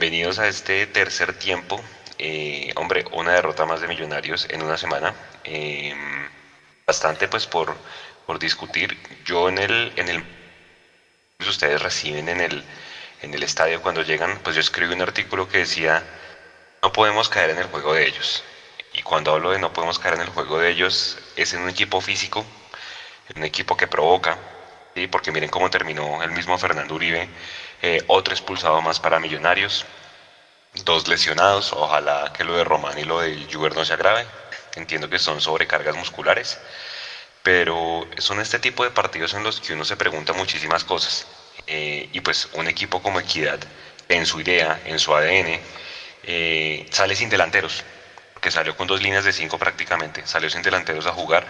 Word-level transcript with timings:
bienvenidos 0.00 0.38
a 0.38 0.48
este 0.48 0.86
tercer 0.86 1.34
tiempo. 1.34 1.78
Eh, 2.16 2.72
hombre, 2.76 3.04
una 3.12 3.32
derrota 3.34 3.66
más 3.66 3.82
de 3.82 3.86
Millonarios 3.86 4.46
en 4.48 4.62
una 4.62 4.78
semana. 4.78 5.14
Eh, 5.44 5.94
bastante 6.86 7.28
pues 7.28 7.46
por, 7.46 7.76
por 8.24 8.38
discutir. 8.38 8.96
Yo 9.26 9.50
en 9.50 9.58
el, 9.58 9.92
en 9.96 10.08
el 10.08 10.24
ustedes 11.46 11.82
reciben 11.82 12.30
en 12.30 12.40
el, 12.40 12.64
en 13.20 13.34
el 13.34 13.42
estadio 13.42 13.82
cuando 13.82 14.00
llegan, 14.00 14.38
pues 14.42 14.56
yo 14.56 14.60
escribí 14.60 14.94
un 14.94 15.02
artículo 15.02 15.46
que 15.46 15.58
decía 15.58 16.02
no 16.82 16.90
podemos 16.90 17.28
caer 17.28 17.50
en 17.50 17.58
el 17.58 17.66
juego 17.66 17.92
de 17.92 18.06
ellos. 18.06 18.42
Y 18.94 19.02
cuando 19.02 19.32
hablo 19.32 19.50
de 19.50 19.58
no 19.58 19.70
podemos 19.70 19.98
caer 19.98 20.14
en 20.14 20.22
el 20.22 20.30
juego 20.30 20.60
de 20.60 20.70
ellos, 20.70 21.18
es 21.36 21.52
en 21.52 21.60
un 21.60 21.68
equipo 21.68 22.00
físico, 22.00 22.46
en 23.28 23.40
un 23.40 23.44
equipo 23.44 23.76
que 23.76 23.86
provoca, 23.86 24.38
¿sí? 24.94 25.06
porque 25.06 25.32
miren 25.32 25.50
cómo 25.50 25.70
terminó 25.70 26.22
el 26.22 26.30
mismo 26.30 26.56
Fernando 26.58 26.94
Uribe, 26.94 27.28
eh, 27.82 28.02
otro 28.06 28.34
expulsado 28.34 28.80
más 28.82 29.00
para 29.00 29.20
Millonarios, 29.20 29.86
dos 30.84 31.08
lesionados, 31.08 31.72
ojalá 31.72 32.32
que 32.32 32.44
lo 32.44 32.56
de 32.56 32.64
Román 32.64 32.98
y 32.98 33.04
lo 33.04 33.20
de 33.20 33.46
Juber 33.50 33.74
no 33.74 33.84
se 33.84 33.94
agrave, 33.94 34.26
entiendo 34.76 35.08
que 35.08 35.18
son 35.18 35.40
sobrecargas 35.40 35.96
musculares, 35.96 36.58
pero 37.42 38.06
son 38.18 38.40
este 38.40 38.58
tipo 38.58 38.84
de 38.84 38.90
partidos 38.90 39.34
en 39.34 39.42
los 39.42 39.60
que 39.60 39.72
uno 39.72 39.84
se 39.84 39.96
pregunta 39.96 40.32
muchísimas 40.32 40.84
cosas, 40.84 41.26
eh, 41.66 42.08
y 42.12 42.20
pues 42.20 42.48
un 42.52 42.68
equipo 42.68 43.02
como 43.02 43.20
Equidad, 43.20 43.60
en 44.08 44.26
su 44.26 44.40
idea, 44.40 44.80
en 44.84 44.98
su 44.98 45.14
ADN, 45.14 45.60
eh, 46.24 46.86
sale 46.90 47.16
sin 47.16 47.30
delanteros, 47.30 47.84
que 48.40 48.50
salió 48.50 48.76
con 48.76 48.86
dos 48.86 49.02
líneas 49.02 49.24
de 49.24 49.32
cinco 49.32 49.58
prácticamente, 49.58 50.26
salió 50.26 50.50
sin 50.50 50.62
delanteros 50.62 51.06
a 51.06 51.12
jugar 51.12 51.46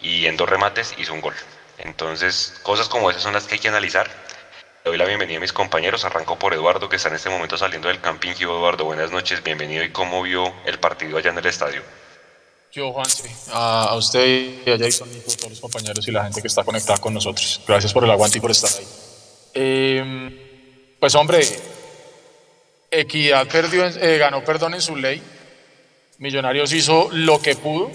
y 0.00 0.26
en 0.26 0.36
dos 0.36 0.48
remates 0.48 0.94
hizo 0.96 1.12
un 1.14 1.20
gol. 1.20 1.34
Entonces, 1.82 2.54
cosas 2.62 2.88
como 2.88 3.10
esas 3.10 3.22
son 3.22 3.32
las 3.32 3.44
que 3.44 3.54
hay 3.54 3.60
que 3.60 3.68
analizar. 3.68 4.08
Le 4.84 4.90
doy 4.90 4.98
la 4.98 5.04
bienvenida 5.04 5.38
a 5.38 5.40
mis 5.40 5.52
compañeros, 5.52 6.04
arranco 6.04 6.38
por 6.38 6.54
Eduardo, 6.54 6.88
que 6.88 6.96
está 6.96 7.08
en 7.08 7.16
este 7.16 7.28
momento 7.28 7.58
saliendo 7.58 7.88
del 7.88 8.00
camping. 8.00 8.30
Eduardo, 8.30 8.84
buenas 8.84 9.10
noches, 9.10 9.42
bienvenido 9.42 9.82
y 9.84 9.90
cómo 9.90 10.22
vio 10.22 10.52
el 10.64 10.78
partido 10.78 11.18
allá 11.18 11.30
en 11.30 11.38
el 11.38 11.46
estadio. 11.46 11.82
Yo, 12.72 12.92
Juan, 12.92 13.06
a, 13.52 13.84
a, 13.84 13.96
usted 13.96 14.62
y 14.64 14.70
a 14.70 14.78
Jason 14.78 15.08
y 15.12 15.18
a 15.18 15.36
todos 15.36 15.50
los 15.50 15.60
compañeros 15.60 16.08
y 16.08 16.10
la 16.10 16.24
gente 16.24 16.40
que 16.40 16.48
está 16.48 16.64
conectada 16.64 16.98
con 16.98 17.12
nosotros. 17.12 17.60
Gracias 17.66 17.92
por 17.92 18.04
el 18.04 18.10
aguante 18.10 18.38
y 18.38 18.40
por 18.40 18.50
estar 18.50 18.70
ahí. 18.70 18.86
Eh, 19.52 20.96
pues 20.98 21.14
hombre, 21.14 21.46
Equidad 22.90 23.46
perdió, 23.48 23.86
eh, 23.86 24.18
ganó 24.18 24.42
perdón 24.44 24.74
en 24.74 24.80
su 24.80 24.96
ley. 24.96 25.22
Millonarios 26.18 26.72
hizo 26.72 27.08
lo 27.12 27.42
que 27.42 27.56
pudo 27.56 27.90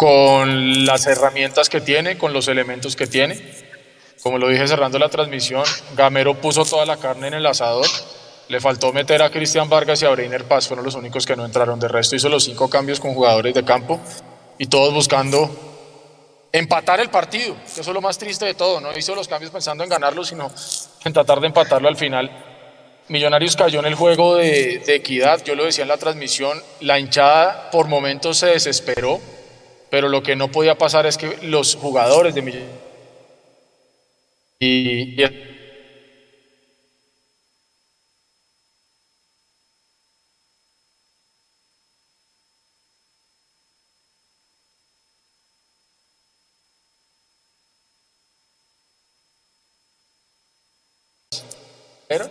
con 0.00 0.86
las 0.86 1.06
herramientas 1.06 1.68
que 1.68 1.82
tiene, 1.82 2.16
con 2.16 2.32
los 2.32 2.48
elementos 2.48 2.96
que 2.96 3.06
tiene. 3.06 3.38
Como 4.22 4.38
lo 4.38 4.48
dije 4.48 4.66
cerrando 4.66 4.98
la 4.98 5.10
transmisión, 5.10 5.62
Gamero 5.94 6.40
puso 6.40 6.64
toda 6.64 6.86
la 6.86 6.96
carne 6.96 7.26
en 7.26 7.34
el 7.34 7.44
asador. 7.44 7.84
Le 8.48 8.62
faltó 8.62 8.94
meter 8.94 9.20
a 9.20 9.28
Cristian 9.30 9.68
Vargas 9.68 10.00
y 10.00 10.06
a 10.06 10.08
Breiner 10.08 10.44
Paz, 10.44 10.68
fueron 10.68 10.86
los 10.86 10.94
únicos 10.94 11.26
que 11.26 11.36
no 11.36 11.44
entraron. 11.44 11.78
De 11.78 11.86
resto 11.86 12.16
hizo 12.16 12.30
los 12.30 12.44
cinco 12.44 12.70
cambios 12.70 12.98
con 12.98 13.12
jugadores 13.12 13.52
de 13.52 13.62
campo 13.62 14.00
y 14.56 14.68
todos 14.68 14.94
buscando 14.94 15.50
empatar 16.50 17.00
el 17.00 17.10
partido, 17.10 17.54
eso 17.66 17.82
es 17.82 17.88
lo 17.88 18.00
más 18.00 18.16
triste 18.16 18.46
de 18.46 18.54
todo. 18.54 18.80
No 18.80 18.96
hizo 18.96 19.14
los 19.14 19.28
cambios 19.28 19.50
pensando 19.50 19.84
en 19.84 19.90
ganarlo, 19.90 20.24
sino 20.24 20.50
en 21.04 21.12
tratar 21.12 21.40
de 21.40 21.48
empatarlo 21.48 21.88
al 21.88 21.96
final 21.96 22.30
Millonarios 23.10 23.56
cayó 23.56 23.80
en 23.80 23.86
el 23.86 23.96
juego 23.96 24.36
de, 24.36 24.84
equidad, 24.86 25.42
yo 25.44 25.56
lo 25.56 25.64
decía 25.64 25.82
en 25.82 25.88
la 25.88 25.96
transmisión, 25.96 26.62
la 26.78 27.00
hinchada 27.00 27.68
por 27.72 27.88
momentos 27.88 28.38
se 28.38 28.46
desesperó, 28.46 29.20
pero 29.90 30.08
lo 30.08 30.22
que 30.22 30.36
no 30.36 30.50
podía 30.50 30.78
pasar 30.78 31.06
es 31.06 31.16
que 31.16 31.38
los 31.42 31.74
jugadores 31.74 32.34
de 32.34 32.42
Millonarios 32.42 32.90
y, 34.62 35.16
pero 52.06 52.28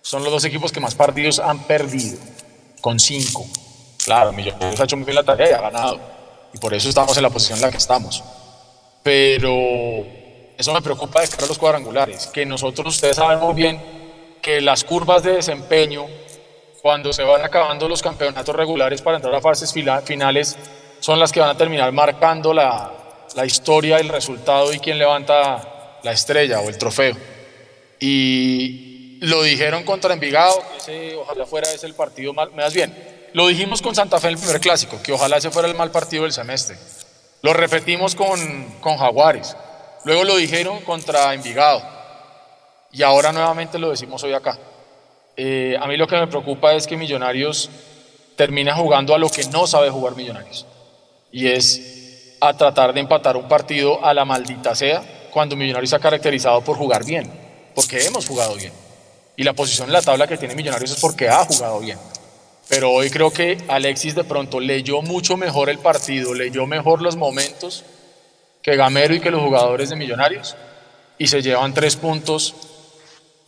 son 0.00 0.22
los 0.22 0.32
dos 0.32 0.44
equipos 0.44 0.70
que 0.70 0.78
más 0.78 0.94
partidos 0.94 1.40
han 1.40 1.66
perdido, 1.66 2.18
con 2.80 3.00
cinco. 3.00 3.44
Claro, 4.04 4.32
Millonarios 4.32 4.78
ha 4.78 4.84
hecho 4.84 4.96
muy 4.96 5.06
bien 5.06 5.16
la 5.16 5.24
tarea 5.24 5.50
y 5.50 5.52
ha 5.54 5.60
ganado. 5.60 6.11
Y 6.54 6.58
por 6.58 6.74
eso 6.74 6.88
estamos 6.88 7.16
en 7.16 7.22
la 7.22 7.30
posición 7.30 7.58
en 7.58 7.62
la 7.62 7.70
que 7.70 7.78
estamos. 7.78 8.22
Pero 9.02 10.04
eso 10.56 10.72
me 10.72 10.82
preocupa 10.82 11.20
de 11.20 11.28
cara 11.28 11.44
a 11.44 11.48
los 11.48 11.58
cuadrangulares, 11.58 12.26
que 12.28 12.46
nosotros, 12.46 12.94
ustedes 12.94 13.16
sabemos 13.16 13.54
bien 13.54 13.80
que 14.40 14.60
las 14.60 14.84
curvas 14.84 15.22
de 15.22 15.32
desempeño, 15.32 16.06
cuando 16.82 17.12
se 17.12 17.22
van 17.22 17.42
acabando 17.42 17.88
los 17.88 18.02
campeonatos 18.02 18.54
regulares 18.54 19.02
para 19.02 19.16
entrar 19.16 19.34
a 19.34 19.40
fases 19.40 19.72
finales, 19.72 20.56
son 21.00 21.18
las 21.18 21.32
que 21.32 21.40
van 21.40 21.50
a 21.50 21.56
terminar 21.56 21.90
marcando 21.92 22.52
la, 22.52 22.92
la 23.34 23.46
historia, 23.46 23.98
el 23.98 24.08
resultado 24.08 24.72
y 24.72 24.78
quién 24.78 24.98
levanta 24.98 25.98
la 26.02 26.12
estrella 26.12 26.60
o 26.60 26.68
el 26.68 26.78
trofeo. 26.78 27.16
Y, 28.00 28.92
lo 29.22 29.40
dijeron 29.44 29.84
contra 29.84 30.14
Envigado, 30.14 30.60
que 30.72 30.78
ese 30.78 31.16
ojalá 31.16 31.46
fuera 31.46 31.72
ese 31.72 31.86
el 31.86 31.94
partido 31.94 32.32
me 32.32 32.62
das 32.62 32.74
bien. 32.74 32.92
Lo 33.34 33.46
dijimos 33.46 33.80
con 33.80 33.94
Santa 33.94 34.20
Fe 34.20 34.28
en 34.28 34.34
el 34.34 34.38
primer 34.38 34.60
clásico, 34.60 35.00
que 35.02 35.12
ojalá 35.12 35.38
ese 35.38 35.50
fuera 35.50 35.68
el 35.68 35.74
mal 35.74 35.90
partido 35.90 36.24
del 36.24 36.32
semestre. 36.32 36.76
Lo 37.40 37.52
repetimos 37.52 38.14
con, 38.14 38.74
con 38.80 38.98
Jaguares. 38.98 39.56
Luego 40.04 40.24
lo 40.24 40.36
dijeron 40.36 40.80
contra 40.80 41.32
Envigado. 41.32 41.82
Y 42.92 43.02
ahora 43.02 43.32
nuevamente 43.32 43.78
lo 43.78 43.90
decimos 43.90 44.22
hoy 44.22 44.34
acá. 44.34 44.58
Eh, 45.36 45.76
a 45.80 45.86
mí 45.86 45.96
lo 45.96 46.06
que 46.06 46.16
me 46.16 46.26
preocupa 46.26 46.74
es 46.74 46.86
que 46.86 46.96
Millonarios 46.96 47.70
termina 48.36 48.74
jugando 48.74 49.14
a 49.14 49.18
lo 49.18 49.30
que 49.30 49.44
no 49.44 49.66
sabe 49.66 49.88
jugar 49.88 50.14
Millonarios. 50.14 50.66
Y 51.30 51.48
es 51.48 52.36
a 52.40 52.54
tratar 52.54 52.92
de 52.92 53.00
empatar 53.00 53.36
un 53.36 53.48
partido 53.48 54.04
a 54.04 54.12
la 54.12 54.24
maldita 54.24 54.74
sea 54.74 55.02
cuando 55.30 55.56
Millonarios 55.56 55.90
se 55.90 55.96
ha 55.96 56.00
caracterizado 56.00 56.60
por 56.60 56.76
jugar 56.76 57.04
bien, 57.04 57.30
porque 57.74 58.04
hemos 58.04 58.26
jugado 58.26 58.54
bien. 58.56 58.72
Y 59.36 59.44
la 59.44 59.54
posición 59.54 59.88
en 59.88 59.94
la 59.94 60.02
tabla 60.02 60.26
que 60.26 60.36
tiene 60.36 60.54
Millonarios 60.54 60.90
es 60.90 61.00
porque 61.00 61.28
ha 61.28 61.44
jugado 61.46 61.80
bien. 61.80 61.98
Pero 62.68 62.90
hoy 62.90 63.10
creo 63.10 63.30
que 63.30 63.58
Alexis 63.68 64.14
de 64.14 64.24
pronto 64.24 64.60
leyó 64.60 65.02
mucho 65.02 65.36
mejor 65.36 65.68
el 65.68 65.78
partido, 65.78 66.32
leyó 66.34 66.66
mejor 66.66 67.02
los 67.02 67.16
momentos 67.16 67.84
que 68.62 68.76
Gamero 68.76 69.14
y 69.14 69.20
que 69.20 69.30
los 69.30 69.42
jugadores 69.42 69.90
de 69.90 69.96
Millonarios 69.96 70.56
y 71.18 71.26
se 71.26 71.42
llevan 71.42 71.74
tres 71.74 71.96
puntos 71.96 72.54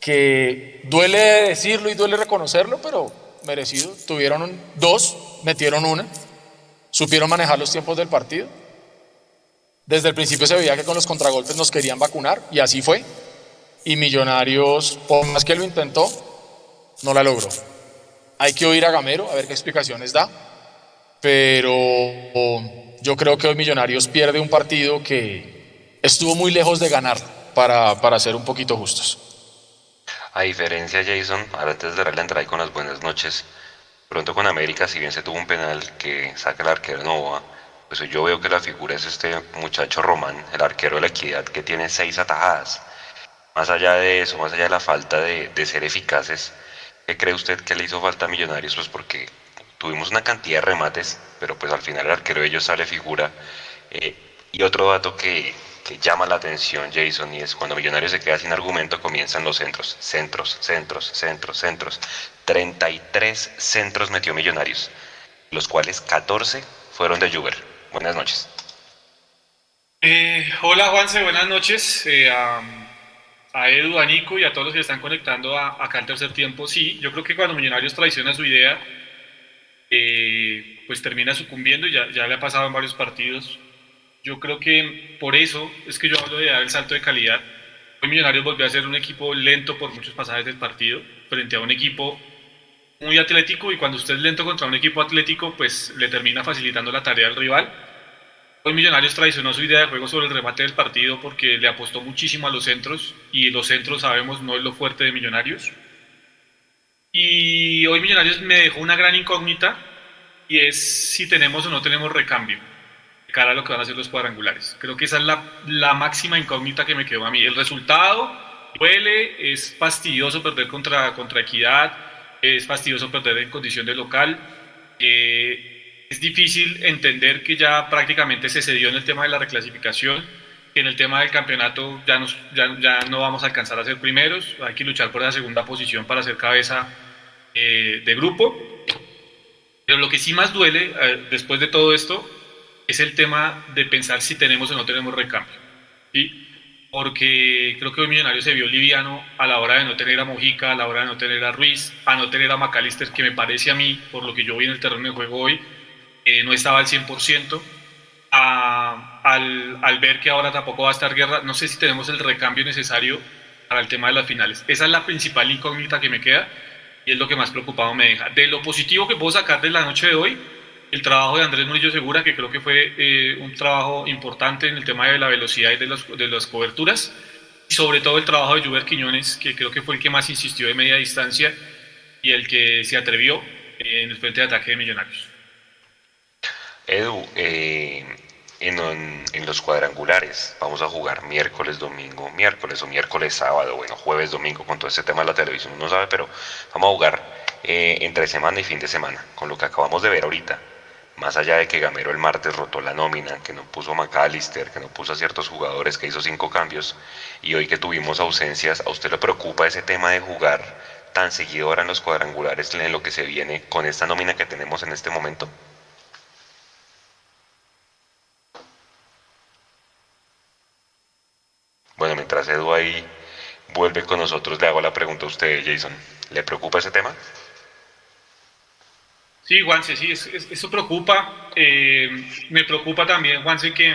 que 0.01 0.83
duele 0.85 1.19
decirlo 1.49 1.89
y 1.89 1.95
duele 1.95 2.17
reconocerlo, 2.17 2.79
pero 2.83 3.11
merecido. 3.47 3.91
Tuvieron 4.07 4.61
dos, 4.77 5.17
metieron 5.45 5.85
una, 5.85 6.07
supieron 6.91 7.31
manejar 7.31 7.59
los 7.59 7.71
tiempos 7.71 7.97
del 7.97 8.09
partido. 8.09 8.47
Desde 9.87 10.09
el 10.09 10.15
principio 10.15 10.47
se 10.47 10.57
veía 10.57 10.77
que 10.77 10.85
con 10.85 10.95
los 10.95 11.07
contragolpes 11.07 11.57
nos 11.57 11.71
querían 11.71 11.99
vacunar 11.99 12.43
y 12.51 12.59
así 12.59 12.83
fue 12.83 13.05
y 13.85 13.97
Millonarios, 13.97 14.99
por 15.07 15.27
más 15.27 15.45
que 15.45 15.55
lo 15.55 15.63
intentó, 15.63 16.11
no 17.03 17.13
la 17.13 17.23
logró. 17.23 17.49
Hay 18.39 18.53
que 18.53 18.67
oír 18.67 18.85
a 18.85 18.91
Gamero 18.91 19.31
a 19.31 19.35
ver 19.35 19.47
qué 19.47 19.53
explicaciones 19.53 20.13
da, 20.13 20.29
pero 21.21 21.63
yo 23.01 23.17
creo 23.17 23.39
que 23.39 23.49
hoy 23.49 23.55
Millonarios 23.55 24.09
pierde 24.09 24.41
un 24.41 24.49
partido 24.49 25.03
que 25.03 25.99
estuvo 26.03 26.35
muy 26.35 26.51
lejos 26.51 26.81
de 26.81 26.89
ganar, 26.89 27.19
para, 27.55 28.01
para 28.01 28.19
ser 28.19 28.35
un 28.35 28.45
poquito 28.45 28.77
justos. 28.77 29.19
A 30.35 30.43
diferencia, 30.43 31.05
Jason, 31.05 31.47
antes 31.57 31.93
de 31.93 31.97
darle 31.97 32.17
la 32.17 32.23
entrada 32.23 32.47
con 32.47 32.59
las 32.59 32.73
buenas 32.73 33.03
noches, 33.03 33.45
pronto 34.09 34.35
con 34.35 34.47
América, 34.47 34.89
si 34.89 34.99
bien 34.99 35.13
se 35.13 35.23
tuvo 35.23 35.39
un 35.39 35.47
penal 35.47 35.97
que 35.97 36.37
saca 36.37 36.65
el 36.65 36.69
arquero 36.69 37.05
Nova, 37.05 37.41
pues 37.89 38.01
yo 38.11 38.25
veo 38.25 38.41
que 38.41 38.49
la 38.49 38.59
figura 38.59 38.97
es 38.97 39.07
este 39.07 39.33
muchacho 39.61 40.03
Román, 40.03 40.37
el 40.53 40.61
arquero 40.61 40.97
de 40.97 41.03
la 41.03 41.07
equidad, 41.07 41.45
que 41.45 41.63
tiene 41.63 41.89
seis 41.89 42.19
atajadas 42.19 42.81
más 43.55 43.71
allá 43.71 43.95
de 43.95 44.21
eso, 44.21 44.37
más 44.39 44.53
allá 44.53 44.65
de 44.65 44.71
la 44.71 44.81
falta 44.81 45.21
de, 45.21 45.67
ser 45.67 45.85
eficaces, 45.85 46.53
¿qué 47.07 47.17
cree 47.17 47.35
usted 47.35 47.61
que 47.61 47.75
le 47.75 47.85
hizo 47.85 48.01
falta 48.01 48.27
a 48.27 48.29
Millonarios? 48.29 48.75
Pues 48.75 48.89
porque 48.89 49.29
tuvimos 49.79 50.11
una 50.11 50.23
cantidad 50.23 50.59
de 50.61 50.67
remates, 50.67 51.19
pero 51.39 51.59
pues 51.59 51.73
al 51.73 51.83
final 51.83 52.07
el 52.07 52.13
arquero 52.13 52.41
de 52.41 52.47
ellos 52.49 52.65
sale 52.65 52.87
figura. 52.87 53.31
Eh, 53.91 54.15
y 54.53 54.63
otro 54.63 54.91
dato 54.91 55.17
que, 55.17 55.55
llama 56.01 56.27
la 56.27 56.37
atención, 56.37 56.91
Jason, 56.93 57.35
y 57.35 57.41
es 57.41 57.55
cuando 57.55 57.77
Millonarios 57.77 58.13
se 58.13 58.21
queda 58.21 58.39
sin 58.39 58.53
argumento, 58.53 59.01
comienzan 59.01 59.45
los 59.45 59.57
centros, 59.57 59.97
centros, 60.01 60.57
centros, 60.61 61.11
centros, 61.13 61.59
centros. 61.59 62.01
33 62.47 63.51
centros 63.59 64.11
metió 64.11 64.33
Millonarios, 64.33 64.91
los 65.51 65.69
cuales 65.69 66.01
14 66.01 66.65
fueron 66.93 67.21
de 67.21 67.31
Juber. 67.31 67.55
Buenas 67.93 68.17
noches. 68.17 68.49
Eh, 70.01 70.51
hola 70.63 70.89
Juanse, 70.89 71.23
buenas 71.23 71.47
noches. 71.47 72.07
Eh, 72.07 72.31
a 73.55 73.71
Edu, 73.71 74.01
a 74.01 74.05
Nico 74.05 74.37
y 74.37 74.43
a 74.43 74.53
todos 74.53 74.67
los 74.67 74.75
que 74.75 74.81
están 74.81 75.01
conectando 75.01 75.57
acá 75.57 76.01
al 76.01 76.07
tercer 76.07 76.33
tiempo, 76.33 76.67
sí, 76.67 76.99
yo 77.01 77.13
creo 77.13 77.23
que 77.23 77.37
cuando 77.37 77.55
Millonarios 77.55 77.95
traiciona 77.95 78.35
su 78.35 78.45
idea, 78.45 78.77
eh, 79.91 80.83
pues 80.89 81.01
termina 81.01 81.35
sucumbiendo 81.35 81.87
y 81.87 81.93
ya, 81.93 82.11
ya, 82.11 82.27
le 82.27 82.35
ha 82.35 82.41
pasado 82.41 82.67
en 82.67 82.73
varios 82.73 82.95
partidos. 82.95 83.61
Yo 84.25 84.41
creo 84.41 84.59
que 84.59 85.17
por 85.21 85.37
eso 85.37 85.71
es 85.87 86.01
que 86.01 86.09
yo 86.09 86.19
hablo 86.19 86.39
de 86.39 86.47
dar 86.47 86.63
el 86.63 86.71
salto 86.71 86.95
de 86.95 87.01
calidad. 87.01 87.41
Hoy 88.03 88.09
Millonarios 88.09 88.43
volvió 88.45 88.67
a 88.67 88.71
ser 88.71 88.89
un 88.89 88.97
equipo 88.97 89.33
lento 89.33 89.79
por 89.79 89.95
muchos 89.95 90.15
pasajes 90.15 90.45
del 90.45 90.57
partido, 90.57 91.01
frente 91.29 91.55
a 91.55 91.61
un 91.61 91.71
equipo 91.71 92.21
muy 93.01 93.19
atlético 93.19 93.71
y 93.71 93.77
cuando 93.77 93.99
usted 93.99 94.15
es 94.15 94.21
lento 94.21 94.45
contra 94.45 94.67
un 94.67 94.75
equipo 94.75 95.01
atlético, 95.01 95.55
pues 95.57 95.95
le 95.97 96.09
termina 96.09 96.43
facilitando 96.43 96.91
la 96.91 97.05
tarea 97.05 97.29
al 97.29 97.37
rival. 97.37 97.73
Hoy 98.67 98.73
Millonarios 98.73 99.15
traicionó 99.15 99.53
su 99.53 99.63
idea 99.63 99.81
de 99.81 99.87
juego 99.89 100.09
sobre 100.09 100.27
el 100.27 100.33
remate 100.33 100.63
del 100.63 100.73
partido 100.73 101.21
porque 101.21 101.59
le 101.59 101.69
apostó 101.69 102.01
muchísimo 102.01 102.49
a 102.49 102.51
los 102.51 102.65
centros 102.65 103.15
y 103.31 103.51
los 103.51 103.67
centros 103.67 104.01
sabemos 104.01 104.41
no 104.41 104.57
es 104.57 104.63
lo 104.63 104.73
fuerte 104.73 105.05
de 105.05 105.13
Millonarios. 105.13 105.71
Y 107.13 107.87
hoy 107.87 108.01
Millonarios 108.01 108.41
me 108.41 108.61
dejó 108.61 108.81
una 108.81 108.97
gran 108.97 109.15
incógnita 109.17 109.77
y 110.49 110.61
es 110.61 111.13
si 111.13 111.29
tenemos 111.29 111.67
o 111.67 111.71
no 111.71 111.83
tenemos 111.83 112.11
recambio 112.11 112.59
cara 113.31 113.51
a 113.51 113.55
lo 113.55 113.65
que 113.65 113.73
van 113.73 113.83
a 113.83 113.85
ser 113.85 113.99
los 113.99 114.09
cuadrangulares. 114.09 114.79
Creo 114.81 114.97
que 114.97 115.05
esa 115.05 115.19
es 115.19 115.25
la, 115.25 115.43
la 115.67 115.93
máxima 115.93 116.39
incógnita 116.39 116.87
que 116.87 116.95
me 116.95 117.05
quedó 117.05 117.27
a 117.27 117.31
mí. 117.31 117.43
El 117.43 117.57
resultado 117.57 118.33
duele, 118.79 119.53
es 119.53 119.77
fastidioso 119.77 120.43
perder 120.43 120.69
contra, 120.69 121.13
contra 121.13 121.43
Equidad, 121.43 121.93
es 122.41 122.67
fastidioso 122.67 123.11
perder 123.11 123.37
en 123.37 123.51
condición 123.51 123.85
de 123.85 123.95
local. 123.95 124.39
Eh, 124.99 125.74
es 126.11 126.21
difícil 126.21 126.85
entender 126.85 127.43
que 127.43 127.57
ya 127.57 127.89
prácticamente 127.89 128.49
se 128.49 128.63
cedió 128.63 128.89
en 128.89 128.97
el 128.97 129.05
tema 129.05 129.23
de 129.23 129.31
la 129.31 129.39
reclasificación, 129.39 130.25
que 130.73 130.81
en 130.81 130.87
el 130.87 130.97
tema 130.97 131.21
del 131.21 131.31
campeonato 131.31 132.03
ya, 132.07 132.19
nos, 132.19 132.37
ya, 132.55 132.77
ya 132.81 133.01
no 133.09 133.21
vamos 133.21 133.43
a 133.43 133.47
alcanzar 133.47 133.79
a 133.79 133.85
ser 133.85 133.99
primeros, 133.99 134.57
hay 134.61 134.75
que 134.75 134.85
luchar 134.85 135.11
por 135.11 135.23
la 135.23 135.33
segunda 135.33 135.65
posición 135.65 136.05
para 136.05 136.23
ser 136.23 136.37
cabeza 136.37 136.89
eh, 137.55 138.03
de 138.05 138.15
grupo. 138.15 138.85
Pero 139.87 139.99
lo 139.99 140.09
que 140.09 140.19
sí 140.19 140.33
más 140.33 140.53
duele 140.53 140.93
eh, 141.01 141.27
después 141.31 141.61
de 141.61 141.69
todo 141.69 141.95
esto 141.95 142.29
es 142.87 143.01
el 143.01 143.15
tema 143.15 143.65
de 143.75 143.85
pensar 143.87 144.21
si 144.21 144.35
tenemos 144.35 144.71
o 144.71 144.75
no 144.75 144.85
tenemos 144.85 145.15
recambio. 145.15 145.55
¿sí? 146.13 146.49
Porque 146.91 147.77
creo 147.79 147.93
que 147.93 148.01
hoy 148.01 148.09
Millonario 148.09 148.43
se 148.43 148.55
vio 148.55 148.67
liviano 148.67 149.25
a 149.39 149.47
la 149.47 149.59
hora 149.59 149.79
de 149.79 149.85
no 149.85 149.97
tener 149.97 150.19
a 150.21 150.25
Mojica, 150.25 150.73
a 150.73 150.75
la 150.75 150.87
hora 150.87 151.01
de 151.01 151.07
no 151.07 151.17
tener 151.17 151.43
a 151.45 151.53
Ruiz, 151.53 151.93
a 152.05 152.17
no 152.17 152.31
tener 152.31 152.51
a 152.51 152.57
McAllister, 152.57 153.11
que 153.11 153.23
me 153.23 153.33
parece 153.33 153.71
a 153.71 153.75
mí, 153.75 154.01
por 154.11 154.25
lo 154.25 154.35
que 154.35 154.45
yo 154.45 154.57
vi 154.57 154.67
en 154.67 154.73
el 154.73 154.81
terreno 154.81 155.09
de 155.09 155.15
juego 155.15 155.39
hoy, 155.39 155.61
eh, 156.25 156.43
no 156.45 156.53
estaba 156.53 156.79
al 156.79 156.87
100%. 156.87 157.61
A, 158.37 159.21
al, 159.23 159.79
al, 159.81 159.99
ver 160.01 160.19
que 160.19 160.29
ahora 160.29 160.51
tampoco 160.51 160.83
va 160.83 160.89
a 160.89 160.93
estar 160.93 161.15
guerra, 161.15 161.43
no 161.45 161.55
sé 161.55 161.69
si 161.69 161.79
tenemos 161.79 162.09
el 162.09 162.19
recambio 162.19 162.65
necesario 162.65 163.21
para 163.69 163.81
el 163.81 163.87
tema 163.87 164.09
de 164.09 164.15
las 164.15 164.27
finales. 164.27 164.65
Esa 164.67 164.87
es 164.87 164.91
la 164.91 165.07
principal 165.07 165.51
incógnita 165.51 166.01
que 166.01 166.09
me 166.09 166.21
queda 166.21 166.49
y 167.07 167.13
es 167.13 167.19
lo 167.19 167.29
que 167.29 167.37
más 167.37 167.51
preocupado 167.51 167.95
me 167.95 168.09
deja. 168.09 168.31
De 168.31 168.47
lo 168.47 168.63
positivo 168.63 169.07
que 169.07 169.17
puedo 169.17 169.33
sacar 169.33 169.61
de 169.61 169.71
la 169.71 169.85
noche 169.85 170.09
de 170.09 170.15
hoy, 170.15 170.39
el 170.91 171.03
trabajo 171.03 171.37
de 171.37 171.45
Andrés 171.45 171.67
Murillo 171.67 171.91
Segura, 171.91 172.23
que 172.25 172.35
creo 172.35 172.51
que 172.51 172.61
fue 172.61 172.95
eh, 172.97 173.37
un 173.41 173.55
trabajo 173.55 174.07
importante 174.07 174.69
en 174.69 174.77
el 174.77 174.85
tema 174.85 175.09
de 175.09 175.19
la 175.19 175.29
velocidad 175.29 175.73
y 175.73 175.77
de, 175.77 175.87
los, 175.87 176.07
de 176.17 176.29
las 176.29 176.47
coberturas, 176.47 177.15
y 177.69 177.75
sobre 177.75 178.01
todo 178.01 178.19
el 178.19 178.25
trabajo 178.25 178.55
de 178.55 178.63
Juber 178.63 178.85
Quiñones, 178.85 179.37
que 179.37 179.55
creo 179.55 179.71
que 179.71 179.83
fue 179.83 179.97
el 179.97 180.01
que 180.01 180.11
más 180.11 180.31
insistió 180.31 180.69
de 180.69 180.75
media 180.75 180.97
distancia 180.97 181.55
y 182.23 182.31
el 182.31 182.47
que 182.47 182.85
se 182.85 182.97
atrevió 182.97 183.43
en 183.79 184.11
el 184.11 184.17
frente 184.17 184.41
de 184.41 184.47
ataque 184.47 184.71
de 184.71 184.77
Millonarios. 184.77 185.34
Edu, 186.87 187.27
eh, 187.35 188.05
en, 188.61 189.47
los 189.47 189.63
cuadrangulares 189.63 190.55
vamos 190.61 190.83
a 190.83 190.89
jugar 190.89 191.23
miércoles, 191.25 191.79
domingo, 191.79 192.31
miércoles 192.31 192.83
o 192.83 192.87
miércoles, 192.87 193.35
sábado, 193.35 193.77
bueno, 193.77 193.97
jueves, 193.97 194.31
domingo, 194.31 194.65
con 194.65 194.79
todo 194.79 194.89
este 194.89 195.03
tema 195.03 195.23
de 195.23 195.29
la 195.29 195.35
televisión, 195.35 195.73
uno 195.75 195.89
sabe, 195.89 196.07
pero 196.09 196.29
vamos 196.75 196.89
a 196.89 196.93
jugar 196.93 197.23
eh, 197.63 197.99
entre 198.03 198.27
semana 198.27 198.61
y 198.61 198.65
fin 198.65 198.79
de 198.79 198.89
semana, 198.89 199.25
con 199.35 199.49
lo 199.49 199.57
que 199.57 199.65
acabamos 199.65 200.03
de 200.03 200.11
ver 200.11 200.25
ahorita. 200.25 200.59
Más 201.17 201.37
allá 201.39 201.57
de 201.57 201.69
que 201.69 201.81
Gamero 201.81 202.11
el 202.11 202.19
martes 202.19 202.55
rotó 202.55 202.81
la 202.83 202.93
nómina, 202.93 203.39
que 203.43 203.55
no 203.55 203.63
puso 203.63 203.93
a 203.93 203.95
McAllister, 203.95 204.71
que 204.71 204.81
no 204.81 204.89
puso 204.89 205.13
a 205.13 205.17
ciertos 205.17 205.49
jugadores, 205.49 205.97
que 205.97 206.07
hizo 206.07 206.21
cinco 206.21 206.51
cambios, 206.51 206.97
y 207.41 207.55
hoy 207.55 207.67
que 207.67 207.79
tuvimos 207.79 208.21
ausencias, 208.21 208.83
¿a 208.85 208.91
usted 208.91 209.11
le 209.11 209.19
preocupa 209.19 209.67
ese 209.67 209.81
tema 209.83 210.11
de 210.11 210.21
jugar 210.21 210.63
tan 211.15 211.33
seguido 211.33 211.69
ahora 211.69 211.83
en 211.83 211.89
los 211.89 212.01
cuadrangulares 212.03 212.75
en 212.75 212.93
lo 212.93 213.03
que 213.03 213.11
se 213.11 213.23
viene 213.23 213.63
con 213.71 213.87
esta 213.87 214.07
nómina 214.07 214.35
que 214.35 214.45
tenemos 214.45 214.83
en 214.83 214.93
este 214.93 215.09
momento? 215.11 215.49
Bueno, 221.97 222.17
Edu 222.49 222.73
ahí 222.73 223.05
vuelve 223.75 224.03
con 224.03 224.19
nosotros, 224.19 224.61
le 224.61 224.67
hago 224.69 224.81
la 224.81 224.93
pregunta 224.93 225.25
a 225.27 225.29
usted, 225.29 225.63
Jason. 225.65 225.93
¿Le 226.31 226.43
preocupa 226.43 226.79
ese 226.79 226.91
tema? 226.91 227.15
Sí, 229.43 229.61
Juanse, 229.61 229.97
sí, 229.97 230.11
eso 230.13 230.71
preocupa. 230.71 231.51
Eh, 231.55 232.09
me 232.51 232.65
preocupa 232.65 233.07
también, 233.07 233.43
Juanse, 233.43 233.75
que, 233.75 233.95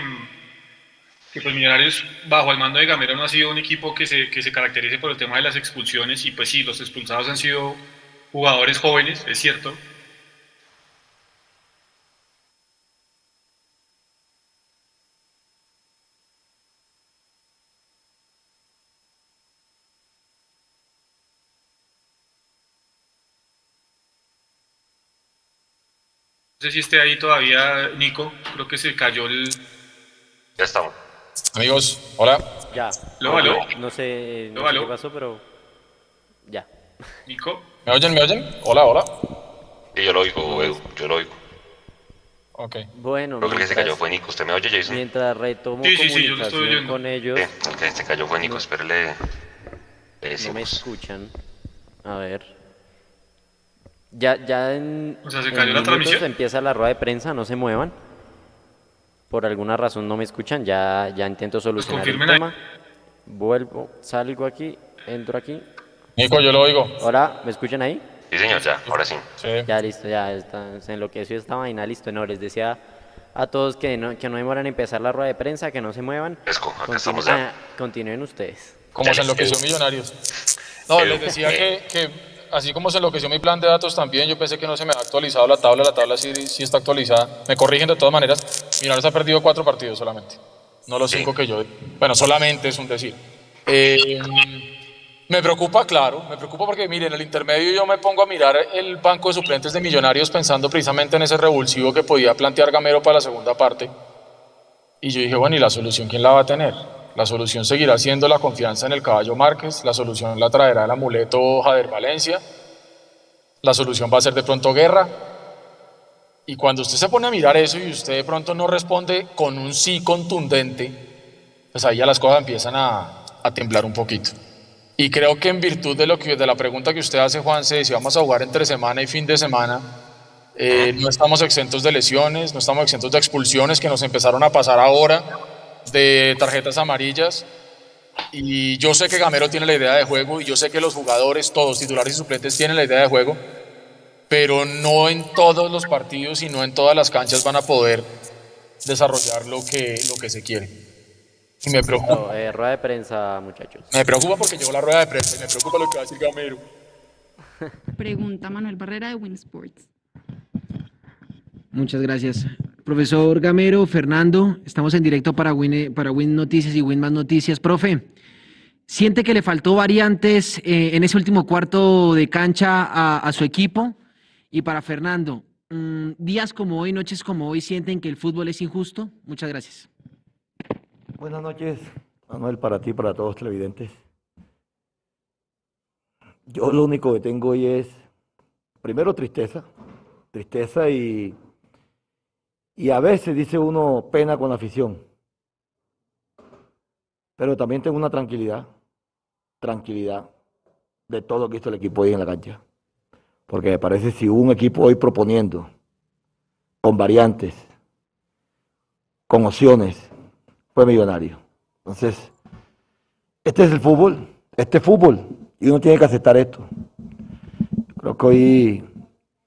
que 1.34 1.42
pues 1.42 1.56
Millonarios, 1.56 2.06
bajo 2.25 2.51
el 2.51 2.60
mando 2.60 2.78
de 2.80 2.86
Gamero, 2.86 3.16
no 3.16 3.24
ha 3.24 3.30
sido 3.30 3.50
un 3.50 3.57
equipo 3.57 3.96
que 3.96 4.06
se, 4.06 4.30
que 4.30 4.44
se 4.44 4.51
caracterice 4.51 5.00
por 5.00 5.10
el 5.10 5.18
tema 5.18 5.38
de 5.38 5.42
las 5.42 5.56
expulsiones. 5.56 6.24
Y 6.25 6.31
pues 6.31 6.50
sí, 6.50 6.63
los 6.63 6.80
expulsados 6.81 7.28
han 7.30 7.38
sido 7.38 7.75
jugadores 8.31 8.78
jóvenes, 8.78 9.25
es 9.28 9.40
cierto, 9.40 9.75
No 26.62 26.66
sé 26.66 26.74
si 26.74 26.80
esté 26.80 27.00
ahí 27.00 27.18
todavía, 27.18 27.88
Nico. 27.96 28.34
Creo 28.54 28.68
que 28.68 28.78
se 28.78 28.94
cayó 28.94 29.28
el. 29.28 29.50
Ya 30.58 30.66
estamos. 30.66 30.94
Amigos, 31.56 32.14
hola. 32.18 32.38
Ya. 32.76 32.90
¿Lo 33.22 33.38
aló? 33.38 33.56
No 33.78 33.90
sé, 33.90 34.50
no 34.52 34.64
¿Lo 34.64 34.70
sé 34.70 34.80
qué 34.80 34.86
pasó, 34.86 35.10
pero. 35.14 35.40
Ya. 36.50 36.68
Nico. 37.28 37.64
¿Me 37.86 37.94
oyen? 37.94 38.14
¿Me 38.14 38.22
oyen? 38.24 38.46
Hola, 38.64 38.84
hola. 38.84 39.06
Sí, 39.96 40.04
yo 40.04 40.12
lo 40.12 40.20
oigo, 40.20 40.62
Edu, 40.62 40.82
yo 40.98 41.08
lo 41.08 41.16
oigo. 41.16 41.32
Ok. 42.52 42.76
Bueno, 42.96 43.38
Creo 43.40 43.52
que 43.52 43.56
el 43.56 43.62
que 43.62 43.68
se 43.68 43.76
cayó 43.76 43.86
mientras, 43.86 44.00
fue 44.00 44.10
Nico. 44.10 44.28
¿Usted 44.28 44.46
me 44.46 44.52
oye, 44.52 44.70
Jason? 44.70 44.96
mientras 44.96 45.38
retomo 45.38 45.82
Sí, 45.86 45.96
sí, 45.96 46.10
sí, 46.10 46.28
yo 46.28 46.36
lo 46.36 46.44
estoy 46.44 46.60
comunicación 46.60 46.64
oyendo. 46.74 46.92
con 46.92 47.06
ellos, 47.06 47.40
Sí, 47.40 47.70
el 47.70 47.76
que 47.78 47.92
se 47.92 48.04
cayó 48.04 48.28
fue 48.28 48.40
Nico. 48.42 48.58
Espérele. 48.58 49.16
Le 50.22 50.38
no 50.38 50.54
me 50.54 50.62
escuchan. 50.64 51.30
A 52.04 52.18
ver. 52.18 52.59
Ya, 54.12 54.44
ya 54.46 54.74
en, 54.76 55.20
O 55.24 55.30
sea, 55.30 55.42
¿se 55.44 55.50
en 55.50 55.54
cayó 55.56 55.68
la 55.68 55.74
minutos 55.82 55.94
transmisión? 55.94 56.24
empieza 56.26 56.62
la 56.62 56.74
rueda 56.74 56.90
de 56.90 56.96
prensa, 56.96 57.34
no 57.34 57.46
se 57.46 57.56
muevan. 57.56 57.92
Por 59.30 59.46
alguna 59.46 59.78
razón 59.78 60.08
no 60.08 60.18
me 60.18 60.24
escuchan, 60.24 60.66
ya, 60.66 61.14
ya 61.16 61.28
intento 61.28 61.62
solucionar 61.62 62.08
el 62.08 62.20
ahí. 62.22 62.28
tema. 62.28 62.56
Vuelvo, 63.28 63.92
salgo 64.02 64.46
aquí, 64.46 64.76
entro 65.06 65.38
aquí. 65.38 65.62
Nico, 66.16 66.40
yo 66.42 66.52
lo 66.52 66.62
oigo. 66.62 66.90
Hola, 67.02 67.42
¿me 67.46 67.52
escuchan 67.52 67.82
ahí? 67.84 68.02
Sí, 68.32 68.38
señor, 68.40 68.62
ya, 68.62 68.82
ahora 68.88 69.06
sí. 69.06 69.16
Sí. 69.36 69.48
Ya 69.68 69.80
listo, 69.82 70.08
ya 70.08 70.34
está, 70.34 70.82
se 70.82 70.94
enloqueció 70.94 71.38
esta 71.38 71.56
vaina, 71.56 71.86
listo. 71.86 72.12
No, 72.12 72.25
les 72.25 72.39
decía 72.39 72.78
a 73.36 73.48
todos 73.48 73.78
que 73.78 73.96
no, 73.98 74.18
que 74.18 74.28
no 74.30 74.38
demoran 74.38 74.66
en 74.66 74.72
empezar 74.74 75.01
la 75.01 75.12
rueda 75.12 75.28
de 75.28 75.36
prensa, 75.36 75.70
que 75.72 75.82
no 75.82 75.94
se 75.94 76.01
muevan. 76.01 76.36
Fresco, 76.44 76.70
acá 76.72 76.86
Continúen- 76.88 76.96
estamos 76.98 77.25
ya. 77.25 77.50
ah, 77.50 77.54
continúen 77.78 78.22
ustedes. 78.24 78.75
Como 78.92 79.13
se 79.13 79.22
enloqueció. 79.22 79.60
Millonarios. 79.60 80.12
No, 80.89 81.00
Edu. 81.01 81.06
les 81.10 81.22
decía 81.22 81.50
que, 81.50 81.84
que 81.92 82.10
así 82.51 82.74
como 82.74 82.89
se 82.89 82.98
enloqueció 82.98 83.29
mi 83.29 83.39
plan 83.39 83.60
de 83.60 83.68
datos 83.68 83.96
también, 83.96 84.27
yo 84.27 84.38
pensé 84.38 84.58
que 84.58 84.68
no 84.68 84.75
se 84.77 84.86
me 84.86 84.91
ha 84.91 85.00
actualizado 85.00 85.48
la 85.48 85.58
tabla, 85.58 85.84
la 85.84 85.94
tabla 85.94 86.18
sí, 86.18 86.34
sí 86.48 86.63
está 86.63 86.77
actualizada. 86.77 87.44
Me 87.48 87.56
corrigen 87.56 87.88
de 87.88 87.96
todas 87.96 88.12
maneras. 88.12 88.65
Millonarios 88.82 89.06
ha 89.06 89.12
perdido 89.12 89.41
cuatro 89.41 89.63
partidos 89.63 89.98
solamente, 89.98 90.36
no 90.88 91.00
los 91.00 91.12
cinco 91.12 91.34
que 91.34 91.48
yo... 91.48 91.63
Bueno, 91.98 92.15
solamente 92.15 92.70
es 92.70 92.77
un 92.79 92.88
decir. 92.88 93.15
Eh, 93.65 94.20
me 95.29 95.44
preocupa, 95.44 95.86
claro, 95.86 96.24
me 96.27 96.38
preocupa 96.38 96.65
porque, 96.65 96.88
miren, 96.88 97.10
en 97.10 97.13
el 97.13 97.22
intermedio 97.22 97.72
yo 97.72 97.86
me 97.86 98.00
pongo 98.00 98.24
a 98.24 98.25
mirar 98.25 98.58
el 98.74 98.98
banco 98.98 99.27
de 99.29 99.36
suplentes 99.36 99.72
de 99.72 99.79
Millonarios 99.79 100.32
pensando 100.32 100.70
precisamente 100.70 101.18
en 101.18 101.22
ese 101.22 101.38
revulsivo 101.38 101.94
que 101.94 102.03
podía 102.03 102.34
plantear 102.34 102.72
Gamero 102.72 103.01
para 103.03 103.15
la 103.15 103.22
segunda 103.22 103.56
parte. 103.56 103.89
Y 105.01 105.12
yo 105.12 105.22
dije, 105.22 105.36
bueno, 105.36 105.56
¿y 105.56 105.60
la 105.60 105.70
solución 105.70 106.08
quién 106.08 106.24
la 106.24 106.32
va 106.32 106.41
a 106.41 106.46
tener? 106.46 106.74
La 107.20 107.26
solución 107.26 107.66
seguirá 107.66 107.98
siendo 107.98 108.30
la 108.30 108.40
confianza 108.40 108.86
en 108.86 108.94
el 108.94 109.02
caballo 109.02 109.36
Márquez, 109.36 109.84
la 109.84 109.94
solución 109.94 110.40
la 110.40 110.50
traerá 110.50 110.86
el 110.86 110.92
amuleto 110.92 111.62
Jader 111.62 111.90
Valencia, 111.90 112.40
la 113.62 113.74
solución 113.74 114.10
va 114.10 114.20
a 114.20 114.22
ser 114.22 114.34
de 114.34 114.42
pronto 114.42 114.74
guerra. 114.74 115.06
Y 116.46 116.56
cuando 116.56 116.82
usted 116.82 116.96
se 116.96 117.10
pone 117.10 117.28
a 117.28 117.30
mirar 117.30 117.58
eso 117.58 117.78
y 117.78 117.92
usted 117.92 118.14
de 118.14 118.24
pronto 118.24 118.56
no 118.56 118.68
responde 118.68 119.28
con 119.36 119.58
un 119.58 119.74
sí 119.74 120.02
contundente, 120.02 120.94
pues 121.74 121.84
ahí 121.84 121.98
ya 121.98 122.06
las 122.06 122.20
cosas 122.22 122.40
empiezan 122.40 122.76
a, 122.78 123.26
temblar 123.54 123.84
un 123.84 123.92
poquito. 123.92 124.32
Y 124.96 125.10
creo 125.10 125.38
que 125.38 125.50
en 125.50 125.60
virtud 125.60 125.98
de, 125.98 126.08
lo 126.08 126.18
que, 126.18 126.38
de 126.38 126.48
la 126.48 126.56
pregunta 126.56 126.94
que 126.94 127.02
usted 127.02 127.20
hace, 127.20 127.42
Juanse, 127.42 127.76
de 127.76 127.84
si 127.84 127.92
vamos 127.92 128.16
a 128.16 128.22
jugar 128.22 128.44
entre 128.44 128.66
semana 128.66 129.02
y 129.02 129.08
fin 129.08 129.26
de 129.26 129.38
semana, 129.38 129.82
eh, 130.56 130.94
no 130.98 131.10
estamos 131.10 131.42
exentos 131.42 131.84
de 131.84 131.92
lesiones, 131.92 132.54
no 132.54 132.60
estamos 132.60 132.84
exentos 132.84 133.12
de 133.12 133.18
expulsiones 133.18 133.82
que 133.82 133.90
nos 133.90 134.04
empezaron 134.04 134.42
a 134.42 134.52
pasar 134.52 134.80
ahora, 134.80 135.22
de 135.91 136.36
tarjetas 136.39 136.77
amarillas. 136.77 137.46
Y 138.31 138.77
yo 138.77 138.93
sé 138.93 139.08
que 139.08 139.17
Gamero 139.17 139.50
tiene 139.50 139.65
la 139.65 139.75
idea 139.75 139.93
de 139.93 140.03
juego 140.03 140.41
y 140.41 140.46
yo 140.46 140.55
sé 140.55 140.69
que 140.69 140.81
los 140.81 140.93
jugadores, 140.93 141.53
todos 141.53 141.79
titulares 141.79 142.13
y 142.13 142.17
suplentes, 142.17 142.58
tienen 142.58 142.75
la 142.75 142.84
idea 142.84 143.00
de 143.00 143.08
juego, 143.08 143.38
pero 144.27 144.65
no 144.65 145.10
en 145.10 145.24
todos 145.34 145.72
los 145.72 145.86
partidos 145.86 146.41
y 146.41 146.50
no 146.50 146.63
en 146.63 146.74
todas 146.74 146.96
las 146.96 147.10
canchas 147.10 147.43
van 147.43 147.55
a 147.55 147.62
poder 147.62 148.03
desarrollar 148.86 149.46
lo 149.46 149.65
que, 149.65 150.01
lo 150.10 150.15
que 150.15 150.29
se 150.29 150.43
quiere. 150.43 150.69
Y 151.65 151.69
me 151.72 151.84
preocupa. 151.84 152.15
No, 152.15 152.34
eh, 152.34 152.51
rueda 152.51 152.72
de 152.72 152.77
prensa, 152.77 153.39
muchachos. 153.41 153.84
Me 153.93 154.05
preocupa 154.05 154.36
porque 154.38 154.58
llegó 154.58 154.72
la 154.72 154.81
rueda 154.81 155.00
de 155.00 155.08
prensa 155.08 155.36
y 155.36 155.39
me 155.39 155.48
preocupa 155.48 155.77
lo 155.77 155.89
que 155.89 155.98
va 155.98 156.03
a 156.03 156.05
decir 156.05 156.17
Gamero. 156.19 156.58
Pregunta 157.98 158.50
Manuel 158.50 158.75
Barrera 158.75 159.10
de 159.10 159.15
Winsports. 159.15 159.88
Muchas 161.72 162.01
gracias. 162.01 162.46
Profesor 162.89 163.39
Gamero, 163.39 163.86
Fernando, 163.86 164.58
estamos 164.65 164.96
en 164.96 165.03
directo 165.03 165.31
para 165.31 165.53
Win, 165.53 165.93
para 165.93 166.12
Win 166.12 166.36
Noticias 166.36 166.75
y 166.75 166.81
Win 166.81 167.00
Más 167.00 167.12
Noticias. 167.12 167.60
Profe, 167.60 168.08
¿siente 168.88 169.24
que 169.24 169.36
le 169.36 169.43
faltó 169.43 169.75
variantes 169.75 170.58
eh, 170.65 170.96
en 170.96 171.03
ese 171.03 171.15
último 171.15 171.46
cuarto 171.46 172.15
de 172.15 172.27
cancha 172.29 172.86
a, 172.86 173.19
a 173.19 173.31
su 173.31 173.43
equipo? 173.43 173.93
Y 174.50 174.63
para 174.63 174.81
Fernando, 174.81 175.43
mm, 175.69 176.13
días 176.17 176.51
como 176.51 176.79
hoy, 176.79 176.91
noches 176.91 177.24
como 177.24 177.48
hoy, 177.48 177.62
¿sienten 177.62 178.01
que 178.01 178.10
el 178.10 178.17
fútbol 178.17 178.48
es 178.48 178.60
injusto? 178.60 179.12
Muchas 179.24 179.50
gracias. 179.50 179.88
Buenas 181.19 181.43
noches, 181.43 181.79
Manuel, 182.27 182.58
para 182.58 182.81
ti, 182.81 182.91
para 182.91 183.13
todos 183.13 183.27
los 183.27 183.36
televidentes. 183.36 183.91
Yo 186.48 186.72
lo 186.72 186.86
único 186.86 187.13
que 187.13 187.19
tengo 187.19 187.50
hoy 187.50 187.67
es, 187.67 187.88
primero, 188.81 189.13
tristeza, 189.13 189.63
tristeza 190.31 190.89
y, 190.89 191.36
y 192.79 192.91
a 192.91 193.01
veces 193.01 193.36
dice 193.36 193.59
uno 193.59 194.05
pena 194.09 194.38
con 194.38 194.48
la 194.48 194.55
afición, 194.55 195.00
pero 197.36 197.57
también 197.57 197.81
tengo 197.81 197.98
una 197.98 198.09
tranquilidad, 198.09 198.67
tranquilidad 199.59 200.29
de 201.09 201.21
todo 201.21 201.39
lo 201.39 201.50
que 201.50 201.57
hizo 201.57 201.67
el 201.67 201.75
equipo 201.75 202.03
hoy 202.03 202.13
en 202.13 202.19
la 202.19 202.25
cancha. 202.25 202.62
Porque 203.48 203.71
me 203.71 203.79
parece 203.79 204.12
si 204.12 204.29
un 204.29 204.51
equipo 204.51 204.83
hoy 204.83 204.95
proponiendo, 204.95 205.69
con 206.79 206.95
variantes, 206.95 207.53
con 209.27 209.45
opciones, 209.45 210.09
fue 210.74 210.86
millonario. 210.86 211.38
Entonces, 211.79 212.31
este 213.43 213.65
es 213.65 213.74
el 213.74 213.81
fútbol, 213.81 214.25
este 214.55 214.77
es 214.77 214.83
fútbol, 214.86 215.27
y 215.59 215.67
uno 215.67 215.81
tiene 215.81 216.00
que 216.00 216.05
aceptar 216.05 216.38
esto. 216.38 216.65
Creo 217.98 218.15
que 218.15 218.25
hoy 218.25 218.89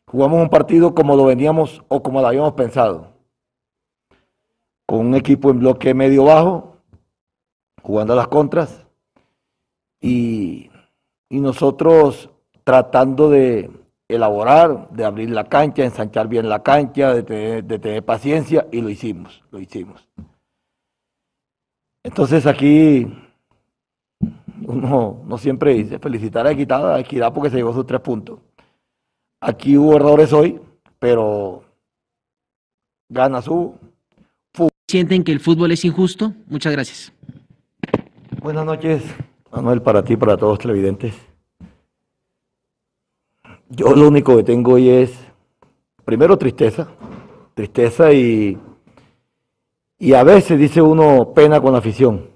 jugamos 0.07 0.43
un 0.43 0.51
partido 0.51 0.95
como 0.95 1.17
lo 1.17 1.25
veníamos 1.25 1.83
o 1.89 2.03
como 2.03 2.21
lo 2.21 2.27
habíamos 2.27 2.53
pensado. 2.53 3.12
Con 4.93 5.07
un 5.07 5.15
equipo 5.15 5.51
en 5.51 5.61
bloque 5.61 5.95
medio 5.95 6.25
bajo, 6.25 6.77
jugando 7.81 8.13
a 8.13 8.17
las 8.17 8.29
contras, 8.29 8.87
y, 10.03 10.71
y 11.31 11.41
nosotros 11.41 12.29
tratando 12.63 13.31
de 13.31 13.71
elaborar, 14.07 14.91
de 14.91 15.07
abrir 15.07 15.31
la 15.31 15.45
cancha, 15.45 15.83
ensanchar 15.83 16.29
bien 16.29 16.47
la 16.47 16.63
cancha, 16.63 17.15
de 17.15 17.23
tener, 17.23 18.05
paciencia, 18.05 18.69
y 18.71 18.83
lo 18.83 18.91
hicimos, 18.91 19.43
lo 19.51 19.61
hicimos. 19.61 20.07
Entonces 22.03 22.47
aquí 22.47 23.11
uno 24.67 25.23
no 25.25 25.39
siempre 25.39 25.73
dice 25.73 26.01
felicitar 26.01 26.47
a 26.47 26.51
Equidad, 26.51 26.97
a 26.97 27.01
Equidad 27.01 27.33
porque 27.33 27.49
se 27.49 27.57
llevó 27.57 27.73
sus 27.73 27.87
tres 27.87 28.03
puntos. 28.03 28.41
Aquí 29.41 29.79
hubo 29.79 29.97
errores 29.97 30.35
hoy, 30.35 30.61
pero 30.99 31.65
gana 33.09 33.41
su. 33.41 33.75
¿Sienten 34.93 35.25
que 35.25 35.33
el 35.33 35.41
fútbol 35.41 35.73
es 35.73 35.87
injusto? 35.87 36.35
Muchas 36.49 36.71
gracias. 36.71 37.15
Buenas 38.43 38.67
noches, 38.67 39.03
Manuel, 39.51 39.81
para 39.81 40.05
ti, 40.05 40.19
para 40.19 40.37
todos 40.37 40.53
los 40.53 40.59
televidentes. 40.59 41.15
Yo 43.71 43.97
lo 43.97 44.09
único 44.09 44.37
que 44.37 44.43
tengo 44.43 44.75
hoy 44.75 44.91
es, 44.91 45.19
primero, 46.05 46.37
tristeza, 46.37 46.89
tristeza 47.55 48.13
y, 48.13 48.59
y 49.99 50.13
a 50.13 50.25
veces 50.25 50.59
dice 50.59 50.83
uno 50.83 51.33
pena 51.35 51.59
con 51.59 51.73
la 51.73 51.79
afición, 51.79 52.29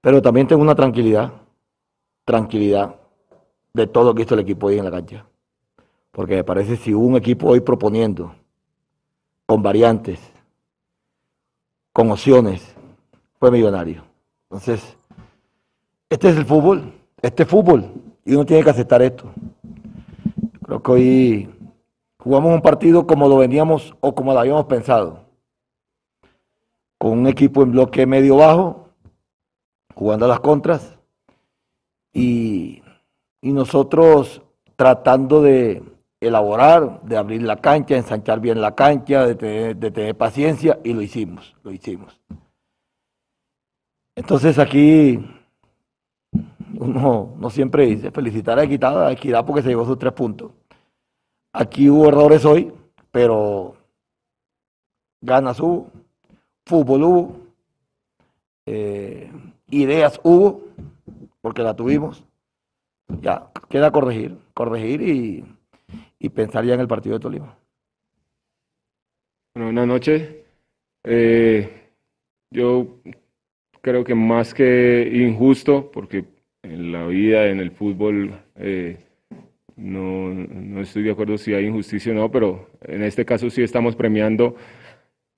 pero 0.00 0.20
también 0.20 0.48
tengo 0.48 0.62
una 0.62 0.74
tranquilidad, 0.74 1.32
tranquilidad 2.24 2.96
de 3.72 3.86
todo 3.86 4.06
lo 4.06 4.14
que 4.16 4.22
hizo 4.22 4.34
el 4.34 4.40
equipo 4.40 4.66
hoy 4.66 4.78
en 4.78 4.84
la 4.84 4.90
cancha. 4.90 5.28
Porque 6.10 6.34
me 6.34 6.42
parece 6.42 6.74
si 6.74 6.92
un 6.92 7.14
equipo 7.14 7.50
hoy 7.50 7.60
proponiendo, 7.60 8.34
con 9.46 9.62
variantes, 9.62 10.20
con 11.92 12.10
opciones, 12.10 12.74
fue 13.38 13.50
millonario. 13.50 14.04
Entonces, 14.44 14.96
este 16.08 16.30
es 16.30 16.36
el 16.36 16.46
fútbol, 16.46 16.92
este 17.20 17.42
es 17.42 17.48
fútbol, 17.48 17.92
y 18.24 18.34
uno 18.34 18.46
tiene 18.46 18.64
que 18.64 18.70
aceptar 18.70 19.02
esto. 19.02 19.32
Creo 20.62 20.82
que 20.82 20.92
hoy 20.92 21.54
jugamos 22.18 22.54
un 22.54 22.62
partido 22.62 23.06
como 23.06 23.28
lo 23.28 23.38
veníamos 23.38 23.94
o 24.00 24.14
como 24.14 24.32
lo 24.32 24.40
habíamos 24.40 24.64
pensado. 24.64 25.24
Con 26.98 27.18
un 27.18 27.26
equipo 27.26 27.62
en 27.62 27.72
bloque 27.72 28.06
medio 28.06 28.36
bajo, 28.36 28.88
jugando 29.94 30.24
a 30.24 30.28
las 30.28 30.40
contras, 30.40 30.98
y, 32.12 32.82
y 33.42 33.52
nosotros 33.52 34.40
tratando 34.76 35.42
de 35.42 35.82
elaborar, 36.26 37.02
de 37.02 37.16
abrir 37.16 37.42
la 37.42 37.56
cancha, 37.56 37.96
ensanchar 37.96 38.40
bien 38.40 38.60
la 38.60 38.74
cancha, 38.74 39.26
de 39.26 39.34
tener, 39.34 39.76
de 39.76 39.90
tener 39.90 40.16
paciencia, 40.16 40.78
y 40.84 40.92
lo 40.92 41.02
hicimos, 41.02 41.54
lo 41.62 41.70
hicimos. 41.70 42.20
Entonces 44.16 44.58
aquí 44.58 45.18
uno 46.78 47.34
no 47.38 47.50
siempre 47.50 47.86
dice 47.86 48.10
felicitar 48.10 48.58
a 48.58 48.64
Equidad, 48.64 49.06
a 49.06 49.12
Equidad 49.12 49.44
porque 49.44 49.62
se 49.62 49.68
llevó 49.68 49.84
sus 49.84 49.98
tres 49.98 50.12
puntos. 50.12 50.52
Aquí 51.52 51.88
hubo 51.88 52.08
errores 52.08 52.44
hoy, 52.44 52.72
pero 53.10 53.76
ganas 55.20 55.60
hubo, 55.60 55.90
fútbol 56.66 57.02
hubo, 57.04 57.36
eh, 58.66 59.30
ideas 59.70 60.20
hubo, 60.22 60.62
porque 61.40 61.62
la 61.62 61.74
tuvimos. 61.74 62.24
Ya, 63.20 63.50
queda 63.68 63.90
corregir, 63.90 64.38
corregir 64.54 65.02
y, 65.02 65.44
y 66.24 66.30
pensar 66.30 66.64
ya 66.64 66.72
en 66.72 66.80
el 66.80 66.88
partido 66.88 67.16
de 67.16 67.20
Tolima. 67.20 67.58
Bueno, 69.54 69.66
buenas 69.66 69.86
noches. 69.86 70.36
Eh, 71.04 71.68
yo 72.50 73.00
creo 73.82 74.04
que 74.04 74.14
más 74.14 74.54
que 74.54 75.10
injusto, 75.12 75.90
porque 75.92 76.24
en 76.62 76.92
la 76.92 77.06
vida, 77.06 77.48
en 77.48 77.60
el 77.60 77.72
fútbol, 77.72 78.40
eh, 78.56 78.96
no, 79.76 80.32
no, 80.32 80.80
estoy 80.80 81.02
de 81.02 81.10
acuerdo 81.10 81.36
si 81.36 81.52
hay 81.52 81.66
injusticia 81.66 82.12
o 82.12 82.14
no, 82.14 82.30
pero 82.30 82.70
en 82.80 83.02
este 83.02 83.26
caso 83.26 83.50
sí 83.50 83.62
estamos 83.62 83.94
premiando 83.94 84.56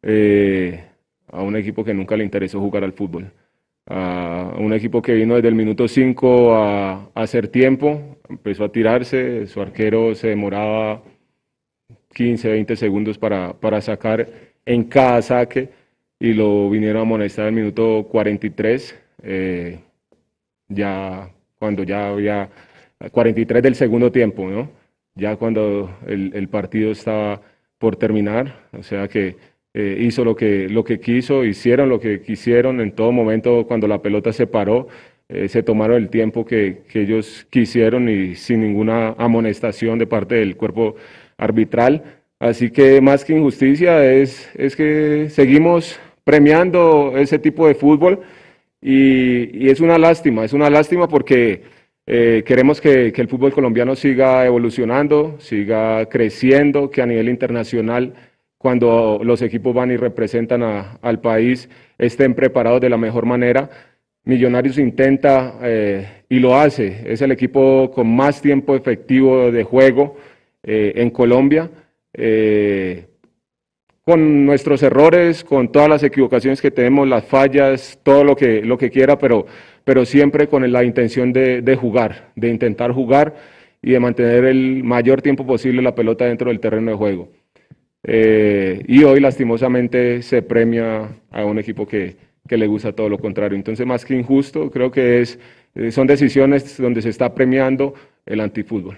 eh, 0.02 0.84
a 1.26 1.42
un 1.42 1.56
equipo 1.56 1.84
que 1.84 1.94
nunca 1.94 2.16
le 2.16 2.22
interesó 2.22 2.60
jugar 2.60 2.84
al 2.84 2.92
fútbol. 2.92 3.32
A 3.88 4.54
un 4.58 4.72
equipo 4.72 5.00
que 5.00 5.14
vino 5.14 5.36
desde 5.36 5.48
el 5.48 5.54
minuto 5.54 5.86
5 5.86 6.54
a, 6.54 6.92
a 6.92 7.10
hacer 7.14 7.48
tiempo, 7.48 8.18
empezó 8.28 8.64
a 8.64 8.72
tirarse, 8.72 9.46
su 9.46 9.60
arquero 9.60 10.14
se 10.14 10.28
demoraba 10.28 11.02
15, 12.14 12.48
20 12.48 12.76
segundos 12.76 13.18
para, 13.18 13.52
para 13.52 13.80
sacar 13.80 14.26
en 14.64 14.84
cada 14.84 15.22
saque 15.22 15.68
y 16.18 16.32
lo 16.32 16.70
vinieron 16.70 16.98
a 16.98 17.02
amonestar 17.02 17.46
el 17.46 17.52
minuto 17.52 18.06
43, 18.10 18.98
eh, 19.22 19.80
ya 20.68 21.30
cuando 21.58 21.84
ya 21.84 22.08
había 22.08 22.48
43 23.12 23.62
del 23.62 23.74
segundo 23.74 24.10
tiempo, 24.10 24.48
¿no? 24.48 24.70
Ya 25.14 25.36
cuando 25.36 25.94
el, 26.06 26.32
el 26.34 26.48
partido 26.48 26.90
estaba 26.90 27.40
por 27.78 27.96
terminar, 27.96 28.66
o 28.72 28.82
sea 28.82 29.08
que 29.08 29.36
eh, 29.78 29.98
hizo 30.00 30.24
lo 30.24 30.34
que, 30.34 30.70
lo 30.70 30.84
que 30.84 31.00
quiso, 31.00 31.44
hicieron 31.44 31.90
lo 31.90 32.00
que 32.00 32.22
quisieron 32.22 32.80
en 32.80 32.92
todo 32.92 33.12
momento 33.12 33.66
cuando 33.66 33.86
la 33.86 34.00
pelota 34.00 34.32
se 34.32 34.46
paró, 34.46 34.88
eh, 35.28 35.48
se 35.48 35.62
tomaron 35.62 35.98
el 35.98 36.08
tiempo 36.08 36.46
que, 36.46 36.78
que 36.88 37.02
ellos 37.02 37.46
quisieron 37.50 38.08
y 38.08 38.36
sin 38.36 38.62
ninguna 38.62 39.08
amonestación 39.18 39.98
de 39.98 40.06
parte 40.06 40.36
del 40.36 40.56
cuerpo 40.56 40.96
arbitral. 41.36 42.02
Así 42.38 42.70
que 42.70 43.02
más 43.02 43.22
que 43.22 43.34
injusticia 43.34 44.02
es, 44.10 44.48
es 44.54 44.74
que 44.76 45.28
seguimos 45.28 46.00
premiando 46.24 47.12
ese 47.18 47.38
tipo 47.38 47.66
de 47.68 47.74
fútbol 47.74 48.22
y, 48.80 49.68
es 49.68 49.80
una 49.80 49.98
lástima, 49.98 50.46
es 50.46 50.54
una 50.54 50.70
lástima 50.70 51.06
porque 51.06 51.64
eh, 52.06 52.42
queremos 52.46 52.80
que, 52.80 53.12
que, 53.12 53.20
el 53.20 53.28
fútbol 53.28 53.52
colombiano 53.52 53.94
siga 53.94 54.46
evolucionando, 54.46 55.36
siga 55.38 56.06
creciendo, 56.08 56.90
que 56.90 57.02
a 57.02 57.06
nivel 57.06 57.28
internacional, 57.28 58.14
cuando 58.66 59.20
los 59.22 59.42
equipos 59.42 59.72
van 59.72 59.92
y 59.92 59.96
representan 59.96 60.64
a, 60.64 60.98
al 61.00 61.20
país, 61.20 61.70
estén 61.98 62.34
preparados 62.34 62.80
de 62.80 62.90
la 62.90 62.96
mejor 62.96 63.24
manera. 63.24 63.70
Millonarios 64.24 64.76
intenta 64.76 65.56
eh, 65.62 66.24
y 66.28 66.40
lo 66.40 66.56
hace, 66.56 67.04
es 67.06 67.22
el 67.22 67.30
equipo 67.30 67.92
con 67.92 68.08
más 68.08 68.42
tiempo 68.42 68.74
efectivo 68.74 69.52
de 69.52 69.62
juego 69.62 70.16
eh, 70.64 70.94
en 70.96 71.10
Colombia. 71.10 71.70
Eh, 72.12 73.06
con 74.02 74.44
nuestros 74.44 74.82
errores, 74.82 75.44
con 75.44 75.70
todas 75.70 75.88
las 75.88 76.02
equivocaciones 76.02 76.60
que 76.60 76.72
tenemos, 76.72 77.06
las 77.06 77.24
fallas, 77.24 78.00
todo 78.02 78.24
lo 78.24 78.34
que, 78.34 78.62
lo 78.62 78.76
que 78.76 78.90
quiera, 78.90 79.16
pero, 79.16 79.46
pero 79.84 80.04
siempre 80.04 80.48
con 80.48 80.68
la 80.72 80.82
intención 80.82 81.32
de, 81.32 81.62
de, 81.62 81.76
jugar, 81.76 82.32
de 82.34 82.48
intentar 82.48 82.90
jugar 82.90 83.32
y 83.80 83.92
de 83.92 84.00
mantener 84.00 84.44
el 84.44 84.82
mayor 84.82 85.22
tiempo 85.22 85.46
posible 85.46 85.82
la 85.82 85.94
pelota 85.94 86.24
dentro 86.24 86.50
del 86.50 86.58
terreno 86.58 86.90
de 86.90 86.96
juego. 86.96 87.28
Eh, 88.08 88.84
y 88.86 89.02
hoy 89.02 89.18
lastimosamente 89.18 90.22
se 90.22 90.40
premia 90.40 91.08
a 91.32 91.44
un 91.44 91.58
equipo 91.58 91.88
que, 91.88 92.16
que 92.46 92.56
le 92.56 92.68
gusta 92.68 92.92
todo 92.92 93.08
lo 93.08 93.18
contrario. 93.18 93.56
Entonces, 93.56 93.84
más 93.84 94.04
que 94.04 94.14
injusto, 94.14 94.70
creo 94.70 94.92
que 94.92 95.20
es, 95.20 95.40
eh, 95.74 95.90
son 95.90 96.06
decisiones 96.06 96.76
donde 96.78 97.02
se 97.02 97.08
está 97.08 97.34
premiando 97.34 97.94
el 98.24 98.40
antifútbol. 98.40 98.96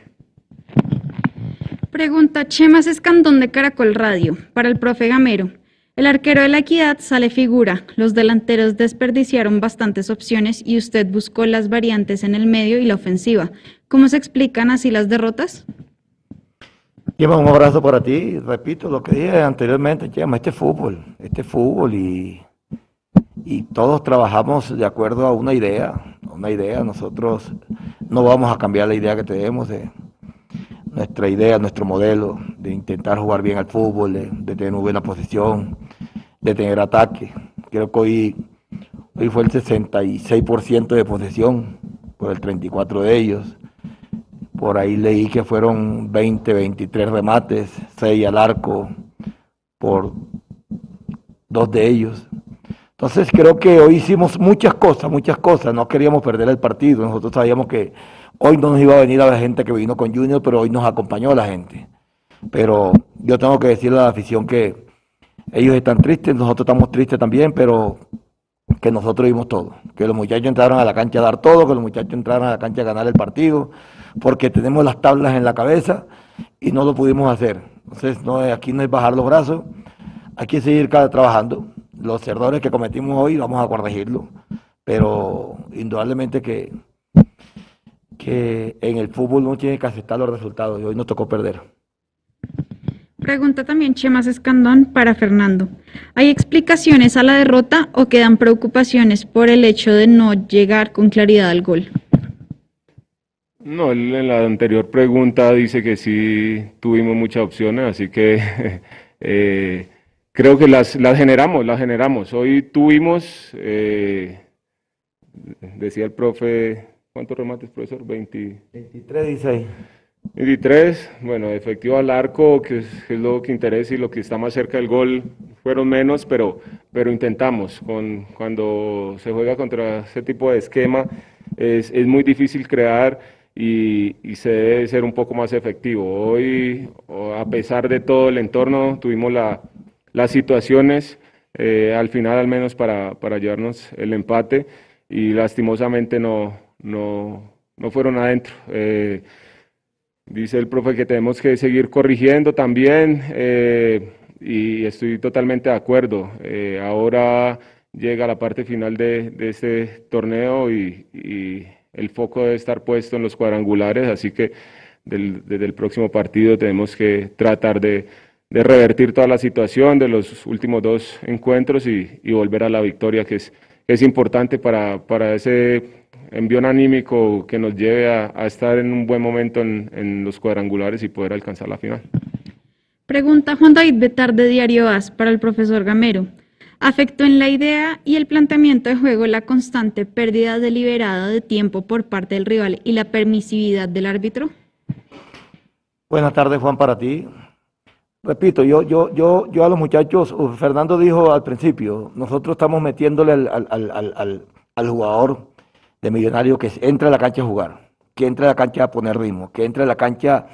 Pregunta 1.91 2.47
Chemas 2.47 2.87
Escandón 2.87 3.41
de 3.41 3.51
Caracol 3.51 3.95
Radio 3.95 4.37
para 4.53 4.69
el 4.69 4.79
profe 4.79 5.09
Gamero. 5.09 5.51
El 5.97 6.07
arquero 6.07 6.43
de 6.43 6.49
la 6.49 6.59
equidad 6.59 6.99
sale 7.01 7.29
figura. 7.29 7.85
Los 7.97 8.15
delanteros 8.15 8.77
desperdiciaron 8.77 9.59
bastantes 9.59 10.11
opciones 10.11 10.63
y 10.65 10.77
usted 10.77 11.07
buscó 11.07 11.45
las 11.47 11.69
variantes 11.69 12.23
en 12.23 12.37
el 12.37 12.47
medio 12.47 12.79
y 12.79 12.85
la 12.85 12.95
ofensiva. 12.95 13.51
¿Cómo 13.89 14.09
se 14.09 14.17
explican 14.17 14.71
así 14.71 14.93
las 14.93 15.09
derrotas? 15.09 15.67
Chema, 17.21 17.37
un 17.37 17.49
abrazo 17.49 17.83
para 17.83 18.01
ti. 18.01 18.39
Repito 18.39 18.89
lo 18.89 19.03
que 19.03 19.11
dije 19.11 19.43
anteriormente, 19.43 20.09
Chema, 20.09 20.37
este 20.37 20.51
es 20.51 20.57
fútbol, 20.57 21.05
este 21.19 21.41
es 21.41 21.47
fútbol 21.49 21.93
y, 21.93 22.41
y 23.45 23.65
todos 23.65 24.05
trabajamos 24.05 24.79
de 24.79 24.85
acuerdo 24.85 25.27
a 25.27 25.33
una 25.33 25.53
idea, 25.53 26.17
una 26.33 26.49
idea. 26.49 26.85
Nosotros 26.85 27.53
no 28.09 28.23
vamos 28.23 28.53
a 28.53 28.57
cambiar 28.57 28.87
la 28.87 28.95
idea 28.95 29.17
que 29.17 29.25
tenemos 29.25 29.67
de 29.67 29.91
nuestra 30.93 31.29
idea, 31.29 31.59
nuestro 31.59 31.85
modelo 31.85 32.39
de 32.57 32.71
intentar 32.71 33.19
jugar 33.19 33.43
bien 33.43 33.59
al 33.59 33.67
fútbol, 33.67 34.13
de, 34.13 34.55
tener 34.55 34.75
buena 34.75 35.03
posición, 35.03 35.77
de 36.41 36.55
tener 36.55 36.79
ataque. 36.79 37.35
Creo 37.69 37.91
que 37.91 37.99
hoy, 37.99 38.37
hoy 39.17 39.29
fue 39.29 39.43
el 39.43 39.51
66% 39.51 40.87
de 40.87 41.05
posesión 41.05 41.79
por 42.17 42.31
el 42.31 42.41
34% 42.41 43.01
de 43.01 43.17
ellos. 43.17 43.59
Por 44.59 44.77
ahí 44.77 44.97
leí 44.97 45.29
que 45.29 45.45
fueron 45.45 46.11
20, 46.11 46.53
23 46.53 47.11
remates, 47.11 47.71
6 47.97 48.27
al 48.27 48.39
arco 48.39 48.89
por 49.79 50.13
dos 51.49 51.71
de 51.71 51.87
ellos. 51.87 52.29
Entonces 52.91 53.29
creo 53.31 53.57
que 53.57 53.79
hoy 53.79 53.97
hicimos 53.97 54.39
muchas 54.41 54.75
cosas, 54.75 55.09
muchas 55.09 55.39
cosas. 55.39 55.73
No 55.73 55.87
queríamos 55.87 56.23
perder 56.23 56.49
el 56.49 56.59
partido. 56.59 57.05
Nosotros 57.05 57.33
sabíamos 57.33 57.69
que 57.69 57.93
hoy 58.39 58.57
no 58.57 58.71
nos 58.71 58.81
iba 58.81 58.95
a 58.95 59.01
venir 59.01 59.21
a 59.21 59.27
la 59.27 59.39
gente 59.39 59.63
que 59.63 59.73
vino 59.73 59.97
con 59.97 60.13
Junior, 60.13 60.43
pero 60.43 60.61
hoy 60.61 60.71
nos 60.71 60.85
acompañó 60.85 61.33
la 61.37 61.47
gente. 61.47 61.87
Pero 62.51 62.93
yo 63.23 63.39
tengo 63.39 63.61
que 63.61 63.69
decirle 63.69 64.01
a 64.01 64.03
la 64.03 64.09
afición 64.09 64.47
que 64.47 64.89
ellos 65.53 65.77
están 65.77 65.99
tristes, 65.99 66.35
nosotros 66.35 66.67
estamos 66.67 66.91
tristes 66.91 67.19
también, 67.19 67.53
pero 67.53 67.99
que 68.81 68.91
nosotros 68.91 69.27
vimos 69.27 69.49
todo, 69.49 69.75
que 69.97 70.07
los 70.07 70.17
muchachos 70.17 70.47
entraron 70.47 70.79
a 70.79 70.85
la 70.85 70.95
cancha 70.95 71.21
a 71.21 71.23
dar 71.23 71.41
todo, 71.41 71.67
que 71.67 71.75
los 71.75 71.83
muchachos 71.83 72.13
entraron 72.13 72.49
a 72.49 72.51
la 72.51 72.59
cancha 72.59 72.83
a 72.83 72.85
ganar 72.85 73.07
el 73.07 73.15
partido, 73.15 73.71
porque 74.21 74.51
tenemos 74.51 74.85
las 74.85 75.01
tablas 75.01 75.35
en 75.35 75.45
la 75.45 75.55
cabeza 75.55 76.07
y 76.61 76.73
no 76.73 76.85
lo 76.85 76.95
pudimos 76.95 77.33
hacer. 77.33 77.61
Entonces, 77.85 78.23
no, 78.23 78.39
aquí 78.39 78.73
no 78.73 78.83
es 78.83 78.91
bajar 78.91 79.15
los 79.15 79.25
brazos, 79.25 79.65
hay 80.37 80.47
que 80.47 80.61
seguir 80.61 80.89
trabajando. 80.89 81.67
Los 82.01 82.27
errores 82.29 82.61
que 82.61 82.71
cometimos 82.71 83.17
hoy 83.17 83.37
vamos 83.37 83.65
a 83.65 83.69
corregirlo, 83.69 84.29
pero 84.85 85.57
indudablemente 85.73 86.41
que, 86.41 86.73
que 88.17 88.77
en 88.81 88.99
el 88.99 89.09
fútbol 89.09 89.45
no 89.45 89.57
tiene 89.57 89.79
que 89.79 89.87
aceptar 89.87 90.19
los 90.19 90.31
resultados 90.31 90.81
y 90.81 90.85
hoy 90.85 90.95
nos 90.95 91.07
tocó 91.07 91.29
perder. 91.29 91.61
Pregunta 93.19 93.65
también 93.65 93.95
Chemas 93.95 94.27
Escandón 94.27 94.87
para 94.87 95.15
Fernando. 95.15 95.69
¿Hay 96.15 96.29
explicaciones 96.31 97.17
a 97.17 97.25
la 97.25 97.35
derrota 97.35 97.89
o 97.93 98.07
quedan 98.07 98.37
preocupaciones 98.37 99.27
por 99.27 99.51
el 99.51 99.65
hecho 99.65 99.93
de 99.93 100.07
no 100.07 100.35
llegar 100.35 100.93
con 100.93 101.11
claridad 101.11 101.51
al 101.51 101.63
gol? 101.63 101.91
No, 103.69 103.93
en 103.93 104.29
la 104.29 104.47
anterior 104.47 104.89
pregunta 104.89 105.53
dice 105.53 105.83
que 105.83 105.97
sí 105.97 106.71
tuvimos 106.81 107.15
muchas 107.15 107.43
opciones, 107.43 107.85
así 107.85 108.09
que 108.09 108.41
eh, 109.21 109.87
creo 110.33 110.57
que 110.57 110.67
las, 110.67 110.97
las 110.97 111.19
generamos, 111.19 111.67
las 111.67 111.79
generamos. 111.79 112.33
Hoy 112.33 112.63
tuvimos, 112.63 113.51
eh, 113.59 114.41
decía 115.61 116.07
el 116.07 116.13
profe, 116.13 116.87
¿cuántos 117.13 117.37
remates, 117.37 117.69
profesor? 117.69 118.07
20, 118.07 118.63
23, 118.73 119.27
16. 119.27 119.67
23, 120.33 121.11
bueno, 121.21 121.51
efectivo 121.51 121.99
al 121.99 122.09
arco, 122.09 122.63
que 122.63 122.79
es, 122.79 123.05
que 123.07 123.15
es, 123.17 123.21
lo 123.21 123.43
que 123.43 123.53
interesa 123.53 123.93
y 123.93 123.99
lo 123.99 124.11
que 124.11 124.21
está 124.21 124.39
más 124.39 124.55
cerca 124.55 124.79
del 124.79 124.89
gol, 124.89 125.25
fueron 125.63 125.91
menos, 125.91 126.25
pero, 126.25 126.59
pero 126.91 127.13
intentamos. 127.13 127.83
Con, 127.85 128.25
cuando 128.33 129.17
se 129.19 129.31
juega 129.31 129.57
contra 129.57 129.99
ese 130.07 130.23
tipo 130.23 130.51
de 130.51 130.57
esquema, 130.57 131.05
es, 131.59 131.91
es 131.91 132.07
muy 132.07 132.23
difícil 132.23 132.67
crear 132.67 133.38
y, 133.59 134.37
se 134.37 134.51
debe 134.51 134.87
ser 134.87 135.03
un 135.05 135.13
poco 135.13 135.35
más 135.35 135.53
efectivo. 135.53 136.05
Hoy, 136.31 136.89
a 137.37 137.45
pesar 137.45 137.89
de 137.89 137.99
todo 137.99 138.29
el 138.29 138.39
entorno, 138.39 138.99
tuvimos 139.01 139.33
la, 139.33 139.61
las 140.13 140.31
situaciones, 140.31 141.19
eh, 141.55 141.95
al 141.97 142.09
final 142.09 142.39
al 142.39 142.47
menos 142.47 142.77
para, 142.77 143.15
para 143.15 143.39
llevarnos 143.39 143.93
el 143.97 144.13
empate, 144.13 144.67
y 145.09 145.31
lastimosamente 145.33 146.21
no, 146.21 146.57
no, 146.81 147.53
no 147.77 147.91
fueron 147.91 148.19
adentro. 148.19 148.55
Eh, 148.69 149.23
Dice 150.31 150.59
el 150.59 150.69
profe 150.69 150.95
que 150.95 151.07
tenemos 151.07 151.41
que 151.41 151.57
seguir 151.57 151.89
corrigiendo 151.89 152.55
también 152.55 153.23
eh, 153.31 154.11
y 154.41 154.85
estoy 154.85 155.19
totalmente 155.19 155.71
de 155.71 155.77
acuerdo. 155.77 156.31
Ahora 156.83 157.59
llega 157.93 158.27
la 158.27 158.39
parte 158.39 158.65
final 158.67 158.99
de, 158.99 159.31
de 159.31 159.49
este 159.49 159.87
torneo 160.11 160.71
y, 160.71 161.07
el 161.99 162.11
foco 162.11 162.43
debe 162.43 162.55
estar 162.55 162.85
puesto 162.85 163.17
en 163.17 163.23
los 163.23 163.37
cuadrangulares, 163.37 164.09
así 164.09 164.31
que 164.31 164.53
desde 165.05 165.65
el 165.65 165.75
próximo 165.75 166.11
partido 166.11 166.59
tenemos 166.59 166.95
que 166.97 167.31
tratar 167.37 167.81
de, 167.81 168.07
revertir 168.51 169.13
toda 169.13 169.27
la 169.27 169.37
situación 169.37 169.99
de 169.99 170.09
los 170.09 170.47
últimos 170.47 170.83
dos 170.83 171.19
encuentros 171.23 171.87
y, 171.87 172.21
volver 172.33 172.65
a 172.65 172.71
la 172.71 172.81
victoria, 172.81 173.25
que 173.25 173.37
es, 173.37 174.03
importante 174.03 174.59
para, 174.59 175.35
ese 175.35 175.83
envío 176.31 176.59
anímico 176.67 177.47
que 177.47 177.59
nos 177.59 177.75
lleve 177.75 178.09
a, 178.09 178.47
estar 178.47 178.79
en 178.79 178.93
un 178.93 179.07
buen 179.07 179.21
momento 179.21 179.61
en, 179.61 179.91
en, 179.95 180.25
los 180.25 180.41
cuadrangulares 180.41 181.03
y 181.03 181.09
poder 181.09 181.33
alcanzar 181.35 181.69
la 181.69 181.79
final. 181.79 182.01
Pregunta 183.07 183.57
Juan 183.57 183.75
David 183.75 183.95
Betar 183.97 184.35
de 184.35 184.49
Diario 184.49 184.89
AS 184.89 185.11
para 185.11 185.31
el 185.31 185.39
profesor 185.39 185.85
Gamero. 185.85 186.27
¿Afectó 186.81 187.25
en 187.25 187.41
la 187.41 187.49
idea 187.49 188.01
y 188.05 188.17
el 188.17 188.27
planteamiento 188.27 188.89
de 188.89 188.97
juego 188.97 189.27
la 189.27 189.41
constante 189.41 190.07
pérdida 190.07 190.61
deliberada 190.61 191.27
de 191.27 191.41
tiempo 191.41 191.83
por 191.83 192.05
parte 192.05 192.37
del 192.37 192.47
rival 192.47 192.81
y 192.85 192.93
la 192.93 193.05
permisividad 193.05 193.89
del 193.89 194.07
árbitro? 194.07 194.51
Buenas 196.09 196.33
tardes, 196.33 196.61
Juan, 196.61 196.77
para 196.77 196.97
ti. 196.97 197.27
Repito, 198.23 198.63
yo, 198.63 198.83
yo, 198.83 199.13
yo, 199.13 199.51
yo 199.51 199.65
a 199.65 199.69
los 199.69 199.79
muchachos, 199.79 200.35
Fernando 200.57 200.99
dijo 200.99 201.33
al 201.33 201.43
principio, 201.43 202.13
nosotros 202.15 202.55
estamos 202.55 202.81
metiéndole 202.81 203.33
al, 203.33 203.49
al, 203.49 203.91
al, 203.91 204.47
al 204.75 204.89
jugador 204.89 205.49
de 206.01 206.11
millonario 206.11 206.59
que 206.59 206.71
entre 206.81 207.09
a 207.09 207.11
la 207.11 207.19
cancha 207.19 207.43
a 207.43 207.45
jugar, 207.45 207.91
que 208.15 208.27
entre 208.27 208.47
a 208.47 208.49
la 208.49 208.55
cancha 208.55 208.85
a 208.85 208.91
poner 208.91 209.19
ritmo, 209.19 209.51
que 209.51 209.65
entre 209.65 209.83
a 209.83 209.87
la 209.87 209.97
cancha 209.97 210.47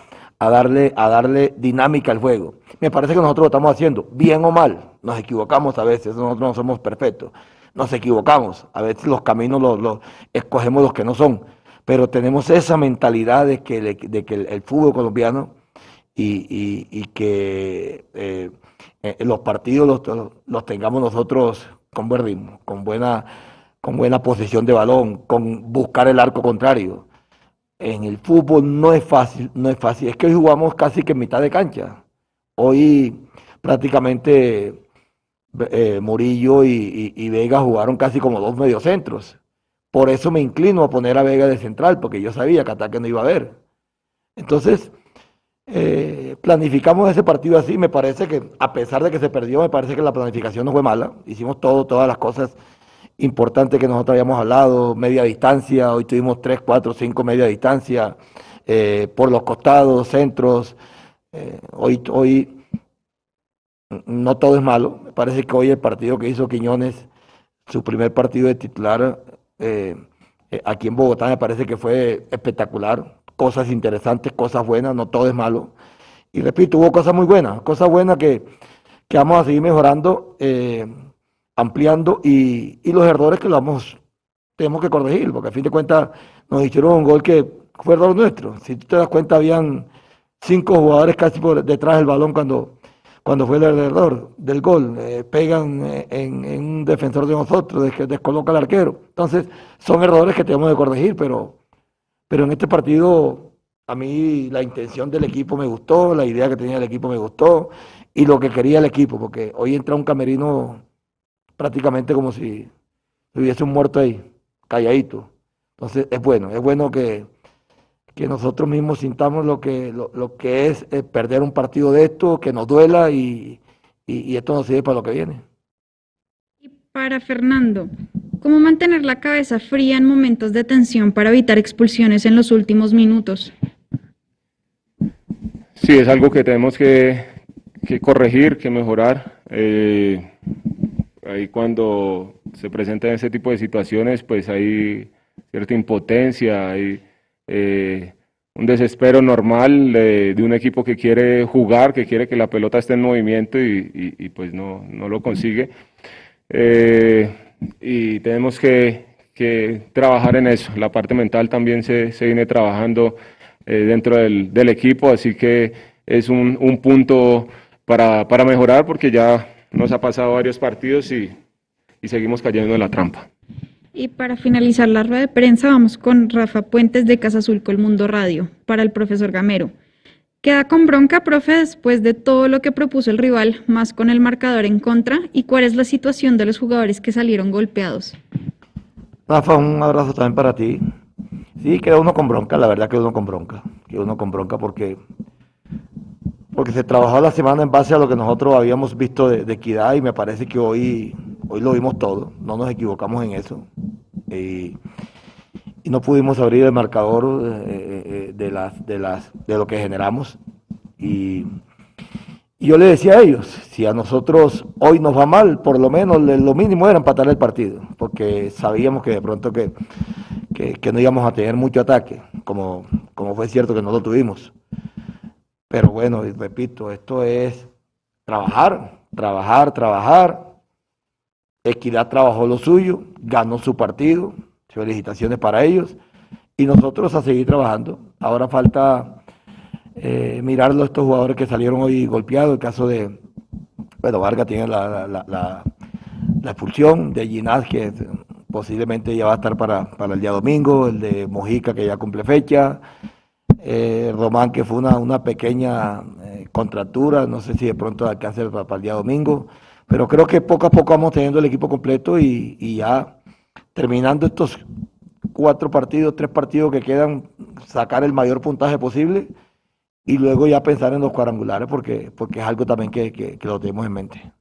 a 0.46 0.50
darle, 0.50 0.92
a 0.96 1.08
darle 1.08 1.54
dinámica 1.56 2.12
al 2.12 2.18
juego. 2.18 2.54
Me 2.80 2.90
parece 2.90 3.14
que 3.14 3.20
nosotros 3.20 3.44
lo 3.44 3.46
estamos 3.46 3.72
haciendo, 3.72 4.08
bien 4.12 4.44
o 4.44 4.50
mal, 4.50 4.92
nos 5.02 5.18
equivocamos 5.18 5.78
a 5.78 5.84
veces, 5.84 6.16
nosotros 6.16 6.40
no 6.40 6.54
somos 6.54 6.80
perfectos, 6.80 7.32
nos 7.74 7.92
equivocamos, 7.92 8.66
a 8.72 8.82
veces 8.82 9.06
los 9.06 9.22
caminos 9.22 9.60
los, 9.60 9.98
escogemos 10.32 10.82
los 10.82 10.92
que 10.92 11.04
no 11.04 11.14
son, 11.14 11.42
pero 11.84 12.08
tenemos 12.08 12.50
esa 12.50 12.76
mentalidad 12.76 13.46
de 13.46 13.62
que, 13.62 13.80
de 13.80 14.24
que 14.24 14.34
el, 14.34 14.46
el 14.46 14.62
fútbol 14.62 14.92
colombiano 14.92 15.50
y, 16.14 16.86
y, 16.90 17.04
que 17.06 18.06
eh, 18.14 18.50
eh, 19.02 19.16
los 19.20 19.40
partidos 19.40 19.86
los, 20.06 20.30
los 20.46 20.64
tengamos 20.64 21.00
nosotros 21.00 21.68
con 21.92 22.08
buen 22.08 22.24
ritmo, 22.24 22.60
con 22.64 22.84
buena 22.84 23.24
con 23.80 23.98
buena 23.98 24.22
posesión 24.22 24.64
de 24.64 24.72
balón, 24.72 25.18
con 25.26 25.70
buscar 25.70 26.08
el 26.08 26.18
arco 26.18 26.40
contrario. 26.40 27.04
En 27.84 28.04
el 28.04 28.16
fútbol 28.16 28.80
no 28.80 28.94
es 28.94 29.04
fácil, 29.04 29.50
no 29.52 29.68
es 29.68 29.76
fácil. 29.76 30.08
Es 30.08 30.16
que 30.16 30.26
hoy 30.26 30.32
jugamos 30.32 30.74
casi 30.74 31.02
que 31.02 31.12
en 31.12 31.18
mitad 31.18 31.42
de 31.42 31.50
cancha. 31.50 32.02
Hoy 32.54 33.28
prácticamente 33.60 34.88
eh, 35.70 36.00
Murillo 36.00 36.64
y, 36.64 37.28
Vega 37.28 37.60
jugaron 37.60 37.98
casi 37.98 38.20
como 38.20 38.40
dos 38.40 38.56
mediocentros. 38.56 39.38
Por 39.90 40.08
eso 40.08 40.30
me 40.30 40.40
inclino 40.40 40.82
a 40.82 40.88
poner 40.88 41.18
a 41.18 41.22
Vega 41.22 41.46
de 41.46 41.58
central, 41.58 42.00
porque 42.00 42.22
yo 42.22 42.32
sabía 42.32 42.64
que 42.64 42.70
ataque 42.70 43.00
no 43.00 43.06
iba 43.06 43.20
a 43.20 43.24
haber. 43.24 43.52
Entonces, 44.34 44.90
eh, 45.66 46.36
planificamos 46.40 47.10
ese 47.10 47.22
partido 47.22 47.58
así. 47.58 47.76
Me 47.76 47.90
parece 47.90 48.26
que, 48.26 48.50
a 48.60 48.72
pesar 48.72 49.04
de 49.04 49.10
que 49.10 49.18
se 49.18 49.28
perdió, 49.28 49.60
me 49.60 49.68
parece 49.68 49.94
que 49.94 50.00
la 50.00 50.14
planificación 50.14 50.64
no 50.64 50.72
fue 50.72 50.82
mala. 50.82 51.12
Hicimos 51.26 51.60
todo, 51.60 51.86
todas 51.86 52.08
las 52.08 52.16
cosas 52.16 52.56
importante 53.18 53.78
que 53.78 53.88
nosotros 53.88 54.14
habíamos 54.14 54.38
hablado, 54.38 54.94
media 54.94 55.22
distancia, 55.22 55.92
hoy 55.92 56.04
tuvimos 56.04 56.40
3, 56.40 56.60
4, 56.60 56.94
5 56.94 57.24
media 57.24 57.46
distancia, 57.46 58.16
eh, 58.66 59.08
por 59.14 59.30
los 59.30 59.42
costados, 59.42 60.08
centros, 60.08 60.76
eh, 61.32 61.60
hoy, 61.72 62.02
hoy 62.10 62.64
no 64.06 64.36
todo 64.36 64.56
es 64.56 64.62
malo, 64.62 65.00
me 65.04 65.12
parece 65.12 65.44
que 65.44 65.56
hoy 65.56 65.70
el 65.70 65.78
partido 65.78 66.18
que 66.18 66.28
hizo 66.28 66.48
Quiñones, 66.48 67.06
su 67.66 67.82
primer 67.84 68.12
partido 68.12 68.48
de 68.48 68.54
titular 68.56 69.22
eh, 69.58 69.96
aquí 70.64 70.88
en 70.88 70.96
Bogotá 70.96 71.28
me 71.28 71.36
parece 71.36 71.66
que 71.66 71.76
fue 71.76 72.26
espectacular, 72.30 73.20
cosas 73.36 73.70
interesantes, 73.70 74.32
cosas 74.32 74.66
buenas, 74.66 74.94
no 74.94 75.08
todo 75.08 75.28
es 75.28 75.34
malo, 75.34 75.70
y 76.32 76.40
repito, 76.40 76.78
hubo 76.78 76.90
cosas 76.90 77.14
muy 77.14 77.26
buenas, 77.26 77.62
cosas 77.62 77.88
buenas 77.88 78.16
que, 78.16 78.42
que 79.08 79.16
vamos 79.16 79.40
a 79.40 79.44
seguir 79.44 79.62
mejorando 79.62 80.36
ampliando 81.56 82.20
y, 82.22 82.80
los 82.92 83.06
errores 83.06 83.40
que 83.40 83.48
vamos, 83.48 83.98
tenemos 84.56 84.80
que 84.80 84.90
corregir, 84.90 85.32
porque 85.32 85.48
a 85.48 85.52
fin 85.52 85.62
de 85.62 85.70
cuentas 85.70 86.10
nos 86.50 86.64
hicieron 86.64 86.92
un 86.92 87.04
gol 87.04 87.22
que 87.22 87.44
fue 87.74 87.94
error 87.94 88.14
nuestro. 88.14 88.58
Si 88.60 88.76
tú 88.76 88.86
te 88.86 88.96
das 88.96 89.08
cuenta, 89.08 89.36
habían 89.36 89.86
cinco 90.40 90.76
jugadores 90.76 91.16
casi 91.16 91.40
por 91.40 91.64
detrás 91.64 91.96
del 91.96 92.06
balón 92.06 92.32
cuando, 92.32 92.78
cuando 93.22 93.46
fue 93.46 93.56
el 93.56 93.64
error 93.64 94.30
del 94.36 94.60
gol. 94.60 94.96
Eh, 94.98 95.24
pegan 95.24 95.84
eh, 95.84 96.06
en, 96.10 96.44
en, 96.44 96.64
un 96.64 96.84
defensor 96.84 97.26
de 97.26 97.34
nosotros, 97.34 97.92
que 97.92 98.06
descoloca 98.06 98.52
al 98.52 98.58
arquero. 98.58 99.00
Entonces, 99.08 99.48
son 99.78 100.02
errores 100.02 100.34
que 100.34 100.44
tenemos 100.44 100.70
que 100.70 100.76
corregir, 100.76 101.16
pero, 101.16 101.54
pero 102.28 102.44
en 102.44 102.52
este 102.52 102.68
partido 102.68 103.52
a 103.86 103.94
mí 103.94 104.48
la 104.50 104.62
intención 104.62 105.10
del 105.10 105.24
equipo 105.24 105.56
me 105.56 105.66
gustó, 105.66 106.14
la 106.14 106.24
idea 106.24 106.48
que 106.48 106.56
tenía 106.56 106.78
el 106.78 106.82
equipo 106.84 107.08
me 107.08 107.18
gustó 107.18 107.70
y 108.14 108.24
lo 108.24 108.38
que 108.40 108.50
quería 108.50 108.78
el 108.78 108.86
equipo, 108.86 109.18
porque 109.18 109.52
hoy 109.56 109.74
entra 109.74 109.94
un 109.94 110.04
camerino 110.04 110.80
prácticamente 111.56 112.14
como 112.14 112.32
si 112.32 112.68
hubiese 113.34 113.64
un 113.64 113.72
muerto 113.72 114.00
ahí, 114.00 114.22
calladito. 114.68 115.30
Entonces 115.76 116.06
es 116.10 116.20
bueno, 116.20 116.50
es 116.50 116.60
bueno 116.60 116.90
que, 116.90 117.26
que 118.14 118.28
nosotros 118.28 118.68
mismos 118.68 119.00
sintamos 119.00 119.44
lo 119.44 119.60
que, 119.60 119.92
lo, 119.92 120.10
lo 120.14 120.36
que 120.36 120.68
es 120.68 120.86
eh, 120.90 121.02
perder 121.02 121.42
un 121.42 121.52
partido 121.52 121.92
de 121.92 122.04
esto, 122.04 122.38
que 122.40 122.52
nos 122.52 122.66
duela 122.66 123.10
y, 123.10 123.60
y, 124.06 124.18
y 124.20 124.36
esto 124.36 124.54
nos 124.54 124.66
sirve 124.66 124.82
para 124.82 124.96
lo 124.96 125.02
que 125.02 125.10
viene. 125.10 125.40
Y 126.60 126.68
para 126.92 127.20
Fernando, 127.20 127.88
¿cómo 128.40 128.60
mantener 128.60 129.04
la 129.04 129.20
cabeza 129.20 129.58
fría 129.58 129.96
en 129.96 130.04
momentos 130.04 130.52
de 130.52 130.64
tensión 130.64 131.12
para 131.12 131.30
evitar 131.30 131.58
expulsiones 131.58 132.24
en 132.24 132.36
los 132.36 132.52
últimos 132.52 132.94
minutos? 132.94 133.52
Sí, 135.74 135.98
es 135.98 136.08
algo 136.08 136.30
que 136.30 136.44
tenemos 136.44 136.78
que, 136.78 137.24
que 137.86 138.00
corregir, 138.00 138.56
que 138.56 138.70
mejorar. 138.70 139.42
Eh, 139.50 140.30
ahí 141.26 141.48
cuando 141.48 142.40
se 142.54 142.70
presentan 142.70 143.12
ese 143.12 143.30
tipo 143.30 143.50
de 143.50 143.58
situaciones, 143.58 144.22
pues 144.22 144.48
hay 144.48 145.10
cierta 145.50 145.74
impotencia, 145.74 146.70
hay 146.70 147.02
eh, 147.46 148.12
un 148.54 148.66
desespero 148.66 149.20
normal 149.22 149.92
de, 149.92 150.34
un 150.38 150.52
equipo 150.52 150.84
que 150.84 150.96
quiere 150.96 151.44
jugar, 151.44 151.92
que 151.92 152.06
quiere 152.06 152.28
que 152.28 152.36
la 152.36 152.48
pelota 152.48 152.78
esté 152.78 152.94
en 152.94 153.02
movimiento 153.02 153.58
y, 153.58 154.30
pues 154.34 154.52
no, 154.52 154.84
no, 154.88 155.08
lo 155.08 155.20
consigue. 155.22 155.70
Eh, 156.48 157.30
y 157.80 158.20
tenemos 158.20 158.60
que, 158.60 159.04
que, 159.34 159.82
trabajar 159.92 160.36
en 160.36 160.46
eso. 160.46 160.72
La 160.76 160.92
parte 160.92 161.14
mental 161.14 161.48
también 161.48 161.82
se, 161.82 162.12
se 162.12 162.26
viene 162.26 162.46
trabajando 162.46 163.16
eh, 163.66 163.78
dentro 163.78 164.16
del, 164.16 164.52
del, 164.52 164.68
equipo, 164.68 165.10
así 165.10 165.34
que 165.34 165.72
es 166.06 166.28
un, 166.28 166.56
un 166.60 166.78
punto 166.78 167.48
para, 167.84 168.28
para 168.28 168.44
mejorar 168.44 168.86
porque 168.86 169.10
ya 169.10 169.53
nos 169.74 169.92
ha 169.92 170.00
pasado 170.00 170.34
varios 170.34 170.58
partidos 170.58 171.10
y, 171.12 171.30
y 172.00 172.08
seguimos 172.08 172.42
cayendo 172.42 172.74
en 172.74 172.80
la 172.80 172.88
trampa. 172.88 173.28
Y 173.92 174.08
para 174.08 174.36
finalizar 174.36 174.88
la 174.88 175.04
rueda 175.04 175.20
de 175.20 175.28
prensa, 175.28 175.68
vamos 175.68 175.98
con 175.98 176.28
Rafa 176.28 176.62
Puentes 176.62 177.06
de 177.06 177.18
Casa 177.18 177.38
Azul 177.38 177.62
Colmundo 177.62 178.08
Radio, 178.08 178.50
para 178.66 178.82
el 178.82 178.90
profesor 178.90 179.30
Gamero. 179.30 179.70
¿Queda 180.40 180.64
con 180.64 180.84
bronca, 180.84 181.24
profe, 181.24 181.52
después 181.52 182.02
de 182.02 182.12
todo 182.12 182.48
lo 182.48 182.60
que 182.60 182.72
propuso 182.72 183.10
el 183.10 183.18
rival, 183.18 183.62
más 183.66 183.94
con 183.94 184.10
el 184.10 184.20
marcador 184.20 184.66
en 184.66 184.78
contra? 184.78 185.20
¿Y 185.32 185.44
cuál 185.44 185.64
es 185.64 185.74
la 185.74 185.84
situación 185.84 186.36
de 186.36 186.44
los 186.44 186.58
jugadores 186.58 187.00
que 187.00 187.12
salieron 187.12 187.50
golpeados? 187.50 188.14
Rafa, 189.26 189.56
un 189.56 189.82
abrazo 189.82 190.12
también 190.12 190.34
para 190.34 190.54
ti. 190.54 190.80
Sí, 191.62 191.80
queda 191.80 191.98
uno 191.98 192.12
con 192.12 192.28
bronca, 192.28 192.58
la 192.58 192.66
verdad 192.66 192.90
queda 192.90 193.00
uno 193.00 193.12
con 193.14 193.24
bronca. 193.24 193.62
Queda 193.88 194.02
uno 194.02 194.18
con 194.18 194.30
bronca 194.30 194.58
porque 194.58 194.98
porque 196.54 196.72
se 196.72 196.84
trabajó 196.84 197.20
la 197.20 197.30
semana 197.30 197.62
en 197.62 197.70
base 197.70 197.94
a 197.94 197.98
lo 197.98 198.08
que 198.08 198.16
nosotros 198.16 198.54
habíamos 198.54 198.96
visto 198.96 199.28
de, 199.28 199.52
equidad 199.52 199.94
y 199.94 200.00
me 200.00 200.12
parece 200.12 200.46
que 200.46 200.58
hoy, 200.58 201.14
hoy 201.48 201.60
lo 201.60 201.72
vimos 201.72 201.98
todo, 201.98 202.32
no 202.40 202.56
nos 202.56 202.70
equivocamos 202.70 203.24
en 203.24 203.32
eso. 203.32 203.60
Y, 204.28 204.76
no 205.84 206.00
pudimos 206.00 206.38
abrir 206.38 206.64
el 206.64 206.72
marcador 206.72 207.42
eh, 207.66 208.32
de, 208.34 208.50
las, 208.50 208.86
de, 208.86 208.98
las, 208.98 209.30
de 209.46 209.58
lo 209.58 209.66
que 209.66 209.78
generamos. 209.78 210.38
Y, 210.98 211.46
yo 212.58 212.78
le 212.78 212.86
decía 212.86 213.18
a 213.18 213.20
ellos, 213.20 213.46
si 213.46 213.84
a 213.84 213.92
nosotros 213.92 214.64
hoy 214.78 214.98
nos 214.98 215.14
va 215.14 215.26
mal, 215.26 215.60
por 215.60 215.78
lo 215.78 215.90
menos 215.90 216.18
lo 216.22 216.54
mínimo 216.54 216.88
era 216.88 216.96
empatar 216.96 217.28
el 217.28 217.36
partido, 217.36 217.82
porque 217.98 218.48
sabíamos 218.48 219.02
que 219.02 219.10
de 219.10 219.20
pronto 219.20 219.52
que, 219.52 219.72
que, 220.54 220.72
que 220.72 220.92
no 220.92 220.98
íbamos 220.98 221.26
a 221.26 221.32
tener 221.32 221.56
mucho 221.56 221.82
ataque, 221.82 222.22
como, 222.44 222.86
como 223.14 223.34
fue 223.34 223.48
cierto 223.48 223.74
que 223.74 223.82
no 223.82 223.92
lo 223.92 224.00
tuvimos. 224.00 224.54
Pero 225.74 225.88
bueno, 225.88 226.24
y 226.24 226.30
repito, 226.30 226.92
esto 226.92 227.24
es 227.24 227.66
trabajar, 228.24 229.00
trabajar, 229.12 229.74
trabajar. 229.74 230.54
Equidad 231.64 232.08
trabajó 232.08 232.46
lo 232.46 232.58
suyo, 232.58 233.02
ganó 233.18 233.58
su 233.58 233.74
partido, 233.74 234.34
felicitaciones 234.68 235.36
para 235.40 235.64
ellos. 235.64 235.96
Y 236.56 236.66
nosotros 236.66 237.12
a 237.16 237.22
seguir 237.22 237.48
trabajando. 237.48 237.98
Ahora 238.20 238.46
falta 238.46 239.24
eh, 239.96 240.40
mirarlo 240.44 240.84
a 240.84 240.86
estos 240.86 241.02
jugadores 241.06 241.34
que 241.34 241.48
salieron 241.48 241.82
hoy 241.82 242.06
golpeados. 242.06 242.52
El 242.52 242.60
caso 242.60 242.86
de, 242.86 243.18
bueno, 243.98 244.20
Vargas 244.20 244.46
tiene 244.46 244.68
la, 244.68 245.08
la, 245.08 245.64
expulsión 246.44 247.12
de 247.12 247.26
Ginás, 247.26 247.66
que 247.66 247.92
posiblemente 248.48 249.16
ya 249.16 249.26
va 249.26 249.32
a 249.32 249.34
estar 249.34 249.56
para, 249.56 249.90
para 249.90 250.14
el 250.14 250.20
día 250.20 250.30
domingo. 250.30 250.86
El 250.86 251.00
de 251.00 251.26
Mojica, 251.26 251.74
que 251.74 251.84
ya 251.84 251.96
cumple 251.96 252.22
fecha 252.22 252.80
eh, 253.58 254.12
Román, 254.14 254.52
que 254.52 254.64
fue 254.64 254.78
una, 254.78 254.98
una 254.98 255.22
pequeña 255.24 256.02
eh, 256.22 256.48
contractura, 256.52 257.26
no 257.26 257.40
sé 257.40 257.54
si 257.54 257.66
de 257.66 257.74
pronto 257.74 258.06
alcance 258.06 258.44
para, 258.50 258.66
para, 258.66 258.76
el 258.76 258.82
día 258.82 258.94
domingo, 258.94 259.46
pero 259.86 260.08
creo 260.08 260.26
que 260.26 260.40
poco 260.40 260.66
a 260.66 260.70
poco 260.70 260.92
vamos 260.92 261.12
teniendo 261.12 261.38
el 261.38 261.44
equipo 261.46 261.68
completo 261.68 262.18
y, 262.18 262.56
y, 262.60 262.76
ya 262.76 263.20
terminando 263.72 264.26
estos 264.26 264.58
cuatro 265.32 265.70
partidos, 265.70 266.16
tres 266.16 266.30
partidos 266.30 266.72
que 266.72 266.80
quedan, 266.80 267.28
sacar 267.66 268.04
el 268.04 268.12
mayor 268.12 268.40
puntaje 268.40 268.78
posible 268.78 269.28
y 270.04 270.18
luego 270.18 270.46
ya 270.46 270.62
pensar 270.62 270.92
en 270.92 271.00
los 271.00 271.12
cuadrangulares 271.12 271.68
porque, 271.68 272.12
porque 272.14 272.40
es 272.40 272.46
algo 272.46 272.66
también 272.66 272.90
que, 272.90 273.12
que, 273.12 273.38
que 273.38 273.48
lo 273.48 273.58
tenemos 273.58 273.86
en 273.86 273.92
mente. 273.92 274.32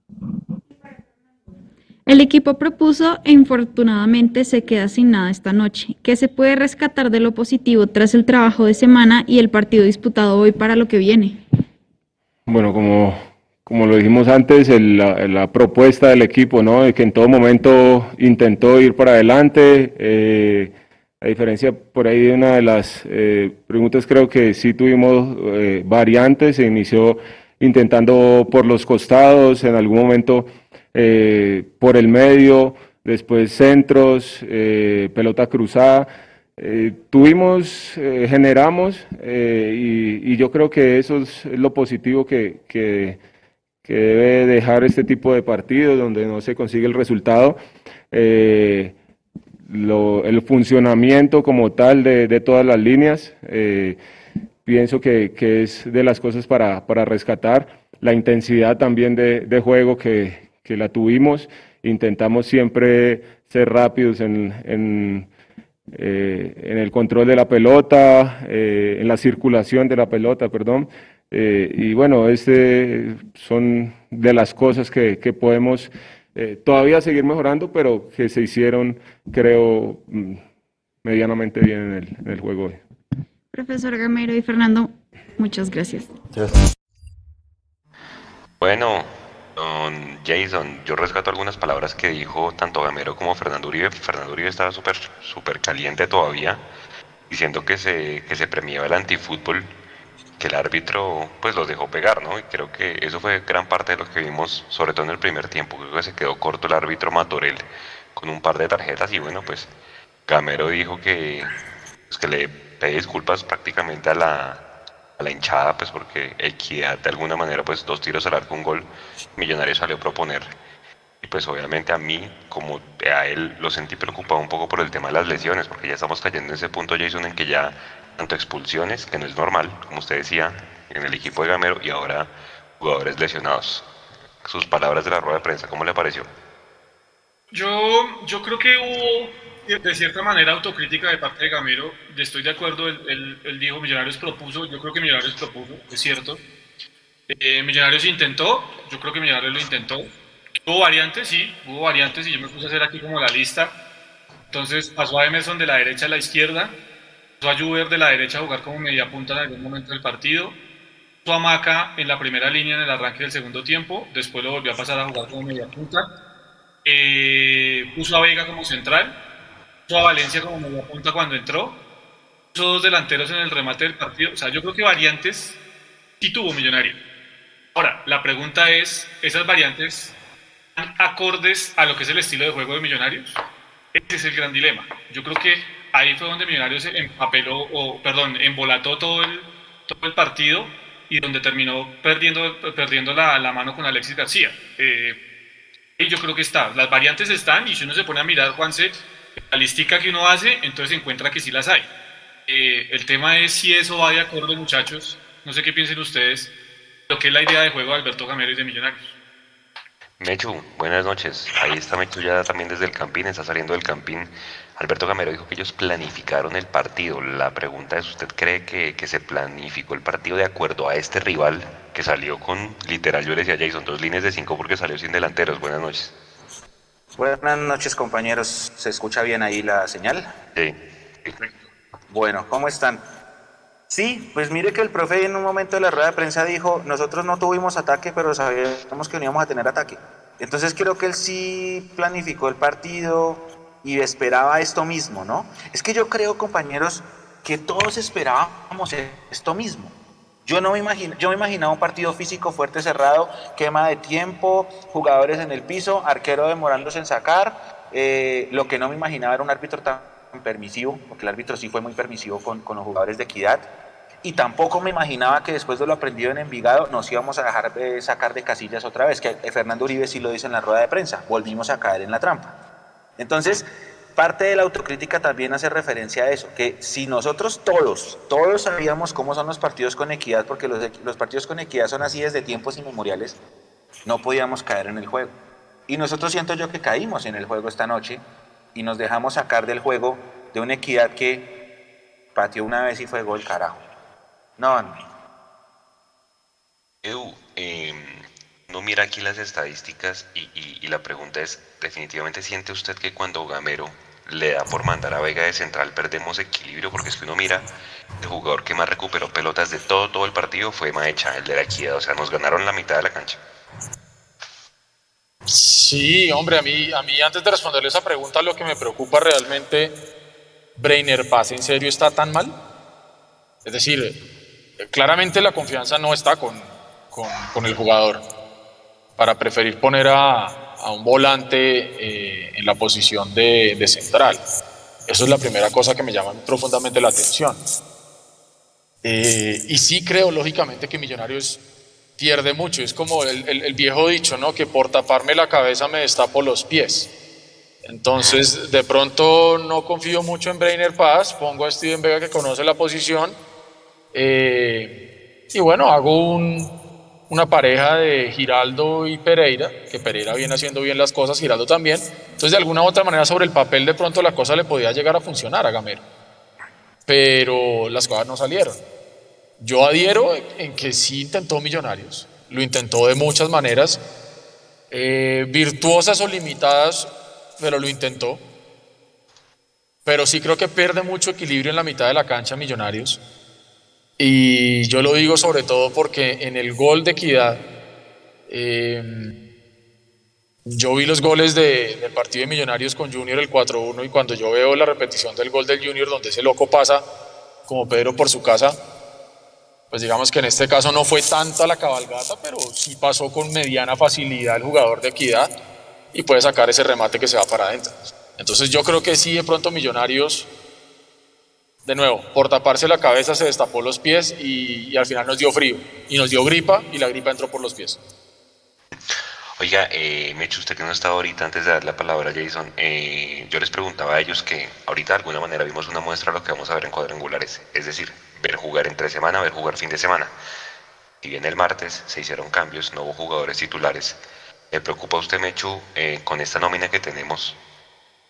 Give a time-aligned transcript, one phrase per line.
[2.05, 5.95] El equipo propuso e infortunadamente se queda sin nada esta noche.
[6.01, 9.85] ¿Qué se puede rescatar de lo positivo tras el trabajo de semana y el partido
[9.85, 11.37] disputado hoy para lo que viene?
[12.45, 13.17] Bueno, como,
[13.63, 16.83] como lo dijimos antes, la, propuesta del equipo, ¿no?
[16.83, 19.93] De que en todo momento intentó ir para adelante.
[19.97, 20.71] Eh,
[21.21, 25.83] a diferencia por ahí de una de las eh, preguntas, creo que sí tuvimos eh,
[25.85, 26.57] variantes.
[26.57, 27.17] Se inició
[27.61, 30.45] intentando por los costados, en algún momento
[30.93, 36.07] eh, por el medio, después centros, eh, pelota cruzada.
[36.55, 43.17] Eh, tuvimos, generamos y, y, yo creo que eso es lo positivo que, que,
[43.81, 47.57] que, debe dejar este tipo de partidos donde no se consigue el resultado.
[49.69, 53.35] Lo, el funcionamiento como tal de, de todas las líneas,
[54.63, 57.81] pienso que, que, es de las cosas para, para rescatar.
[57.99, 61.49] La intensidad también de, de juego que, que la tuvimos.
[61.83, 65.27] Intentamos siempre ser rápidos en, en,
[65.91, 70.87] eh, en el control de la pelota, eh, en la circulación de la pelota, perdón.
[71.29, 75.91] Eh, y bueno, este son de las cosas que, que podemos
[76.35, 78.99] eh, todavía seguir mejorando, pero que se hicieron,
[79.31, 80.33] creo, mm,
[81.03, 82.75] medianamente bien en el, en el juego hoy.
[83.51, 84.89] Profesor Gamero y Fernando,
[85.37, 86.09] muchas gracias.
[88.59, 89.03] Bueno,
[89.55, 93.91] Don Jason, yo rescato algunas palabras que dijo tanto Gamero como Fernando Uribe.
[93.91, 96.57] Fernando Uribe estaba súper super caliente todavía,
[97.29, 99.63] diciendo que se, que se premiaba el antifútbol,
[100.39, 102.39] que el árbitro pues los dejó pegar, ¿no?
[102.39, 105.19] Y creo que eso fue gran parte de lo que vimos, sobre todo en el
[105.19, 105.77] primer tiempo.
[105.77, 107.55] Creo que se quedó corto el árbitro Matorel
[108.13, 109.67] con un par de tarjetas y bueno, pues
[110.27, 111.43] Gamero dijo que,
[112.07, 114.72] pues, que le pedí disculpas prácticamente a la,
[115.17, 118.63] a la hinchada, pues porque Equidad de alguna manera, pues dos tiros al arco, un
[118.63, 118.83] gol,
[119.35, 120.43] Millonario salió a proponer.
[121.21, 124.91] Y pues obviamente a mí, como a él, lo sentí preocupado un poco por el
[124.91, 127.71] tema de las lesiones, porque ya estamos cayendo en ese punto, Jason, en que ya
[128.17, 130.51] tanto expulsiones, que no es normal, como usted decía,
[130.89, 132.27] en el equipo de Gamero, y ahora
[132.79, 133.83] jugadores lesionados.
[134.45, 136.23] Sus palabras de la rueda de prensa, ¿cómo le pareció?
[137.51, 139.29] Yo, yo creo que hubo,
[139.67, 141.93] de cierta manera, autocrítica de parte de Gamero.
[142.17, 146.37] Estoy de acuerdo, él, dijo Millonarios propuso, yo creo que Millonarios propuso, es cierto.
[147.27, 150.05] Eh, Millonarios intentó, yo creo que Millonarios lo intentó.
[150.65, 153.71] Hubo variantes, sí, hubo variantes y yo me puse a hacer aquí como la lista.
[154.45, 156.69] Entonces pasó a Emerson de la derecha a la izquierda,
[157.39, 160.01] pasó a Juber de la derecha a jugar como media punta en algún momento del
[160.01, 160.53] partido,
[161.25, 164.51] pasó a Maca en la primera línea en el arranque del segundo tiempo, después lo
[164.51, 165.99] volvió a pasar a jugar como media punta
[166.85, 169.13] eh, puso a Vega como central,
[169.89, 171.75] a Valencia como media punta cuando entró,
[172.53, 174.31] puso dos delanteros en el remate del partido.
[174.33, 175.57] O sea, yo creo que variantes
[176.19, 176.95] sí tuvo Millonario.
[177.73, 180.15] Ahora, la pregunta es, ¿esas variantes
[180.69, 183.33] están acordes a lo que es el estilo de juego de Millonarios?
[183.93, 184.85] Ese es el gran dilema.
[185.11, 185.55] Yo creo que
[185.91, 189.39] ahí fue donde Millonarios empapeló, o perdón, embolató todo el,
[189.87, 190.67] todo el partido
[191.09, 194.51] y donde terminó perdiendo, perdiendo la, la mano con Alexis García.
[194.77, 195.31] Eh,
[195.97, 196.71] y yo creo que está.
[196.75, 198.91] Las variantes están y si uno se pone a mirar, Juanse,
[199.51, 201.81] la listica que uno hace, entonces encuentra que sí las hay.
[202.47, 205.17] Eh, el tema es si eso va de acuerdo, muchachos.
[205.45, 206.51] No sé qué piensen ustedes.
[207.09, 209.05] Lo que es la idea de juego de Alberto Gamero y de Millonarios.
[210.19, 211.47] Mechu, buenas noches.
[211.61, 214.27] Ahí está Mechu ya también desde el Campín, está saliendo del Campín.
[214.77, 217.21] Alberto Gamero dijo que ellos planificaron el partido.
[217.21, 221.19] La pregunta es, ¿usted cree que, que, se planificó el partido de acuerdo a este
[221.19, 221.61] rival
[221.93, 225.11] que salió con, literal, yo le decía Jason, dos líneas de cinco porque salió sin
[225.11, 225.59] delanteros?
[225.59, 226.13] Buenas noches.
[227.15, 228.71] Buenas noches, compañeros.
[228.75, 230.33] ¿Se escucha bien ahí la señal?
[230.55, 230.73] Sí.
[232.09, 232.99] Bueno, ¿cómo están?
[233.87, 236.81] Sí, pues mire que el profe en un momento de la rueda de prensa dijo,
[236.85, 239.95] nosotros no tuvimos ataque, pero sabíamos que no íbamos a tener ataque.
[240.39, 243.37] Entonces creo que él sí planificó el partido
[243.83, 245.45] y esperaba esto mismo, ¿no?
[245.71, 247.03] Es que yo creo, compañeros,
[247.43, 248.95] que todos esperábamos
[249.29, 249.91] esto mismo.
[250.45, 254.67] Yo no me imagino, yo me imaginaba un partido físico fuerte, cerrado, quema de tiempo,
[254.91, 257.89] jugadores en el piso, arquero demorándose en sacar.
[257.91, 259.99] Eh, lo que no me imaginaba era un árbitro tan
[260.43, 263.59] permisivo, porque el árbitro sí fue muy permisivo con, con los jugadores de equidad
[264.23, 267.73] y tampoco me imaginaba que después de lo aprendido en Envigado nos íbamos a dejar
[267.73, 270.79] de sacar de casillas otra vez, que Fernando Uribe sí lo dice en la rueda
[270.79, 272.53] de prensa, volvimos a caer en la trampa.
[273.17, 273.65] Entonces,
[274.15, 279.13] parte de la autocrítica también hace referencia a eso, que si nosotros todos, todos sabíamos
[279.13, 282.41] cómo son los partidos con equidad, porque los, los partidos con equidad son así desde
[282.41, 283.35] tiempos inmemoriales,
[284.05, 285.29] no podíamos caer en el juego.
[285.87, 288.19] Y nosotros siento yo que caímos en el juego esta noche
[288.73, 290.17] y nos dejamos sacar del juego
[290.53, 293.77] de una equidad que pateó una vez y fue gol carajo.
[294.57, 295.13] No, no.
[297.55, 298.01] Em,
[298.69, 303.89] no mira aquí las estadísticas y, la pregunta es, ¿definitivamente siente usted que cuando Gamero
[304.33, 306.91] le da por mandar a Vega de central perdemos equilibrio?
[306.91, 307.61] Porque que uno mira,
[308.21, 311.55] el jugador que más recuperó pelotas de todo, todo el partido fue Maecha, el de
[311.55, 313.37] la equidad, o sea, nos ganaron la mitad de la cancha.
[315.45, 319.19] Sí, hombre, a mí, a mí antes de responderle esa pregunta, lo que me preocupa
[319.19, 319.91] realmente,
[320.77, 322.47] Breiner Paz, ¿en serio está tan mal?
[323.65, 326.59] Es decir, claramente la confianza no está con,
[327.09, 328.21] con, el jugador
[329.15, 334.39] para preferir poner a, a un volante eh, en la posición de, central.
[335.07, 337.55] Eso es la primera cosa que me llama profundamente la atención.
[339.03, 341.59] Eh, y sí creo, lógicamente, que Millonarios
[342.17, 342.81] pierde mucho.
[342.81, 344.53] Es como el, viejo dicho, ¿no?
[344.53, 347.09] Que por taparme la cabeza me destapo los pies.
[347.83, 352.63] Entonces, de pronto no confío mucho en Brainer Paz, pongo a Steven Vega que conoce
[352.63, 353.33] la posición
[354.13, 356.39] eh, y bueno, hago
[357.33, 361.99] una pareja de Giraldo y Pereira, que Pereira viene haciendo bien las cosas, Giraldo también.
[361.99, 364.91] Entonces, de alguna u otra manera, sobre el papel de pronto la cosa le podía
[364.91, 366.01] llegar a funcionar a Gamero.
[367.07, 368.75] Pero las cosas no salieron.
[369.59, 373.99] Yo adhiero en que sí intentó Millonarios, lo intentó de muchas maneras,
[374.91, 377.07] eh, virtuosas o limitadas,
[377.59, 378.37] pero lo intentó.
[380.03, 383.19] Pero sí creo que pierde mucho equilibrio en la mitad de la cancha Millonarios.
[384.17, 387.57] Y yo lo digo sobre todo porque en el gol de equidad,
[388.49, 389.51] em,
[390.65, 394.33] yo vi los goles de, del partido de Millonarios con Junior el 4-1 y cuando
[394.33, 397.03] yo veo la repetición del gol del Junior donde ese loco pasa
[397.65, 398.73] como Pedro por su casa,
[399.89, 403.51] pues digamos que en este caso no fue tanta la cabalgata, pero sí pasó con
[403.51, 405.49] mediana facilidad el jugador de equidad
[406.13, 407.91] y puede sacar ese remate que se va para adentro.
[408.37, 410.47] Entonces yo creo que sí, de pronto Millonarios,
[411.85, 415.51] de nuevo, por taparse la cabeza se destapó los pies y, al final nos dio
[415.51, 417.99] frío y nos dio gripa y la gripa entró por los pies.
[419.59, 422.73] Oiga, eh, Mecho, usted que no estaba ahorita antes de dar la palabra a Jason,
[422.75, 426.39] eh, yo les preguntaba a ellos que ahorita de alguna manera vimos una muestra de
[426.39, 429.77] lo que vamos a ver en cuadrangulares, es decir, ver jugar entre semana, ver jugar
[429.77, 430.27] fin de semana.
[431.21, 434.17] Y bien el martes se hicieron cambios, no hubo jugadores titulares.
[434.71, 437.55] ¿Le preocupa a usted, Mechu, eh, con esta nómina que tenemos,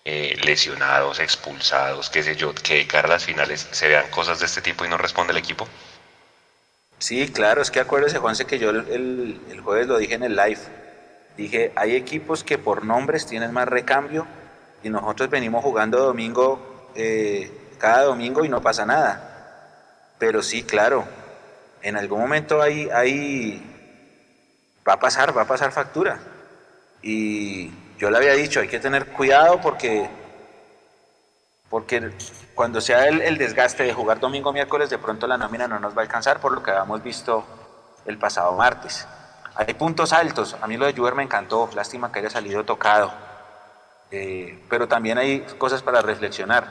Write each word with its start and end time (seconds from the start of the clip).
eh, 0.05 0.37
lesionados, 0.43 1.19
expulsados, 1.19 2.09
qué 2.09 2.23
sé 2.23 2.35
yo, 2.35 2.53
que 2.53 2.75
de 2.75 2.87
cara 2.87 3.07
a 3.07 3.11
las 3.11 3.25
finales 3.25 3.67
se 3.71 3.87
vean 3.87 4.09
cosas 4.09 4.39
de 4.39 4.47
este 4.47 4.61
tipo 4.61 4.83
y 4.83 4.89
no 4.89 4.97
responde 4.97 5.31
el 5.31 5.37
equipo? 5.37 5.67
Sí, 6.99 7.29
claro, 7.31 7.61
es 7.61 7.71
que 7.71 7.79
acuérdese, 7.79 8.19
Juanse, 8.19 8.45
que 8.45 8.59
yo 8.59 8.69
el, 8.69 9.61
jueves 9.63 9.87
lo 9.87 9.97
dije 9.97 10.15
en 10.15 10.23
el 10.23 10.35
live. 10.35 10.59
Dije, 11.37 11.71
hay 11.75 11.95
equipos 11.95 12.43
que 12.43 12.57
por 12.57 12.85
nombres 12.85 13.25
tienen 13.25 13.51
más 13.51 13.67
recambio 13.67 14.27
y 14.83 14.89
nosotros 14.89 15.29
venimos 15.29 15.63
jugando 15.63 15.97
domingo, 15.97 16.91
eh, 16.95 17.51
cada 17.77 18.03
domingo 18.03 18.45
y 18.45 18.49
no 18.49 18.61
pasa 18.61 18.85
nada. 18.85 20.15
Pero 20.19 20.41
sí, 20.43 20.63
claro, 20.63 21.05
en 21.81 21.97
algún 21.97 22.19
momento 22.19 22.61
hay, 22.61 22.89
hay, 22.89 23.61
va 24.87 24.93
a 24.93 24.99
pasar, 24.99 25.35
va 25.37 25.41
a 25.43 25.47
pasar 25.47 25.71
factura. 25.71 26.19
Y 27.01 27.71
yo 28.03 28.11
le 28.11 28.17
había 28.17 28.33
dicho, 28.33 28.59
hay 28.59 28.67
que 28.67 28.81
tener 28.81 29.07
cuidado 29.13 29.61
porque, 29.61 30.09
porque 31.69 32.11
cuando 32.53 32.81
sea 32.81 33.07
el, 33.07 33.37
desgaste 33.37 33.83
de 33.83 33.93
jugar 33.93 34.19
domingo, 34.19 34.51
miércoles, 34.51 34.89
de 34.89 34.97
pronto 34.97 35.25
la 35.25 35.37
nómina 35.37 35.69
no 35.69 35.79
nos 35.79 35.95
va 35.95 36.01
a 36.01 36.03
alcanzar 36.03 36.41
por 36.41 36.51
lo 36.51 36.61
que 36.61 36.71
habíamos 36.71 37.01
visto 37.01 37.45
el 38.05 38.17
pasado 38.17 38.57
martes. 38.57 39.07
Hay 39.55 39.73
puntos 39.75 40.11
altos, 40.11 40.57
a 40.61 40.67
mí 40.67 40.75
lo 40.75 40.85
de 40.85 40.91
Juber 40.91 41.15
me 41.15 41.23
encantó, 41.23 41.69
lástima 41.73 42.11
que 42.11 42.19
haya 42.19 42.29
salido 42.29 42.65
tocado, 42.65 43.13
eh, 44.11 44.61
pero 44.69 44.85
también 44.85 45.17
hay 45.17 45.39
cosas 45.57 45.81
para 45.81 46.01
reflexionar. 46.01 46.67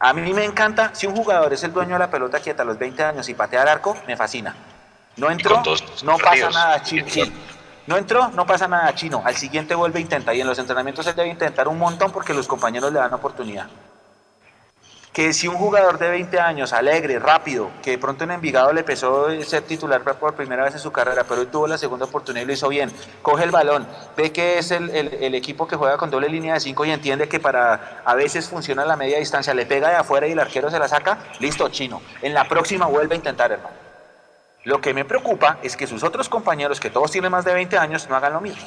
A 0.00 0.12
mí 0.12 0.34
me 0.34 0.44
encanta, 0.44 0.94
si 0.94 1.06
un 1.06 1.16
jugador 1.16 1.50
es 1.54 1.64
el 1.64 1.72
dueño 1.72 1.94
de 1.94 2.00
la 2.00 2.10
pelota 2.10 2.40
quieta 2.40 2.62
a 2.62 2.66
los 2.66 2.78
20 2.78 3.02
años 3.02 3.26
y 3.26 3.32
patea 3.32 3.62
al 3.62 3.68
arco, 3.68 3.96
me 4.06 4.18
fascina. 4.18 4.54
No 5.16 5.30
entró, 5.30 5.62
no 6.02 6.18
pasa 6.18 6.50
nada, 6.50 6.82
chino. 6.82 7.06
No 7.86 7.96
entró, 7.96 8.28
no 8.28 8.46
pasa 8.46 8.68
nada, 8.68 8.94
chino. 8.94 9.22
Al 9.24 9.36
siguiente 9.36 9.74
vuelve 9.74 9.98
a 9.98 10.02
intentar 10.02 10.34
y 10.36 10.40
en 10.40 10.46
los 10.46 10.58
entrenamientos 10.58 11.04
se 11.04 11.12
debe 11.12 11.28
intentar 11.28 11.66
un 11.66 11.78
montón 11.78 12.12
porque 12.12 12.32
los 12.32 12.46
compañeros 12.46 12.92
le 12.92 13.00
dan 13.00 13.12
oportunidad. 13.12 13.66
Que 15.12 15.34
si 15.34 15.46
un 15.46 15.56
jugador 15.56 15.98
de 15.98 16.08
20 16.08 16.40
años, 16.40 16.72
alegre, 16.72 17.18
rápido, 17.18 17.70
que 17.82 17.90
de 17.90 17.98
pronto 17.98 18.24
en 18.24 18.30
Envigado 18.30 18.72
le 18.72 18.82
pesó 18.82 19.28
ser 19.42 19.62
titular 19.64 20.00
por 20.02 20.34
primera 20.34 20.64
vez 20.64 20.72
en 20.72 20.80
su 20.80 20.90
carrera, 20.90 21.24
pero 21.28 21.42
hoy 21.42 21.48
tuvo 21.48 21.66
la 21.66 21.76
segunda 21.76 22.06
oportunidad 22.06 22.44
y 22.44 22.46
lo 22.46 22.52
hizo 22.54 22.68
bien, 22.70 22.90
coge 23.20 23.44
el 23.44 23.50
balón, 23.50 23.86
ve 24.16 24.32
que 24.32 24.56
es 24.56 24.70
el, 24.70 25.34
equipo 25.34 25.68
que 25.68 25.76
juega 25.76 25.98
con 25.98 26.10
doble 26.10 26.30
línea 26.30 26.54
de 26.54 26.60
5 26.60 26.86
y 26.86 26.92
entiende 26.92 27.28
que 27.28 27.40
para 27.40 28.00
a 28.06 28.14
veces 28.14 28.48
funciona 28.48 28.86
la 28.86 28.96
media 28.96 29.18
distancia, 29.18 29.52
le 29.52 29.66
pega 29.66 29.90
de 29.90 29.96
afuera 29.96 30.26
y 30.26 30.32
el 30.32 30.38
arquero 30.38 30.70
se 30.70 30.78
la 30.78 30.88
saca, 30.88 31.18
listo, 31.40 31.68
chino. 31.68 32.00
En 32.22 32.32
la 32.32 32.48
próxima 32.48 32.86
vuelve 32.86 33.14
a 33.14 33.18
intentar, 33.18 33.52
hermano. 33.52 33.91
Lo 34.64 34.80
que 34.80 34.94
me 34.94 35.04
preocupa 35.04 35.58
es 35.62 35.76
que 35.76 35.86
sus 35.86 36.02
otros 36.02 36.28
compañeros, 36.28 36.78
que 36.78 36.90
todos 36.90 37.10
tienen 37.10 37.32
más 37.32 37.44
de 37.44 37.52
20 37.52 37.78
años, 37.78 38.08
no 38.08 38.16
hagan 38.16 38.32
lo 38.32 38.40
mismo. 38.40 38.62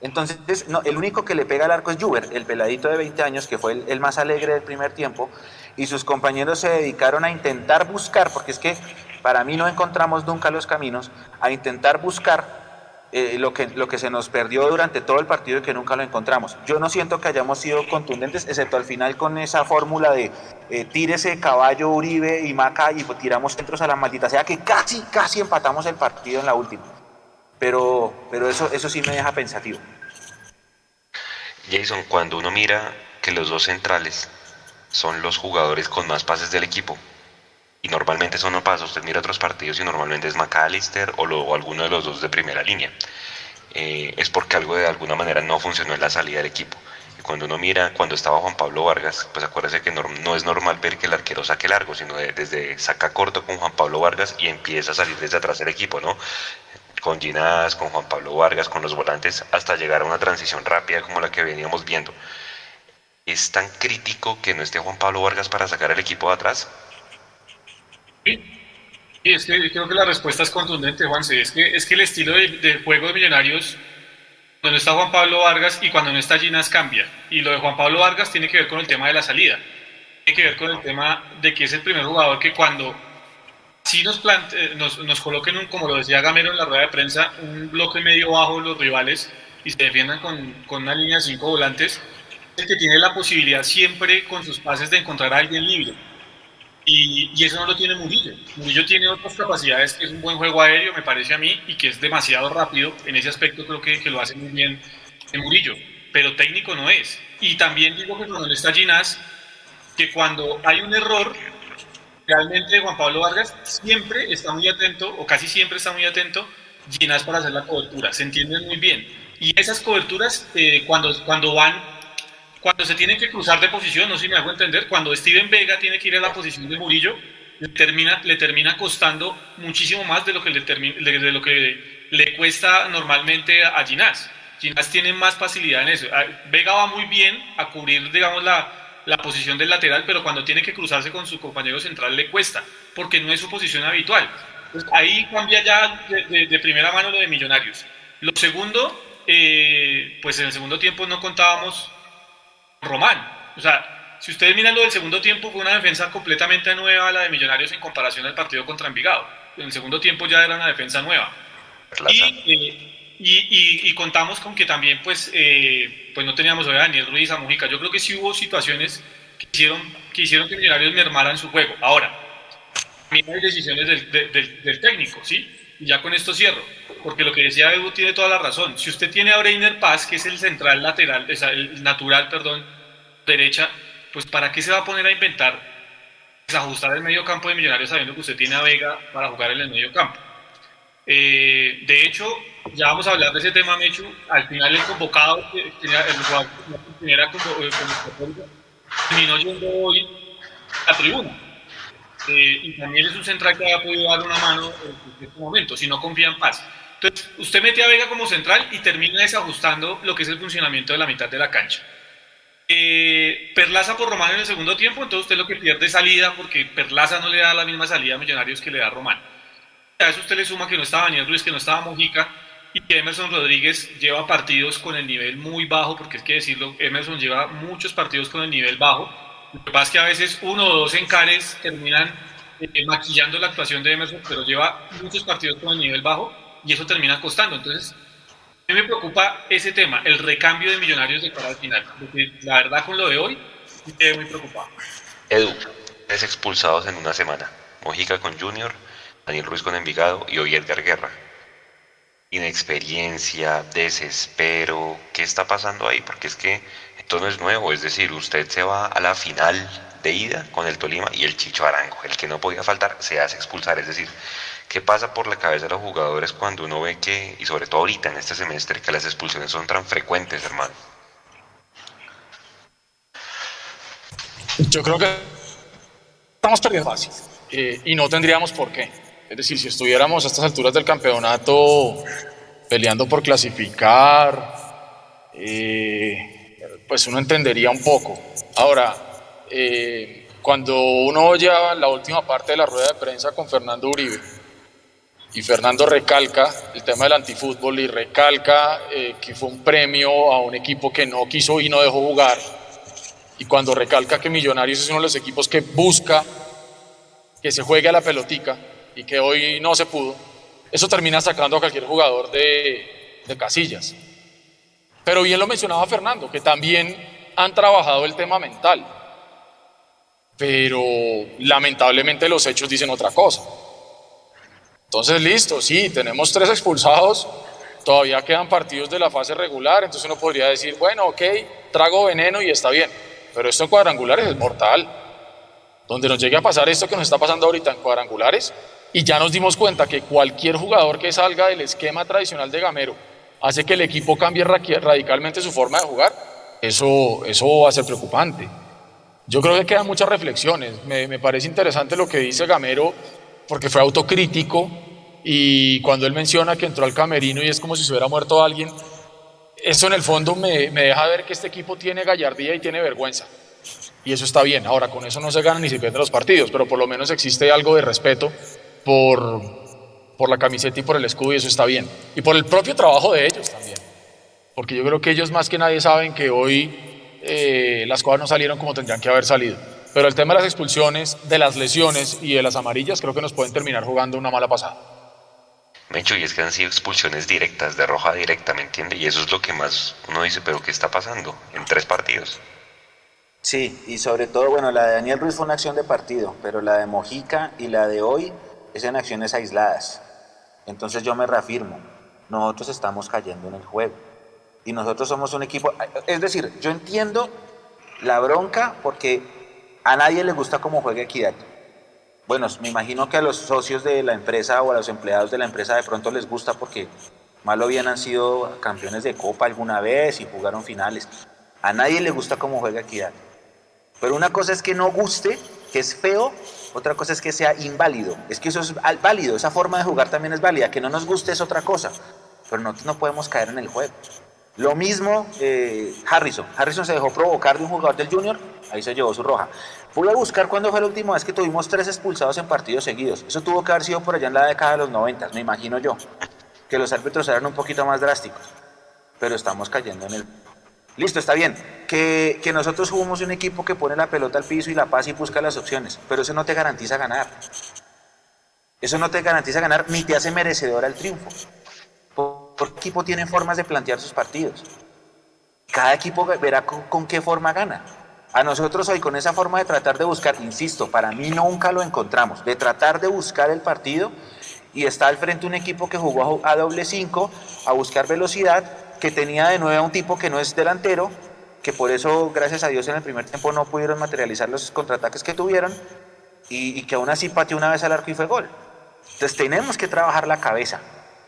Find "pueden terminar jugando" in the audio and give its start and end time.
383.32-384.18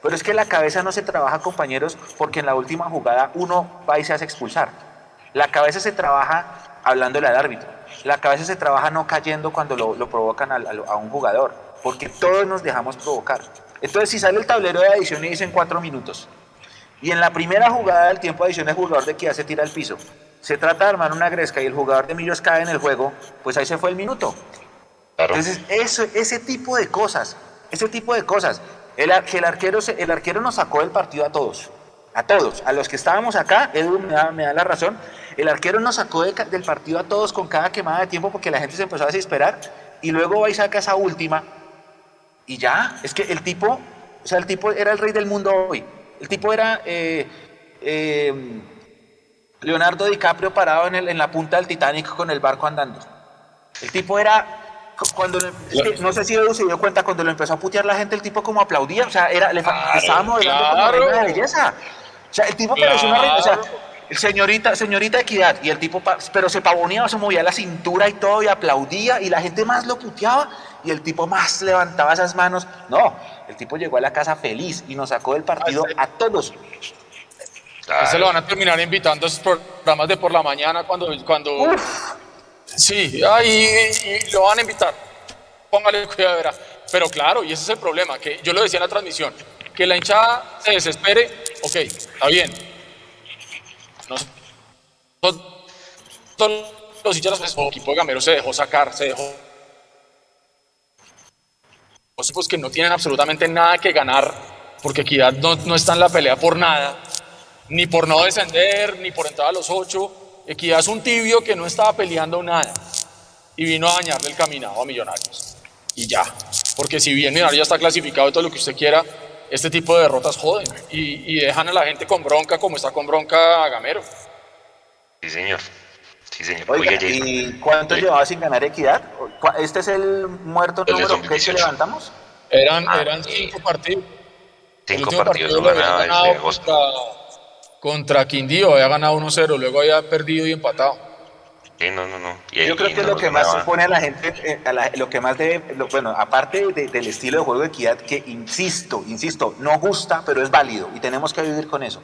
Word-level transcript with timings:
Pero 0.03 0.13
es 0.13 0.25
que 0.25 0.35
la 0.35 0.47
cabeza 0.47 0.83
no 0.83 0.91
se 0.91 1.03
trabaja, 1.03 1.39
compañeros, 1.39 1.97
porque 2.19 2.41
en 2.41 2.47
la 2.47 2.57
última 2.57 2.91
jugada 2.91 3.31
uno 3.35 3.85
va 3.89 3.97
y 4.01 4.05
se 4.05 4.13
hace 4.13 4.25
expulsar. 4.25 4.71
La 5.35 5.53
cabeza 5.53 5.79
se 5.79 5.93
trabaja 5.93 6.66
hablándole 6.87 7.27
al 7.27 7.37
árbitro. 7.37 7.69
La 8.05 8.19
cabeza 8.19 8.45
se 8.45 8.57
trabaja 8.57 8.91
no 8.91 9.07
cayendo 9.07 9.53
cuando 9.53 9.77
lo, 9.77 10.09
provocan 10.09 10.53
a 10.53 10.97
un 10.97 11.11
jugador 11.11 11.53
porque 11.83 12.09
todos 12.09 12.47
nos 12.47 12.63
dejamos 12.63 12.97
provocar. 12.97 13.41
Entonces, 13.81 14.11
si 14.11 14.19
sale 14.19 14.39
el 14.39 14.47
tablero 14.47 14.81
de 14.81 14.89
adición 14.89 15.25
y 15.25 15.29
dicen 15.29 15.51
cuatro 15.51 15.81
minutos, 15.81 16.29
y 17.03 17.11
en 17.11 17.21
la 17.21 17.31
primera 17.31 17.71
jugada 17.71 18.09
del 18.09 18.21
tiempo 18.21 18.45
de 18.45 18.49
adición 18.49 18.69
el 18.69 18.75
jugador 18.75 19.05
de 19.05 19.15
Kia 19.15 19.35
se 19.35 19.45
tira 19.45 19.63
al 19.63 19.71
piso, 19.71 19.97
se 20.41 20.57
trata 20.57 20.85
de 20.85 20.91
armar 20.91 21.13
una 21.13 21.29
gresca 21.29 21.61
y 21.61 21.67
el 21.67 21.75
jugador 21.75 22.07
de 22.07 22.15
Millos 22.15 22.41
cae 22.41 22.63
en 22.63 22.69
el 22.69 22.79
juego, 22.79 23.13
pues 23.43 23.57
ahí 23.57 23.67
se 23.67 23.79
fue 23.79 23.91
el 23.91 23.97
minuto. 23.97 24.35
Entonces, 25.19 25.61
eso, 25.69 26.05
ese 26.15 26.39
tipo 26.39 26.77
de 26.77 26.89
cosas, 26.89 27.37
ese 27.71 27.89
tipo 27.89 28.15
de 28.15 28.25
cosas. 28.25 28.61
El, 28.97 29.11
el, 29.11 29.45
arquero, 29.45 29.79
el 29.99 30.11
arquero 30.11 30.41
nos 30.41 30.55
sacó 30.55 30.81
del 30.81 30.91
partido 30.91 31.27
a 31.27 31.31
todos, 31.31 31.71
a 32.17 32.23
todos, 32.23 32.63
a 32.65 32.73
los 32.73 32.89
que 32.89 32.97
estábamos 32.97 33.37
acá, 33.37 33.71
Edu 33.75 33.99
me 33.99 34.15
da, 34.15 34.31
me 34.31 34.45
da 34.45 34.55
la 34.55 34.65
razón, 34.65 34.97
el 35.37 35.49
arquero 35.49 35.81
nos 35.81 35.97
sacó 35.97 36.23
del 36.25 36.63
partido 36.65 36.99
a 36.99 37.05
todos 37.05 37.31
con 37.31 37.47
cada 37.47 37.71
quemada 37.71 38.01
de 38.01 38.07
tiempo 38.07 38.33
porque 38.33 38.51
la 38.51 38.59
gente 38.59 38.75
se 38.75 38.85
empezó 38.85 39.05
a 39.05 39.09
desesperar. 39.09 39.61
Y 40.01 40.13
luego 40.13 40.41
va 40.41 40.49
y 40.49 40.55
saca 40.55 40.79
esa 40.79 40.95
última. 40.95 41.43
Y 42.47 42.57
ya, 42.57 42.99
es 43.03 43.13
que 43.13 43.25
el 43.25 43.43
tipo, 43.43 43.67
o 44.25 44.27
sea, 44.27 44.39
el 44.39 44.47
tipo 44.47 44.73
era 44.73 44.93
el 44.93 44.99
rey 44.99 45.13
del 45.13 45.27
mundo 45.27 45.53
hoy. 45.55 45.85
El 46.19 46.29
tipo 46.29 46.55
era 46.55 46.81
eh, 46.87 47.27
eh, 47.83 48.63
Leonardo 49.61 50.07
DiCaprio 50.07 50.55
parado 50.55 50.87
en, 50.87 50.95
el, 50.95 51.09
en 51.11 51.19
la 51.19 51.31
punta 51.31 51.59
del 51.59 51.67
Titanic 51.67 52.09
con 52.09 52.31
el 52.31 52.41
barco 52.41 52.67
andando. 52.67 52.99
El 53.83 53.91
tipo 53.93 54.19
era 54.19 54.63
cuando 55.15 55.39
no 56.01 56.13
sé 56.15 56.25
si 56.25 56.33
Edu 56.33 56.55
se 56.55 56.65
dio 56.65 56.79
cuenta 56.79 57.03
cuando 57.03 57.23
lo 57.23 57.31
empezó 57.31 57.53
a 57.53 57.59
putear 57.59 57.85
la 57.85 57.97
gente 57.97 58.15
el 58.15 58.23
tipo 58.23 58.43
como 58.43 58.63
aplaudía 58.63 59.07
o 59.07 59.11
sea 59.11 59.27
era 59.27 59.53
le 59.53 59.61
estaba 59.61 60.23
modelando 60.23 60.71
como 60.71 60.91
reina 60.91 61.19
de 61.19 61.33
belleza 61.35 61.75
sea 62.37 62.47
el 62.47 62.57
tipo 62.57 62.75
parecía 62.75 63.09
una 63.09 63.21
reina 63.21 63.37
o 63.37 63.43
sea 63.43 63.61
señorita 64.11 64.77
señorita 64.77 65.21
equidad 65.21 65.57
y 65.63 65.71
el 65.71 65.79
tipo 65.79 66.03
pero 66.33 66.49
se 66.49 66.61
pavoneaba 66.61 67.09
se 67.09 67.17
movía 67.17 67.43
la 67.43 67.53
cintura 67.53 68.09
y 68.09 68.13
todo 68.15 68.43
y 68.43 68.49
aplaudía 68.49 69.21
y 69.21 69.29
la 69.29 69.41
gente 69.41 69.65
más 69.65 69.87
lo 69.87 69.99
puteaba 69.99 70.49
y 70.87 70.91
el 70.91 71.03
tipo 71.03 71.27
más 71.27 71.63
levantaba 71.63 72.13
esas 72.13 72.35
manos. 72.35 72.67
No, 72.89 73.15
el 73.49 73.57
tipo 73.57 73.77
llegó 73.77 73.97
a 73.97 74.01
la 74.01 74.13
casa 74.13 74.37
feliz 74.37 74.85
y 74.89 74.95
nos 74.95 75.09
sacó 75.09 75.35
del 75.35 75.43
partido 75.43 75.85
a 75.97 76.07
todos. 76.07 76.55
Se 78.11 78.19
lo 78.19 78.27
van 78.27 78.37
a 78.37 78.47
terminar 78.47 78.79
invitando 78.81 79.27
a 79.27 79.29
esos 79.29 79.41
programas 79.41 80.09
de 80.09 80.17
por 80.17 80.33
la 80.33 80.43
mañana 80.43 80.85
cuando... 80.85 81.09
cuando... 81.25 81.77
Sí, 82.65 83.23
ahí 83.23 83.89
lo 84.33 84.43
van 84.43 84.59
a 84.59 84.61
invitar. 84.61 84.95
Póngale 85.71 86.07
cuidado, 86.07 86.37
verá. 86.37 86.55
Pero 86.91 87.09
claro, 87.09 87.43
y 87.43 87.53
ese 87.53 87.63
es 87.65 87.69
el 87.71 87.79
problema, 87.79 88.19
que 88.19 88.41
yo 88.43 88.53
lo 88.53 88.63
decía 88.63 88.79
en 88.79 88.83
la 88.83 88.89
transmisión, 88.89 89.35
que 89.75 89.87
la 89.87 89.97
hinchada 89.97 90.59
se 90.61 90.73
desespere, 90.73 91.45
ok, 91.67 91.77
está 91.77 92.27
bien. 92.29 92.53
todos 96.37 96.67
los 97.05 97.17
hinchas, 97.17 97.41
el 97.57 97.67
equipo 97.67 97.91
de 97.91 97.97
Gamero 97.97 98.21
se 98.21 98.33
dejó 98.33 98.53
sacar, 98.53 98.95
se 98.95 99.07
dejó 99.07 99.35
pues 102.33 102.49
que 102.49 102.57
no 102.57 102.71
tienen 102.71 102.93
absolutamente 102.93 103.47
nada 103.47 103.77
que 103.77 103.93
ganar, 103.93 104.33
porque 104.83 105.03
Equidad 105.03 105.35
no, 105.35 105.55
no 105.57 105.75
está 105.75 105.93
en 105.93 106.01
la 106.01 106.09
pelea 106.09 106.37
por 106.37 106.57
nada, 106.57 107.03
ni 107.69 107.87
por 107.87 108.09
no 108.09 108.25
descender, 108.25 108.99
ni 109.01 109.11
por 109.11 109.27
entrar 109.27 109.49
a 109.49 109.53
los 109.53 109.69
ocho. 109.69 110.43
Equidad 110.47 110.81
es 110.81 110.89
un 110.89 111.03
tibio 111.03 111.43
que 111.43 111.55
no 111.55 111.67
estaba 111.67 111.93
peleando 111.95 112.43
nada 112.43 112.73
y 113.57 113.65
vino 113.65 113.89
a 113.89 113.95
dañarle 113.95 114.31
el 114.31 114.37
caminado 114.37 114.81
a 114.81 114.87
Millonarios. 114.87 115.57
Y 115.95 116.07
ya, 116.07 116.23
porque 116.77 117.01
si 117.01 117.13
bien 117.13 117.35
Millonarios 117.35 117.59
ya 117.59 117.63
está 117.65 117.79
clasificado 117.79 118.29
y 118.29 118.33
todo 118.33 118.45
lo 118.45 118.51
que 118.51 118.59
usted 118.59 118.77
quiera, 118.77 119.05
este 119.51 119.71
tipo 119.71 119.97
de 119.97 120.03
derrotas 120.03 120.37
joden 120.37 120.67
y, 120.91 121.35
y 121.35 121.41
dejan 121.41 121.69
a 121.69 121.73
la 121.73 121.85
gente 121.85 122.07
con 122.07 122.23
bronca 122.23 122.59
como 122.59 122.77
está 122.77 122.91
con 122.91 123.07
bronca 123.07 123.65
a 123.65 123.69
Gamero. 123.69 124.03
Sí, 125.23 125.31
señor. 125.31 125.61
Sí, 126.31 126.45
señor. 126.45 126.71
Oiga, 126.71 126.93
¿y 127.01 127.53
cuánto 127.61 127.97
llevaba 127.97 128.27
sin 128.27 128.41
ganar 128.41 128.63
Equidad? 128.63 129.03
¿Este 129.59 129.81
es 129.81 129.89
el 129.89 130.27
muerto 130.29 130.85
número 130.87 131.23
que 131.23 131.53
levantamos? 131.53 132.13
Eran, 132.51 132.85
ah, 132.89 133.01
eran 133.01 133.25
cinco 133.25 133.59
partidos. 133.61 134.05
Cinco 134.87 135.11
partidos 135.17 135.63
ganaba 135.63 136.37
contra, 136.37 136.77
contra 137.81 138.29
Quindío, 138.29 138.73
había 138.73 138.87
ganado 138.89 139.19
1-0, 139.19 139.59
luego 139.59 139.81
había 139.81 140.09
perdido 140.09 140.47
y 140.47 140.53
empatado. 140.53 141.06
Sí, 141.79 141.91
no, 141.91 142.07
no, 142.07 142.19
no. 142.19 142.37
Yo 142.53 142.75
creo 142.75 142.95
que 142.95 143.03
lo 143.03 143.17
que 143.17 143.31
más 143.31 143.51
supone 143.53 143.85
a 143.85 143.89
la 143.89 144.01
gente, 144.01 144.35
eh, 144.45 144.61
lo 144.97 145.11
que 145.11 145.21
más 145.21 145.37
debe, 145.37 145.75
bueno, 145.91 146.11
aparte 146.11 146.67
del 146.73 147.07
estilo 147.07 147.39
de 147.39 147.45
juego 147.45 147.61
de 147.61 147.67
equidad, 147.67 147.99
que 147.99 148.23
insisto, 148.27 149.05
insisto, 149.07 149.55
no 149.59 149.79
gusta, 149.79 150.23
pero 150.25 150.43
es 150.43 150.51
válido 150.51 150.89
y 150.95 151.01
tenemos 151.01 151.35
que 151.35 151.43
vivir 151.43 151.67
con 151.67 151.83
eso. 151.83 152.03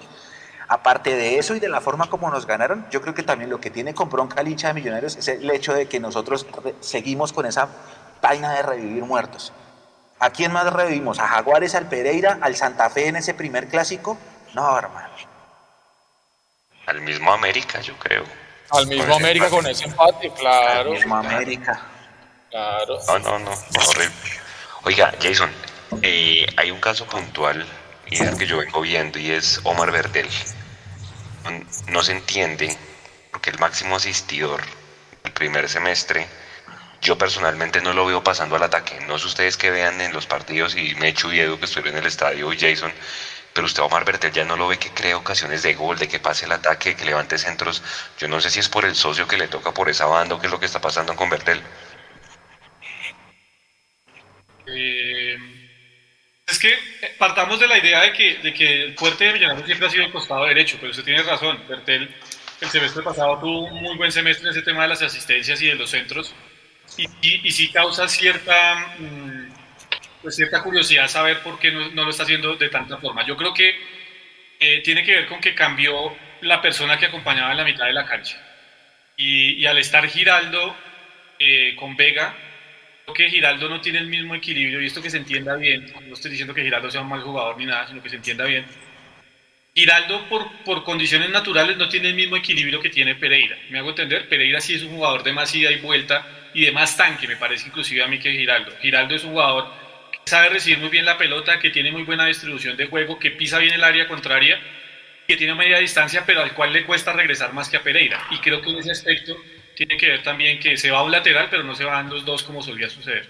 Aparte 0.68 1.16
de 1.16 1.38
eso 1.38 1.54
y 1.54 1.60
de 1.60 1.68
la 1.68 1.80
forma 1.80 2.08
como 2.08 2.30
nos 2.30 2.46
ganaron, 2.46 2.86
yo 2.90 3.00
creo 3.00 3.14
que 3.14 3.22
también 3.22 3.50
lo 3.50 3.60
que 3.60 3.70
tiene 3.70 3.94
con 3.94 4.10
bronca 4.10 4.40
el 4.42 4.48
hincha 4.48 4.68
de 4.68 4.74
Millonarios 4.74 5.16
es 5.16 5.28
el 5.28 5.50
hecho 5.50 5.72
de 5.72 5.86
que 5.86 6.00
nosotros 6.00 6.46
seguimos 6.80 7.32
con 7.32 7.46
esa 7.46 7.68
vaina 8.20 8.52
de 8.52 8.62
revivir 8.62 9.04
muertos. 9.04 9.52
¿A 10.18 10.30
quién 10.30 10.52
más 10.52 10.70
revivimos? 10.72 11.18
¿A 11.18 11.26
Jaguares, 11.28 11.74
al 11.74 11.88
Pereira, 11.88 12.38
al 12.40 12.56
Santa 12.56 12.88
Fe 12.90 13.08
en 13.08 13.16
ese 13.16 13.34
primer 13.34 13.68
clásico? 13.68 14.18
No, 14.54 14.78
hermano. 14.78 15.08
Al 16.86 17.00
mismo 17.00 17.32
América, 17.32 17.80
yo 17.80 17.94
creo. 17.96 18.22
Al 18.72 18.86
mismo 18.86 19.14
América 19.14 19.48
con 19.50 19.66
ese 19.66 19.84
empate, 19.84 20.30
claro. 20.32 20.90
Al 20.90 20.96
mismo 20.96 21.16
América. 21.16 21.80
Claro. 22.50 22.98
No, 23.06 23.18
no, 23.18 23.38
no, 23.38 23.50
horrible. 23.88 24.14
Oiga, 24.84 25.12
Jason, 25.22 25.50
eh, 26.02 26.46
hay 26.56 26.70
un 26.70 26.80
caso 26.80 27.06
puntual 27.06 27.66
y 28.10 28.14
es 28.16 28.20
el 28.20 28.36
que 28.36 28.46
yo 28.46 28.58
vengo 28.58 28.80
viendo 28.80 29.18
y 29.18 29.30
es 29.30 29.60
Omar 29.64 29.90
Verdel 29.90 30.28
no 31.88 32.02
se 32.02 32.12
entiende 32.12 32.76
porque 33.30 33.50
el 33.50 33.58
máximo 33.58 33.96
asistidor 33.96 34.60
el 35.24 35.32
primer 35.32 35.68
semestre 35.68 36.26
yo 37.00 37.18
personalmente 37.18 37.80
no 37.80 37.92
lo 37.92 38.06
veo 38.06 38.22
pasando 38.22 38.54
al 38.54 38.62
ataque. 38.62 39.00
No 39.08 39.18
sé 39.18 39.26
ustedes 39.26 39.56
que 39.56 39.72
vean 39.72 40.00
en 40.00 40.12
los 40.12 40.26
partidos 40.26 40.76
y 40.76 40.94
Mechu 40.94 41.32
y 41.32 41.40
Edu 41.40 41.58
que 41.58 41.64
estuvieron 41.64 41.94
en 41.94 42.04
el 42.04 42.06
estadio 42.06 42.52
y 42.52 42.58
Jason, 42.58 42.92
pero 43.52 43.66
usted 43.66 43.82
Omar 43.82 44.04
Bertel 44.04 44.32
ya 44.32 44.44
no 44.44 44.56
lo 44.56 44.68
ve 44.68 44.78
que 44.78 44.90
crea 44.90 45.16
ocasiones 45.16 45.62
de 45.62 45.74
gol, 45.74 45.98
de 45.98 46.08
que 46.08 46.18
pase 46.18 46.46
el 46.46 46.52
ataque, 46.52 46.96
que 46.96 47.04
levante 47.04 47.38
centros. 47.38 47.82
Yo 48.18 48.28
no 48.28 48.40
sé 48.40 48.50
si 48.50 48.60
es 48.60 48.68
por 48.68 48.84
el 48.84 48.94
socio 48.94 49.26
que 49.28 49.36
le 49.36 49.48
toca 49.48 49.72
por 49.72 49.88
esa 49.88 50.06
banda 50.06 50.34
o 50.34 50.40
qué 50.40 50.46
es 50.46 50.52
lo 50.52 50.60
que 50.60 50.66
está 50.66 50.80
pasando 50.80 51.14
con 51.16 51.30
Bertel. 51.30 51.60
Eh, 54.66 55.36
es 56.46 56.58
que 56.58 56.74
partamos 57.18 57.60
de 57.60 57.68
la 57.68 57.78
idea 57.78 58.02
de 58.02 58.12
que, 58.12 58.38
de 58.38 58.54
que 58.54 58.82
el 58.82 58.96
fuerte 58.96 59.24
de 59.24 59.32
Millonarios 59.34 59.66
siempre 59.66 59.86
ha 59.86 59.90
sido 59.90 60.04
el 60.04 60.12
costado 60.12 60.46
derecho, 60.46 60.76
pero 60.80 60.90
usted 60.90 61.04
tiene 61.04 61.22
razón. 61.22 61.62
Bertel 61.68 62.14
el 62.62 62.70
semestre 62.70 63.02
pasado 63.02 63.38
tuvo 63.38 63.64
un 63.64 63.82
muy 63.82 63.96
buen 63.96 64.12
semestre 64.12 64.48
en 64.48 64.52
ese 64.52 64.62
tema 64.62 64.82
de 64.82 64.88
las 64.88 65.02
asistencias 65.02 65.60
y 65.60 65.66
de 65.66 65.74
los 65.74 65.90
centros. 65.90 66.32
Y, 66.96 67.08
y, 67.22 67.50
sí 67.50 67.72
causa 67.72 68.06
cierta, 68.06 68.94
mm, 68.98 69.48
pues 70.22 70.36
cierta 70.36 70.62
curiosidad 70.62 71.08
saber 71.08 71.40
por 71.40 71.58
qué 71.58 71.72
no, 71.72 71.90
no, 71.90 72.04
lo 72.04 72.10
está 72.10 72.22
haciendo 72.22 72.56
de 72.56 72.68
tanta 72.68 72.96
forma. 72.98 73.26
Yo 73.26 73.36
creo 73.36 73.52
que 73.52 73.74
eh, 74.60 74.80
tiene 74.82 75.04
que 75.04 75.12
ver 75.12 75.26
con 75.26 75.40
que 75.40 75.54
cambió 75.54 76.16
la 76.40 76.62
persona 76.62 76.98
que 76.98 77.06
acompañaba 77.06 77.50
en 77.50 77.56
la 77.58 77.64
mitad 77.64 77.86
de 77.86 77.92
la 77.92 78.06
cancha. 78.06 78.40
Y, 79.16 79.54
y 79.54 79.66
al 79.66 79.78
estar 79.78 80.06
Giraldo 80.08 80.74
eh, 81.38 81.74
con 81.76 81.96
Vega, 81.96 82.34
que 83.12 83.28
Giraldo 83.28 83.68
no 83.68 83.80
tiene 83.80 83.98
el 83.98 84.06
mismo 84.06 84.34
equilibrio, 84.34 84.80
y 84.80 84.86
esto 84.86 85.02
que 85.02 85.10
se 85.10 85.18
entienda 85.18 85.56
bien, 85.56 85.92
no 86.06 86.14
estoy 86.14 86.30
diciendo 86.30 86.54
que 86.54 86.62
Giraldo 86.62 86.90
sea 86.90 87.02
un 87.02 87.08
mal 87.08 87.20
jugador 87.20 87.58
ni 87.58 87.66
nada, 87.66 87.86
sino 87.86 88.02
que 88.02 88.08
se 88.08 88.16
entienda 88.16 88.44
bien. 88.44 88.64
Giraldo, 89.74 90.28
por, 90.28 90.50
por 90.64 90.84
condiciones 90.84 91.30
naturales, 91.30 91.76
no 91.76 91.88
tiene 91.88 92.08
el 92.08 92.14
mismo 92.14 92.36
equilibrio 92.36 92.80
que 92.80 92.90
tiene 92.90 93.14
Pereira. 93.14 93.56
¿Me 93.70 93.78
hago 93.78 93.90
entender? 93.90 94.28
Pereira 94.28 94.60
sí 94.60 94.74
es 94.74 94.82
un 94.82 94.90
jugador 94.90 95.22
de 95.22 95.32
más 95.32 95.54
ida 95.54 95.70
y 95.70 95.76
vuelta 95.76 96.26
y 96.52 96.64
de 96.66 96.72
más 96.72 96.96
tanque, 96.96 97.26
me 97.26 97.36
parece 97.36 97.68
inclusive 97.68 98.02
a 98.02 98.06
mí 98.06 98.18
que 98.18 98.32
Giraldo. 98.32 98.72
Giraldo 98.80 99.14
es 99.14 99.24
un 99.24 99.32
jugador 99.32 99.72
sabe 100.24 100.48
recibir 100.48 100.78
muy 100.78 100.88
bien 100.88 101.04
la 101.04 101.18
pelota, 101.18 101.58
que 101.58 101.70
tiene 101.70 101.92
muy 101.92 102.02
buena 102.02 102.26
distribución 102.26 102.76
de 102.76 102.86
juego, 102.86 103.18
que 103.18 103.30
pisa 103.30 103.58
bien 103.58 103.74
el 103.74 103.84
área 103.84 104.08
contraria, 104.08 104.60
que 105.26 105.36
tiene 105.36 105.54
media 105.54 105.78
distancia, 105.78 106.24
pero 106.26 106.42
al 106.42 106.54
cual 106.54 106.72
le 106.72 106.84
cuesta 106.84 107.12
regresar 107.12 107.52
más 107.52 107.68
que 107.68 107.76
a 107.76 107.82
Pereira. 107.82 108.26
Y 108.30 108.38
creo 108.38 108.60
que 108.60 108.70
en 108.70 108.78
ese 108.78 108.92
aspecto 108.92 109.36
tiene 109.76 109.96
que 109.96 110.08
ver 110.08 110.22
también 110.22 110.60
que 110.60 110.76
se 110.76 110.90
va 110.90 110.98
a 110.98 111.02
un 111.02 111.10
lateral, 111.10 111.48
pero 111.50 111.62
no 111.62 111.74
se 111.74 111.84
van 111.84 112.08
los 112.08 112.24
dos 112.24 112.42
como 112.42 112.62
solía 112.62 112.88
suceder. 112.88 113.28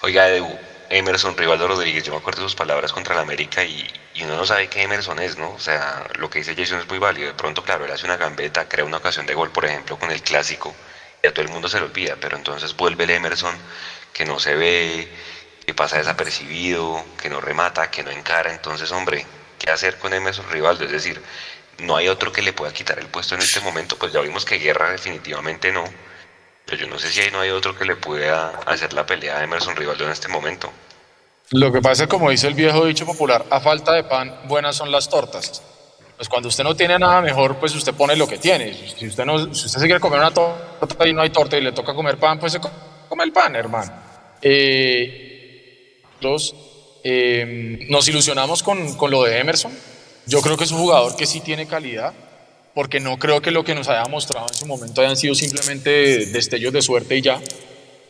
Oiga, 0.00 0.28
Edu, 0.28 0.58
Emerson 0.90 1.36
Rivaldo 1.36 1.66
Rodríguez, 1.66 2.04
yo 2.04 2.12
me 2.12 2.18
acuerdo 2.18 2.42
de 2.42 2.48
sus 2.48 2.54
palabras 2.54 2.92
contra 2.92 3.14
el 3.14 3.20
América 3.20 3.64
y, 3.64 3.86
y, 4.14 4.22
uno 4.22 4.36
no 4.36 4.44
sabe 4.44 4.68
qué 4.68 4.82
Emerson 4.82 5.18
es, 5.18 5.38
¿no? 5.38 5.50
O 5.50 5.58
sea, 5.58 6.06
lo 6.18 6.28
que 6.28 6.40
dice 6.40 6.54
Jason 6.54 6.78
es 6.78 6.88
muy 6.88 6.98
válido. 6.98 7.28
De 7.28 7.34
pronto, 7.34 7.62
claro, 7.62 7.84
él 7.84 7.90
hace 7.90 8.04
una 8.04 8.16
gambeta, 8.16 8.68
crea 8.68 8.84
una 8.84 8.98
ocasión 8.98 9.26
de 9.26 9.34
gol, 9.34 9.50
por 9.50 9.64
ejemplo, 9.64 9.98
con 9.98 10.10
el 10.10 10.22
clásico, 10.22 10.74
y 11.22 11.26
a 11.26 11.32
todo 11.32 11.44
el 11.44 11.50
mundo 11.50 11.68
se 11.68 11.80
lo 11.80 11.86
olvida, 11.86 12.16
pero 12.20 12.36
entonces 12.36 12.76
vuelve 12.76 13.04
el 13.04 13.10
Emerson 13.10 13.56
que 14.14 14.24
no 14.24 14.38
se 14.38 14.54
ve, 14.54 15.08
que 15.66 15.74
pasa 15.74 15.98
desapercibido, 15.98 17.04
que 17.20 17.28
no 17.28 17.40
remata, 17.40 17.90
que 17.90 18.02
no 18.02 18.10
encara. 18.10 18.52
Entonces, 18.52 18.90
hombre, 18.92 19.26
¿qué 19.58 19.70
hacer 19.70 19.98
con 19.98 20.14
Emerson 20.14 20.48
Rivaldo? 20.50 20.84
Es 20.84 20.92
decir, 20.92 21.20
no 21.78 21.96
hay 21.96 22.08
otro 22.08 22.32
que 22.32 22.42
le 22.42 22.52
pueda 22.52 22.72
quitar 22.72 22.98
el 22.98 23.08
puesto 23.08 23.34
en 23.34 23.42
este 23.42 23.60
momento, 23.60 23.96
pues 23.98 24.12
ya 24.12 24.20
vimos 24.20 24.44
que 24.44 24.58
Guerra 24.58 24.90
definitivamente 24.90 25.72
no. 25.72 25.84
Pero 26.64 26.78
yo 26.78 26.86
no 26.88 26.98
sé 26.98 27.10
si 27.10 27.20
ahí 27.20 27.30
no 27.30 27.40
hay 27.40 27.50
otro 27.50 27.76
que 27.76 27.84
le 27.84 27.96
pueda 27.96 28.60
hacer 28.66 28.94
la 28.94 29.04
pelea 29.04 29.38
a 29.38 29.44
Emerson 29.44 29.76
Rivaldo 29.76 30.04
en 30.04 30.12
este 30.12 30.28
momento. 30.28 30.70
Lo 31.50 31.70
que 31.70 31.82
pasa 31.82 32.04
es, 32.04 32.08
como 32.08 32.30
dice 32.30 32.46
el 32.46 32.54
viejo 32.54 32.86
dicho 32.86 33.04
popular, 33.04 33.44
a 33.50 33.60
falta 33.60 33.92
de 33.92 34.04
pan, 34.04 34.40
buenas 34.44 34.76
son 34.76 34.90
las 34.90 35.08
tortas. 35.10 35.62
Pues 36.16 36.28
cuando 36.28 36.48
usted 36.48 36.64
no 36.64 36.74
tiene 36.74 36.98
nada 36.98 37.20
mejor, 37.20 37.56
pues 37.56 37.74
usted 37.74 37.92
pone 37.92 38.16
lo 38.16 38.26
que 38.26 38.38
tiene. 38.38 38.72
Si 38.96 39.08
usted, 39.08 39.24
no, 39.24 39.52
si 39.52 39.66
usted 39.66 39.80
se 39.80 39.84
quiere 39.84 40.00
comer 40.00 40.20
una 40.20 40.32
torta 40.32 41.06
y 41.06 41.12
no 41.12 41.20
hay 41.20 41.30
torta 41.30 41.58
y 41.58 41.60
le 41.60 41.72
toca 41.72 41.92
comer 41.92 42.16
pan, 42.18 42.38
pues 42.38 42.52
se 42.52 42.60
come 42.60 43.24
el 43.24 43.32
pan, 43.32 43.56
hermano. 43.56 44.03
Eh, 44.46 46.00
eh, 47.02 47.86
nos 47.88 48.08
ilusionamos 48.08 48.62
con, 48.62 48.94
con 48.94 49.10
lo 49.10 49.24
de 49.24 49.38
Emerson. 49.38 49.72
Yo 50.26 50.40
creo 50.40 50.56
que 50.56 50.64
es 50.64 50.70
un 50.70 50.78
jugador 50.78 51.16
que 51.16 51.26
sí 51.26 51.40
tiene 51.40 51.66
calidad, 51.66 52.12
porque 52.74 53.00
no 53.00 53.18
creo 53.18 53.40
que 53.40 53.50
lo 53.50 53.64
que 53.64 53.74
nos 53.74 53.88
haya 53.88 54.04
mostrado 54.04 54.46
en 54.48 54.54
su 54.54 54.66
momento 54.66 55.00
hayan 55.00 55.16
sido 55.16 55.34
simplemente 55.34 56.26
destellos 56.26 56.72
de 56.72 56.82
suerte 56.82 57.16
y 57.16 57.22
ya. 57.22 57.40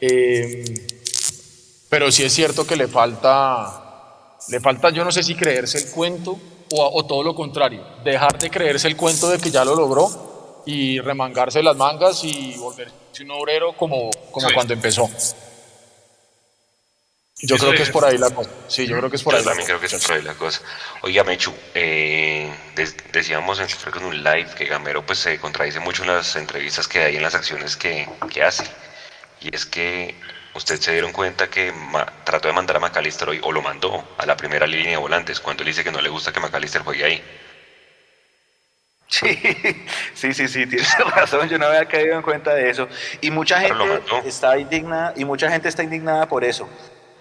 Eh, 0.00 0.64
pero 1.88 2.10
sí 2.10 2.24
es 2.24 2.32
cierto 2.32 2.66
que 2.66 2.76
le 2.76 2.88
falta, 2.88 4.36
le 4.48 4.60
falta, 4.60 4.90
yo 4.90 5.04
no 5.04 5.12
sé 5.12 5.22
si 5.22 5.34
creerse 5.34 5.78
el 5.78 5.90
cuento 5.90 6.38
o, 6.72 6.90
o, 6.94 7.06
todo 7.06 7.22
lo 7.22 7.34
contrario, 7.34 7.84
dejar 8.04 8.38
de 8.38 8.50
creerse 8.50 8.88
el 8.88 8.96
cuento 8.96 9.28
de 9.28 9.38
que 9.38 9.50
ya 9.50 9.64
lo 9.64 9.76
logró 9.76 10.62
y 10.66 10.98
remangarse 10.98 11.62
las 11.62 11.76
mangas 11.76 12.24
y 12.24 12.54
volverse 12.58 12.94
un 13.22 13.30
obrero 13.30 13.76
como, 13.76 14.10
como 14.30 14.48
sí. 14.48 14.54
cuando 14.54 14.74
empezó. 14.74 15.08
Yo 17.46 17.58
creo 17.58 17.72
que 17.72 17.82
es 17.82 17.90
por 17.90 18.04
ahí 18.04 18.16
la 18.16 18.30
cosa. 18.30 18.50
Sí, 18.68 18.86
yo 18.86 18.96
creo 18.96 19.10
que 19.10 19.16
es 19.16 19.22
por 19.22 19.34
yo 19.34 19.38
ahí. 19.38 19.44
también 19.44 19.66
creo 19.66 19.78
que 19.78 19.86
es 19.86 20.06
por 20.06 20.16
ahí 20.16 20.22
la 20.22 20.34
cosa. 20.34 20.62
Oiga, 21.02 21.24
Mechu, 21.24 21.52
eh, 21.74 22.50
decíamos 23.12 23.60
en, 23.60 23.66
creo 23.66 23.92
que 23.92 23.98
en 23.98 24.06
un 24.06 24.22
live 24.22 24.48
que 24.56 24.64
Gamero 24.64 25.04
pues 25.04 25.18
se 25.18 25.38
contradice 25.38 25.80
mucho 25.80 26.02
en 26.02 26.08
las 26.08 26.36
entrevistas 26.36 26.88
que 26.88 27.00
hay 27.00 27.16
en 27.16 27.22
las 27.22 27.34
acciones 27.34 27.76
que, 27.76 28.08
que 28.32 28.42
hace. 28.42 28.64
Y 29.40 29.54
es 29.54 29.66
que 29.66 30.14
usted 30.54 30.80
se 30.80 30.92
dieron 30.92 31.12
cuenta 31.12 31.48
que 31.48 31.72
ma, 31.72 32.06
trató 32.24 32.48
de 32.48 32.54
mandar 32.54 32.76
a 32.76 32.80
McAllister 32.80 33.28
hoy, 33.28 33.40
o 33.42 33.52
lo 33.52 33.60
mandó 33.60 34.02
a 34.16 34.24
la 34.24 34.36
primera 34.36 34.66
línea 34.66 34.92
de 34.92 34.96
volantes, 34.96 35.40
cuando 35.40 35.62
él 35.62 35.68
dice 35.68 35.84
que 35.84 35.92
no 35.92 36.00
le 36.00 36.08
gusta 36.08 36.32
que 36.32 36.40
McAllister 36.40 36.82
juegue 36.82 37.04
ahí. 37.04 37.22
Sí, 39.08 39.38
sí, 40.14 40.32
sí, 40.32 40.48
sí, 40.48 40.66
tienes 40.66 40.98
razón, 41.14 41.48
yo 41.48 41.58
no 41.58 41.66
había 41.66 41.84
caído 41.86 42.16
en 42.16 42.22
cuenta 42.22 42.54
de 42.54 42.70
eso. 42.70 42.88
Y 43.20 43.30
mucha 43.30 43.60
gente 43.60 43.84
está 44.24 44.58
indignada, 44.58 45.12
y 45.16 45.24
mucha 45.24 45.50
gente 45.50 45.68
está 45.68 45.82
indignada 45.82 46.26
por 46.26 46.44
eso. 46.44 46.68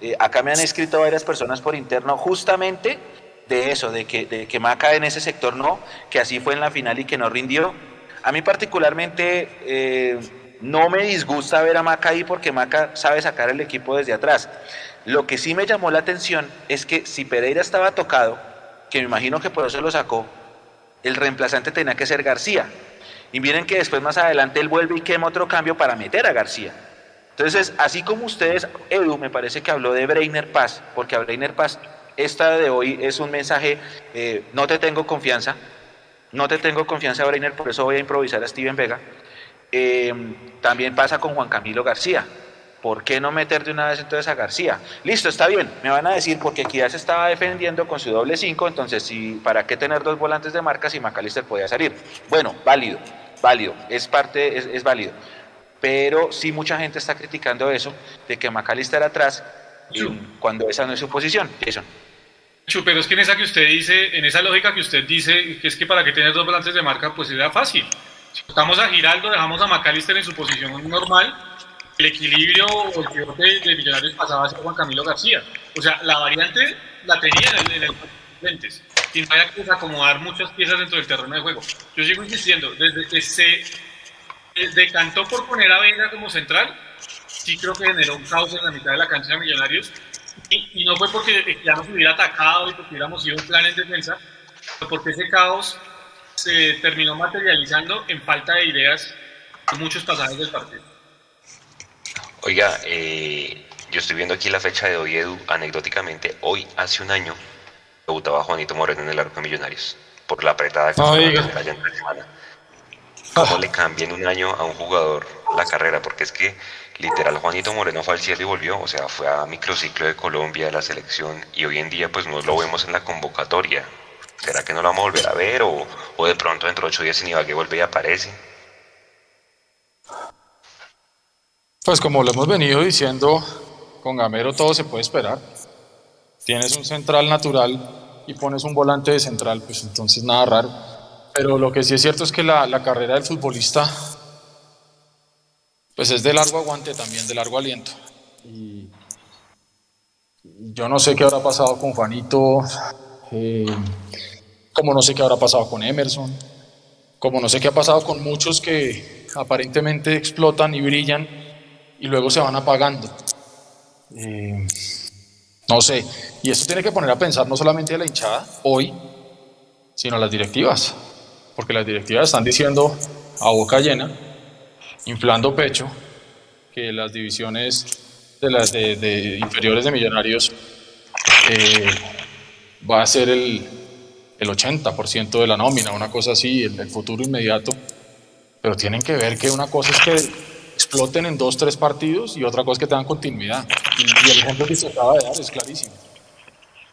Eh, 0.04 0.18
acá 0.20 0.43
me 0.43 0.51
han 0.51 0.60
escrito 0.60 0.99
varias 0.99 1.24
personas 1.24 1.62
por 1.62 1.76
interno 1.76 2.18
justamente 2.18 2.99
de 3.47 3.72
eso, 3.72 3.89
de 3.89 4.04
que, 4.04 4.26
de 4.26 4.47
que 4.47 4.60
Maca 4.60 4.93
en 4.95 5.06
ese 5.06 5.22
sector 5.22 5.56
no, 5.56 5.80
que 6.10 6.20
así 6.20 6.41
fue 6.41 6.54
en 6.56 6.60
la 6.60 6.72
final 6.72 6.99
y 6.99 7.06
que 7.06 7.18
no 7.18 7.30
rindió. 7.30 7.74
A 8.22 8.34
mí 8.34 8.41
particularmente 8.41 9.47
eh, 9.62 10.20
no 10.60 10.89
me 10.89 11.04
disgusta 11.04 11.62
ver 11.62 11.78
a 11.78 11.84
Maca 11.84 12.10
ahí 12.10 12.26
porque 12.26 12.51
Maca 12.51 12.97
sabe 12.97 13.22
sacar 13.22 13.49
el 13.49 13.62
equipo 13.62 13.95
desde 13.95 14.12
atrás. 14.12 14.49
Lo 15.06 15.26
que 15.26 15.38
sí 15.38 15.56
me 15.56 15.66
llamó 15.66 15.89
la 15.89 15.99
atención 15.99 16.51
es 16.68 16.86
que 16.86 17.06
si 17.06 17.24
Pereira 17.24 17.62
estaba 17.62 17.91
tocado, 17.91 18.38
que 18.89 18.99
me 18.99 19.06
imagino 19.06 19.39
que 19.39 19.51
por 19.51 19.66
eso 19.66 19.80
lo 19.80 19.89
sacó, 19.89 20.26
el 21.01 21.16
reemplazante 21.16 21.72
tenía 21.72 21.95
que 21.95 22.06
ser 22.06 22.24
García. 22.24 22.66
Y 23.32 23.39
miren 23.39 23.66
que 23.66 23.78
después 23.78 24.01
más 24.01 24.18
adelante 24.18 24.60
él 24.60 24.68
vuelve 24.68 24.97
y 24.97 25.01
quema 25.01 25.28
otro 25.28 25.47
cambio 25.47 25.78
para 25.78 25.95
meter 25.95 26.28
a 26.28 26.34
García. 26.34 26.74
Entonces, 27.36 27.74
así 27.80 28.04
como 28.04 28.26
ustedes, 28.26 28.68
Edu, 28.92 29.18
me 29.18 29.32
parece 29.32 29.62
que 29.62 29.72
habló 29.72 29.94
de 29.94 30.06
Breiner 30.06 30.52
Paz, 30.52 30.84
porque 30.94 31.16
a 31.16 31.20
Breiner 31.20 31.54
Paz, 31.54 31.80
esta 32.16 32.58
de 32.58 32.70
hoy 32.70 33.00
es 33.02 33.20
un 33.20 33.32
mensaje, 33.32 33.80
eh, 34.14 34.44
no 34.54 34.68
te 34.68 34.78
tengo 34.78 35.08
confianza, 35.08 35.56
no 36.32 36.48
te 36.48 36.60
tengo 36.60 36.86
confianza, 36.86 37.26
Breiner, 37.26 37.54
por 37.54 37.70
eso 37.70 37.86
voy 37.86 37.96
a 37.96 38.00
improvisar 38.00 38.44
a 38.44 38.48
Steven 38.48 38.76
Vega. 38.76 39.00
Eh, 39.72 40.14
también 40.62 40.94
pasa 40.94 41.18
con 41.18 41.34
Juan 41.34 41.50
Camilo 41.50 41.84
García. 41.84 42.24
¿Por 42.84 43.04
qué 43.04 43.20
no 43.20 43.32
meter 43.32 43.64
de 43.64 43.72
una 43.72 43.88
vez 43.88 44.00
entonces 44.00 44.28
a 44.28 44.36
García? 44.36 44.78
Listo, 45.04 45.30
está 45.30 45.48
bien, 45.48 45.72
me 45.82 45.90
van 45.90 46.06
a 46.06 46.12
decir, 46.12 46.38
porque 46.38 46.64
Equidad 46.64 46.90
se 46.90 46.98
estaba 46.98 47.30
defendiendo 47.30 47.88
con 47.88 48.00
su 48.00 48.12
doble 48.12 48.38
5, 48.38 48.68
entonces, 48.68 49.02
si, 49.02 49.40
¿para 49.44 49.66
qué 49.66 49.76
tener 49.78 50.04
dos 50.04 50.20
volantes 50.20 50.54
de 50.54 50.62
marca 50.62 50.90
si 50.90 51.00
Macalister 51.00 51.46
podía 51.46 51.68
salir? 51.68 51.96
Bueno, 52.30 52.54
válido, 52.66 53.00
válido, 53.42 53.74
es 53.90 54.08
parte, 54.08 54.58
es 54.58 54.84
válido 54.84 55.14
pero 55.84 56.32
sí 56.32 56.54
mucha 56.54 56.78
gente 56.78 56.98
está 56.98 57.14
criticando 57.14 57.70
eso, 57.70 57.94
de 58.26 58.38
que 58.38 58.50
McAllister 58.50 59.04
atrás, 59.04 59.44
cuando 60.40 60.70
esa 60.70 60.88
no 60.88 60.94
es 60.94 61.00
su 61.02 61.10
posición. 61.10 61.50
Jason. 61.60 61.84
Pero 62.86 63.02
es 63.02 63.06
que 63.06 63.16
en 63.16 63.20
esa 63.20 63.36
que 63.36 63.44
usted 63.44 63.68
dice, 63.68 64.18
en 64.18 64.24
esa 64.24 64.42
lógica 64.42 64.74
que 64.74 64.80
usted 64.80 65.04
dice, 65.06 65.60
que 65.60 65.68
es 65.68 65.76
que 65.76 65.86
para 65.86 66.06
que 66.06 66.14
tener 66.14 66.32
dos 66.32 66.46
volantes 66.46 66.74
de 66.74 66.82
marca, 66.82 67.14
pues 67.14 67.32
era 67.32 67.52
fácil. 67.52 67.86
Si 68.32 68.44
estamos 68.48 68.80
a 68.80 68.88
Giraldo, 68.88 69.30
dejamos 69.30 69.62
a 69.62 69.68
McAllister 69.68 70.16
en 70.16 70.24
su 70.24 70.32
posición 70.32 70.90
normal, 70.90 71.36
el 71.98 72.06
equilibrio 72.06 72.66
o 72.66 73.04
el 73.38 73.62
de 73.62 73.76
Millonarios 73.76 74.14
pasaba 74.14 74.46
a 74.46 74.50
ser 74.50 74.60
Juan 74.60 74.76
Camilo 74.76 75.04
García. 75.04 75.44
O 75.78 75.82
sea, 75.82 76.02
la 76.04 76.18
variante 76.18 76.78
la 77.04 77.20
tenía 77.20 77.50
en 77.60 77.72
el, 77.72 77.74
en 77.74 77.84
el 77.84 77.96
frentes. 78.40 78.82
Y 79.14 79.24
no 79.24 79.28
había 79.32 79.50
que 79.50 79.70
acomodar 79.70 80.22
muchas 80.22 80.50
piezas 80.52 80.80
dentro 80.80 80.98
del 80.98 81.08
terreno 81.08 81.36
de 81.36 81.42
juego. 81.42 81.60
Yo 81.98 82.06
sigo 82.06 82.24
insistiendo, 82.24 82.72
desde 82.72 83.06
que 83.06 83.22
se 83.22 83.66
decantó 84.74 85.26
por 85.26 85.45
poner 85.47 85.72
a 85.72 85.80
Vega 85.80 86.10
como 86.12 86.30
central, 86.30 86.76
sí 87.28 87.58
creo 87.58 87.74
que 87.74 87.86
generó 87.86 88.16
un 88.16 88.24
caos 88.24 88.54
en 88.54 88.64
la 88.64 88.72
mitad 88.72 88.91
de 88.91 88.97
la 88.97 89.08
cancha 89.08 89.34
de 89.34 89.39
Millonarios. 89.39 89.91
Y, 90.49 90.82
y 90.82 90.86
no 90.86 90.95
fue 90.95 91.12
porque 91.12 91.60
ya 91.64 91.76
nos 91.76 91.88
hubiera 91.88 92.12
atacado 92.12 92.70
y 92.70 92.74
porque 92.74 92.91
hubiéramos 92.91 93.26
ido 93.26 93.36
un 93.38 93.47
plan 93.47 93.66
en 93.66 93.76
defensa, 93.76 94.18
sino 94.78 94.89
porque 94.89 95.12
ese 95.12 95.30
caos 95.30 95.78
se 96.36 96.74
terminó 96.82 97.16
materializando 97.16 98.06
en 98.08 98.22
falta 98.22 98.54
de 98.56 98.66
ideas 98.66 99.14
en 99.72 99.80
muchos 99.80 100.04
pasajes 100.04 100.38
del 100.38 100.49
partido. 100.49 100.82
Oiga, 102.41 102.80
eh, 102.84 103.68
yo 103.91 103.99
estoy 103.99 104.16
viendo 104.16 104.34
aquí 104.34 104.49
la 104.49 104.60
fecha 104.60 104.88
de 104.88 104.97
hoy, 104.97 105.16
Edu. 105.16 105.38
Anecdóticamente, 105.47 106.36
hoy, 106.41 106.68
hace 106.76 107.04
un 107.04 107.12
año, 107.12 107.34
debutaba 108.06 108.43
Juanito 108.43 108.76
Moreno 108.76 109.01
en 109.01 109.10
el 109.10 109.20
arco 109.20 109.36
de 109.36 109.41
Millonarios 109.41 109.95
por 110.28 110.43
la 110.43 110.51
apretada 110.51 110.93
que 110.93 111.01
diga. 111.01 111.41
en 111.41 111.84
la 111.84 111.95
semana. 111.95 112.28
¿Cómo 113.34 113.58
le 113.58 113.70
cambia 113.70 114.06
en 114.06 114.12
un 114.12 114.28
año 114.28 114.50
a 114.52 114.64
un 114.64 114.74
jugador 114.74 115.26
la 115.58 115.66
carrera? 115.66 116.02
Porque 116.02 116.24
es 116.24 116.32
que 116.32 116.56
literal 117.00 117.38
Juanito 117.38 117.74
Moreno 117.74 118.04
fue 118.04 118.14
al 118.14 118.20
cielo 118.20 118.42
y 118.42 118.46
volvió, 118.46 118.80
o 118.80 118.88
sea, 118.88 119.08
fue 119.08 119.28
a 119.28 119.46
microciclo 119.46 120.06
de 120.06 120.16
Colombia, 120.16 120.68
de 120.68 120.72
la 120.72 120.82
selección, 120.82 121.44
y 121.54 121.66
hoy 121.66 121.80
en 121.80 121.90
día 121.90 122.12
pues 122.12 122.28
no 122.28 122.42
lo 122.42 122.58
vemos 122.58 122.86
en 122.86 122.92
la 122.92 123.04
convocatoria. 123.04 123.84
¿Será 124.38 124.64
que 124.64 124.74
no 124.74 124.82
lo 124.82 124.90
vamos 124.90 125.02
a 125.02 125.10
volver 125.10 125.28
a 125.28 125.34
ver? 125.34 125.62
O, 125.64 125.88
o 126.18 126.26
de 126.26 126.36
pronto 126.36 126.68
dentro 126.68 126.86
de 126.86 126.90
ocho 126.90 127.04
días 127.04 127.22
en 127.22 127.30
Ibagué 127.30 127.54
vuelve 127.54 127.78
y 127.78 127.80
aparece. 127.80 128.30
Pues 131.84 132.00
como 132.00 132.24
lo 132.24 132.32
hemos 132.32 132.48
venido 132.48 132.82
diciendo, 132.82 133.44
con 134.02 134.16
Gamero 134.16 134.54
todo 134.54 134.74
se 134.74 134.84
puede 134.84 135.02
esperar. 135.02 135.40
Tienes 136.46 136.76
un 136.78 136.86
central 136.86 137.30
natural 137.30 138.24
y 138.28 138.34
pones 138.36 138.64
un 138.64 138.74
volante 138.74 139.12
de 139.12 139.20
central, 139.20 139.62
pues 139.62 139.84
entonces 139.84 140.24
nada 140.24 140.46
raro. 140.46 140.93
Pero 141.34 141.58
lo 141.58 141.72
que 141.72 141.84
sí 141.84 141.96
es 141.96 142.02
cierto 142.02 142.24
es 142.24 142.32
que 142.32 142.44
la, 142.44 142.84
carrera 142.84 143.16
del 143.16 143.24
futbolista 143.24 143.90
pues 145.96 146.12
es 146.12 146.24
de 146.24 146.34
largo 146.34 146.58
aguante 146.58 146.94
también, 146.94 147.28
de 147.28 147.36
largo 147.36 147.58
aliento. 147.58 147.92
Y 148.46 148.88
yo 150.74 150.88
no 150.90 151.00
sé 151.00 151.16
qué 151.16 151.24
habrá 151.24 151.42
pasado 151.42 151.78
con 151.80 151.94
Juanito, 151.94 152.64
eh, 153.32 153.66
como 154.74 154.94
no 154.94 155.02
sé 155.02 155.14
qué 155.14 155.22
habrá 155.22 155.38
pasado 155.38 155.70
con 155.70 155.84
Emerson, 155.84 156.36
como 157.20 157.40
no 157.40 157.48
sé 157.48 157.60
qué 157.60 157.68
ha 157.68 157.74
pasado 157.74 158.04
con 158.04 158.24
muchos 158.24 158.60
que 158.60 159.28
aparentemente 159.36 160.16
explotan 160.16 160.74
y 160.74 160.82
brillan 160.82 161.28
y 162.00 162.08
luego 162.08 162.30
se 162.30 162.40
van 162.40 162.56
apagando. 162.56 163.10
Eh, 164.16 164.68
no 165.70 165.82
sé, 165.82 166.06
y 166.42 166.52
esto 166.52 166.66
tiene 166.66 166.84
que 166.84 166.92
poner 166.92 167.10
a 167.10 167.18
pensar 167.18 167.48
no 167.48 167.56
solamente 167.56 167.96
a 167.96 167.98
la 167.98 168.06
hinchada 168.06 168.46
hoy, 168.64 168.94
sino 169.96 170.18
a 170.18 170.20
las 170.20 170.30
directivas, 170.30 170.94
porque 171.56 171.74
las 171.74 171.86
directivas 171.86 172.26
están 172.26 172.43
diciendo 172.43 172.95
a 173.39 173.49
boca 173.49 173.80
llena, 173.80 174.12
inflando 175.06 175.56
pecho, 175.56 175.88
que 176.74 176.91
las 176.91 177.14
divisiones 177.14 177.86
de 178.41 178.51
las 178.51 178.72
de, 178.72 179.38
inferiores 179.39 179.86
de 179.86 179.91
Millonarios 179.91 180.51
eh, 181.49 181.86
va 182.89 183.01
a 183.01 183.06
ser 183.06 183.30
el, 183.30 183.66
el 184.39 184.49
80% 184.49 185.39
de 185.39 185.47
la 185.47 185.58
nómina, 185.58 185.91
una 185.91 186.10
cosa 186.10 186.32
así, 186.32 186.64
el, 186.64 186.80
el 186.80 186.89
futuro 186.89 187.24
inmediato, 187.24 187.72
pero 188.62 188.76
tienen 188.76 189.01
que 189.01 189.14
ver 189.14 189.38
que 189.38 189.51
una 189.51 189.68
cosa 189.68 189.91
es 189.91 189.99
que 190.01 190.34
exploten 190.74 191.26
en 191.26 191.38
dos, 191.38 191.58
tres 191.58 191.78
partidos 191.78 192.36
y 192.38 192.43
otra 192.43 192.64
cosa 192.64 192.74
es 192.74 192.80
que 192.80 192.88
tengan 192.88 193.06
continuidad. 193.06 193.68
Y, 193.99 194.28
y 194.28 194.32
el 194.32 194.39
ejemplo 194.39 194.66
que 194.66 194.76
se 194.76 194.88
acaba 194.88 195.14
de 195.14 195.24
dar 195.24 195.39
es 195.39 195.51
clarísimo. 195.51 195.93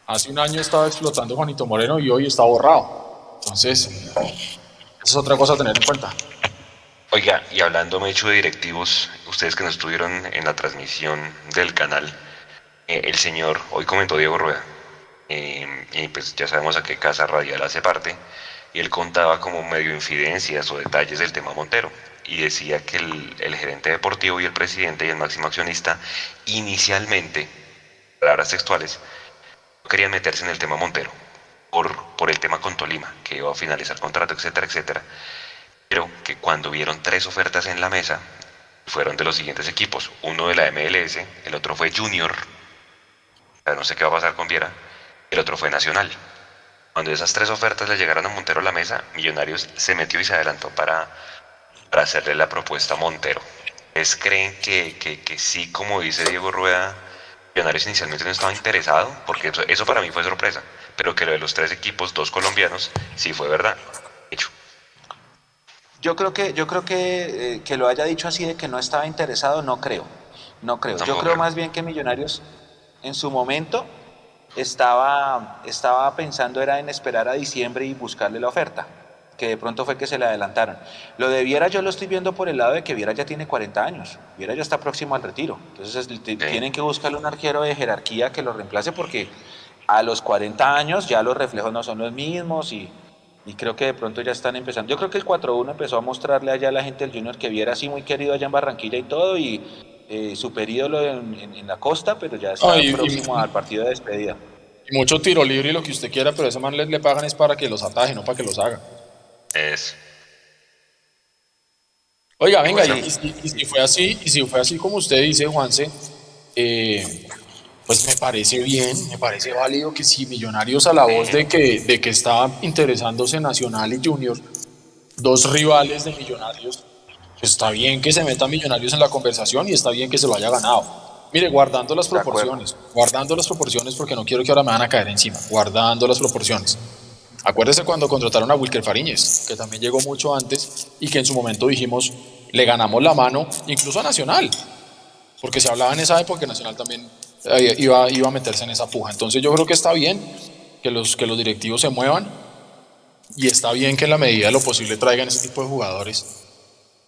Hace 0.07 0.29
un 0.29 0.39
año 0.39 0.59
estaba 0.59 0.87
explotando 0.87 1.35
Juanito 1.35 1.65
Moreno 1.65 1.99
y 1.99 2.09
hoy 2.09 2.27
está 2.27 2.43
borrado. 2.43 3.10
Entonces, 3.41 3.89
es 5.03 5.15
otra 5.15 5.35
cosa 5.35 5.53
a 5.53 5.57
tener 5.57 5.75
en 5.75 5.83
cuenta. 5.83 6.13
Oiga, 7.13 7.43
y 7.51 7.59
hablando 7.59 7.99
mucho 7.99 8.29
de 8.29 8.35
directivos, 8.35 9.09
ustedes 9.27 9.55
que 9.55 9.63
nos 9.63 9.73
estuvieron 9.73 10.25
en 10.27 10.45
la 10.45 10.55
transmisión 10.55 11.19
del 11.53 11.73
canal, 11.73 12.07
eh, 12.87 13.01
el 13.03 13.15
señor, 13.15 13.59
hoy 13.71 13.83
comentó 13.83 14.15
Diego 14.15 14.37
Rueda, 14.37 14.63
eh, 15.27 15.87
y 15.91 16.07
pues 16.07 16.35
ya 16.35 16.47
sabemos 16.47 16.77
a 16.77 16.83
qué 16.83 16.97
casa 16.97 17.27
radial 17.27 17.61
hace 17.63 17.81
parte, 17.81 18.15
y 18.73 18.79
él 18.79 18.89
contaba 18.89 19.41
como 19.41 19.61
medio 19.63 19.93
infidencias 19.93 20.71
o 20.71 20.77
detalles 20.77 21.19
del 21.19 21.33
tema 21.33 21.53
Montero, 21.53 21.91
y 22.25 22.37
decía 22.37 22.85
que 22.85 22.97
el, 22.97 23.35
el 23.39 23.55
gerente 23.57 23.89
deportivo 23.89 24.39
y 24.39 24.45
el 24.45 24.53
presidente 24.53 25.05
y 25.05 25.09
el 25.09 25.17
máximo 25.17 25.47
accionista 25.47 25.99
inicialmente, 26.45 27.49
palabras 28.21 28.49
textuales, 28.49 28.99
no 29.83 29.89
querían 29.89 30.11
meterse 30.11 30.45
en 30.45 30.51
el 30.51 30.59
tema 30.59 30.77
Montero, 30.77 31.11
por, 31.71 32.15
por 32.17 32.29
el 32.29 32.39
tema 32.39 32.61
con 32.61 32.77
Tolima, 32.77 33.11
que 33.23 33.37
iba 33.37 33.49
a 33.49 33.55
finalizar 33.55 33.99
contrato, 33.99 34.35
etcétera, 34.35 34.67
etcétera 34.67 35.01
pero 35.91 36.09
que 36.23 36.37
cuando 36.37 36.71
vieron 36.71 37.03
tres 37.03 37.25
ofertas 37.25 37.65
en 37.65 37.81
la 37.81 37.89
mesa, 37.89 38.21
fueron 38.87 39.17
de 39.17 39.25
los 39.25 39.35
siguientes 39.35 39.67
equipos. 39.67 40.09
Uno 40.21 40.47
de 40.47 40.55
la 40.55 40.71
MLS, 40.71 41.19
el 41.43 41.53
otro 41.53 41.75
fue 41.75 41.91
Junior, 41.91 42.33
no 43.65 43.83
sé 43.83 43.97
qué 43.97 44.05
va 44.05 44.09
a 44.09 44.13
pasar 44.13 44.35
con 44.35 44.47
Viera, 44.47 44.71
el 45.29 45.37
otro 45.37 45.57
fue 45.57 45.69
Nacional. 45.69 46.09
Cuando 46.93 47.11
esas 47.11 47.33
tres 47.33 47.49
ofertas 47.49 47.89
le 47.89 47.97
llegaron 47.97 48.25
a 48.25 48.29
Montero 48.29 48.61
a 48.61 48.63
la 48.63 48.71
mesa, 48.71 49.03
Millonarios 49.15 49.67
se 49.75 49.93
metió 49.93 50.17
y 50.21 50.23
se 50.23 50.33
adelantó 50.33 50.69
para, 50.69 51.09
para 51.89 52.03
hacerle 52.03 52.35
la 52.35 52.47
propuesta 52.47 52.93
a 52.93 52.97
Montero. 52.97 53.41
¿Es 53.93 54.15
creen 54.15 54.57
que, 54.61 54.97
que, 54.97 55.37
sí, 55.37 55.73
como 55.73 55.99
dice 55.99 56.23
Diego 56.23 56.53
Rueda, 56.53 56.95
Millonarios 57.53 57.85
inicialmente 57.85 58.23
no 58.23 58.31
estaba 58.31 58.53
interesado? 58.53 59.13
Porque 59.25 59.51
eso 59.67 59.85
para 59.85 59.99
mí 59.99 60.09
fue 60.09 60.23
sorpresa, 60.23 60.63
pero 60.95 61.15
que 61.15 61.25
lo 61.25 61.31
de 61.31 61.39
los 61.39 61.53
tres 61.53 61.71
equipos, 61.71 62.13
dos 62.13 62.31
colombianos, 62.31 62.91
sí 63.15 63.33
fue 63.33 63.47
verdad. 63.47 63.77
Hecho. 64.29 64.49
Yo 66.01 66.15
creo 66.15 66.33
que, 66.33 66.53
yo 66.53 66.67
creo 66.67 66.83
que, 66.83 67.55
eh, 67.55 67.61
que 67.63 67.77
lo 67.77 67.87
haya 67.87 68.05
dicho 68.05 68.27
así 68.27 68.45
de 68.45 68.55
que 68.55 68.67
no 68.67 68.79
estaba 68.79 69.05
interesado, 69.05 69.61
no 69.61 69.79
creo. 69.79 70.05
No 70.61 70.79
creo. 70.79 70.97
Yo 71.05 71.17
creo 71.17 71.35
más 71.35 71.55
bien 71.55 71.71
que 71.71 71.81
Millonarios 71.81 72.41
en 73.03 73.13
su 73.13 73.31
momento 73.31 73.85
estaba, 74.55 75.61
estaba 75.65 76.15
pensando 76.15 76.61
era 76.61 76.79
en 76.79 76.89
esperar 76.89 77.27
a 77.27 77.33
diciembre 77.33 77.85
y 77.85 77.93
buscarle 77.93 78.39
la 78.39 78.47
oferta, 78.47 78.85
que 79.37 79.47
de 79.47 79.57
pronto 79.57 79.85
fue 79.85 79.97
que 79.97 80.07
se 80.07 80.17
le 80.17 80.25
adelantaron. 80.25 80.77
Lo 81.17 81.29
de 81.29 81.43
Viera 81.43 81.67
yo 81.67 81.81
lo 81.81 81.89
estoy 81.89 82.07
viendo 82.07 82.33
por 82.33 82.49
el 82.49 82.57
lado 82.57 82.73
de 82.73 82.83
que 82.83 82.93
Viera 82.93 83.13
ya 83.13 83.25
tiene 83.25 83.47
40 83.47 83.83
años, 83.83 84.17
Viera 84.37 84.53
ya 84.53 84.61
está 84.61 84.79
próximo 84.79 85.15
al 85.15 85.23
retiro, 85.23 85.57
entonces 85.71 86.07
tienen 86.25 86.71
que 86.71 86.81
buscarle 86.81 87.17
un 87.17 87.25
arquero 87.25 87.61
de 87.61 87.75
jerarquía 87.75 88.31
que 88.31 88.41
lo 88.41 88.53
reemplace 88.53 88.91
porque 88.91 89.29
a 89.87 90.03
los 90.03 90.21
40 90.21 90.75
años 90.75 91.07
ya 91.07 91.21
los 91.23 91.35
reflejos 91.35 91.71
no 91.73 91.83
son 91.83 91.97
los 91.99 92.11
mismos 92.11 92.71
y, 92.71 92.89
y 93.45 93.53
creo 93.55 93.75
que 93.75 93.85
de 93.85 93.93
pronto 93.93 94.21
ya 94.21 94.31
están 94.31 94.55
empezando. 94.55 94.89
Yo 94.89 94.97
creo 94.97 95.09
que 95.09 95.17
el 95.17 95.25
4-1 95.25 95.71
empezó 95.71 95.97
a 95.97 96.01
mostrarle 96.01 96.51
allá 96.51 96.69
a 96.69 96.71
la 96.71 96.83
gente 96.83 97.05
del 97.05 97.13
Junior 97.15 97.37
que 97.37 97.49
Viera 97.49 97.73
así 97.73 97.89
muy 97.89 98.03
querido 98.03 98.33
allá 98.33 98.45
en 98.45 98.51
Barranquilla 98.51 98.97
y 98.97 99.03
todo 99.03 99.37
y 99.37 99.61
eh, 100.09 100.35
super 100.35 100.69
ídolo 100.69 101.01
en, 101.01 101.33
en- 101.39 101.55
en 101.55 101.67
la 101.67 101.77
costa, 101.77 102.17
pero 102.19 102.35
ya 102.37 102.53
está 102.53 102.73
Ay, 102.73 102.89
y- 102.89 102.93
próximo 102.93 103.37
al 103.37 103.49
partido 103.49 103.83
de 103.83 103.89
despedida. 103.91 104.35
Y 104.89 104.97
mucho 104.97 105.19
tiro 105.19 105.43
libre 105.43 105.69
y 105.69 105.73
lo 105.73 105.81
que 105.83 105.91
usted 105.91 106.11
quiera, 106.11 106.31
pero 106.33 106.47
ese 106.47 106.59
man 106.59 106.75
le, 106.75 106.85
le 106.85 106.99
pagan 106.99 107.23
es 107.25 107.33
para 107.35 107.55
que 107.55 107.69
los 107.69 107.81
ataje, 107.83 108.13
no 108.13 108.23
para 108.25 108.35
que 108.37 108.43
los 108.43 108.57
haga. 108.59 108.79
Es, 109.53 109.95
Oiga, 112.37 112.61
venga, 112.63 112.83
y 112.87 113.09
si 113.09 113.65
fue 113.65 113.79
así, 113.81 114.17
y 114.25 114.29
si 114.29 114.41
fue 114.47 114.59
así 114.59 114.77
como 114.77 114.95
usted 114.95 115.21
dice, 115.21 115.45
Juanse, 115.45 115.91
eh, 116.55 117.27
pues 117.91 118.07
me 118.07 118.15
parece 118.15 118.59
bien, 118.59 119.09
me 119.09 119.17
parece 119.17 119.51
válido 119.51 119.93
que 119.93 120.05
si 120.05 120.25
Millonarios 120.25 120.87
a 120.87 120.93
la 120.93 121.03
voz 121.03 121.29
de 121.29 121.45
que, 121.45 121.81
de 121.81 121.99
que 121.99 122.09
estaba 122.09 122.49
interesándose 122.61 123.37
Nacional 123.41 123.91
y 123.91 123.99
Junior, 124.01 124.39
dos 125.17 125.51
rivales 125.51 126.05
de 126.05 126.13
Millonarios, 126.13 126.85
pues 127.37 127.51
está 127.51 127.69
bien 127.69 128.01
que 128.01 128.13
se 128.13 128.23
meta 128.23 128.47
Millonarios 128.47 128.93
en 128.93 128.99
la 128.99 129.09
conversación 129.09 129.67
y 129.67 129.73
está 129.73 129.89
bien 129.89 130.09
que 130.09 130.17
se 130.17 130.25
lo 130.25 130.35
haya 130.35 130.49
ganado. 130.49 130.85
Mire, 131.33 131.49
guardando 131.49 131.93
las 131.93 132.07
proporciones, 132.07 132.77
guardando 132.93 133.35
las 133.35 133.45
proporciones 133.45 133.93
porque 133.95 134.15
no 134.15 134.23
quiero 134.23 134.41
que 134.41 134.51
ahora 134.51 134.63
me 134.63 134.71
van 134.71 134.83
a 134.83 134.87
caer 134.87 135.09
encima, 135.09 135.37
guardando 135.49 136.07
las 136.07 136.17
proporciones. 136.17 136.77
Acuérdese 137.43 137.83
cuando 137.83 138.07
contrataron 138.07 138.49
a 138.51 138.55
Wilker 138.55 138.83
Fariñez, 138.83 139.47
que 139.49 139.57
también 139.57 139.81
llegó 139.81 139.99
mucho 139.99 140.33
antes 140.33 140.87
y 141.01 141.09
que 141.09 141.19
en 141.19 141.25
su 141.25 141.33
momento 141.33 141.67
dijimos, 141.67 142.13
le 142.53 142.63
ganamos 142.63 143.03
la 143.03 143.13
mano 143.13 143.47
incluso 143.67 143.99
a 143.99 144.03
Nacional, 144.03 144.49
porque 145.41 145.59
se 145.59 145.69
hablaba 145.69 145.91
en 145.91 145.99
esa 145.99 146.21
época 146.21 146.39
que 146.39 146.47
Nacional 146.47 146.77
también 146.77 147.09
eh, 147.45 147.75
iba, 147.79 148.09
iba 148.11 148.27
a 148.27 148.31
meterse 148.31 148.63
en 148.63 148.69
esa 148.71 148.87
puja. 148.87 149.11
Entonces 149.11 149.41
yo 149.41 149.53
creo 149.53 149.65
que 149.65 149.73
está 149.73 149.93
bien 149.93 150.21
que 150.83 150.91
los, 150.91 151.15
que 151.15 151.25
los 151.27 151.37
directivos 151.37 151.81
se 151.81 151.89
muevan 151.89 152.27
y 153.35 153.47
está 153.47 153.71
bien 153.71 153.95
que 153.95 154.05
en 154.05 154.11
la 154.11 154.17
medida 154.17 154.47
de 154.47 154.51
lo 154.51 154.59
posible 154.59 154.97
traigan 154.97 155.27
ese 155.27 155.47
tipo 155.47 155.61
de 155.61 155.67
jugadores. 155.69 156.37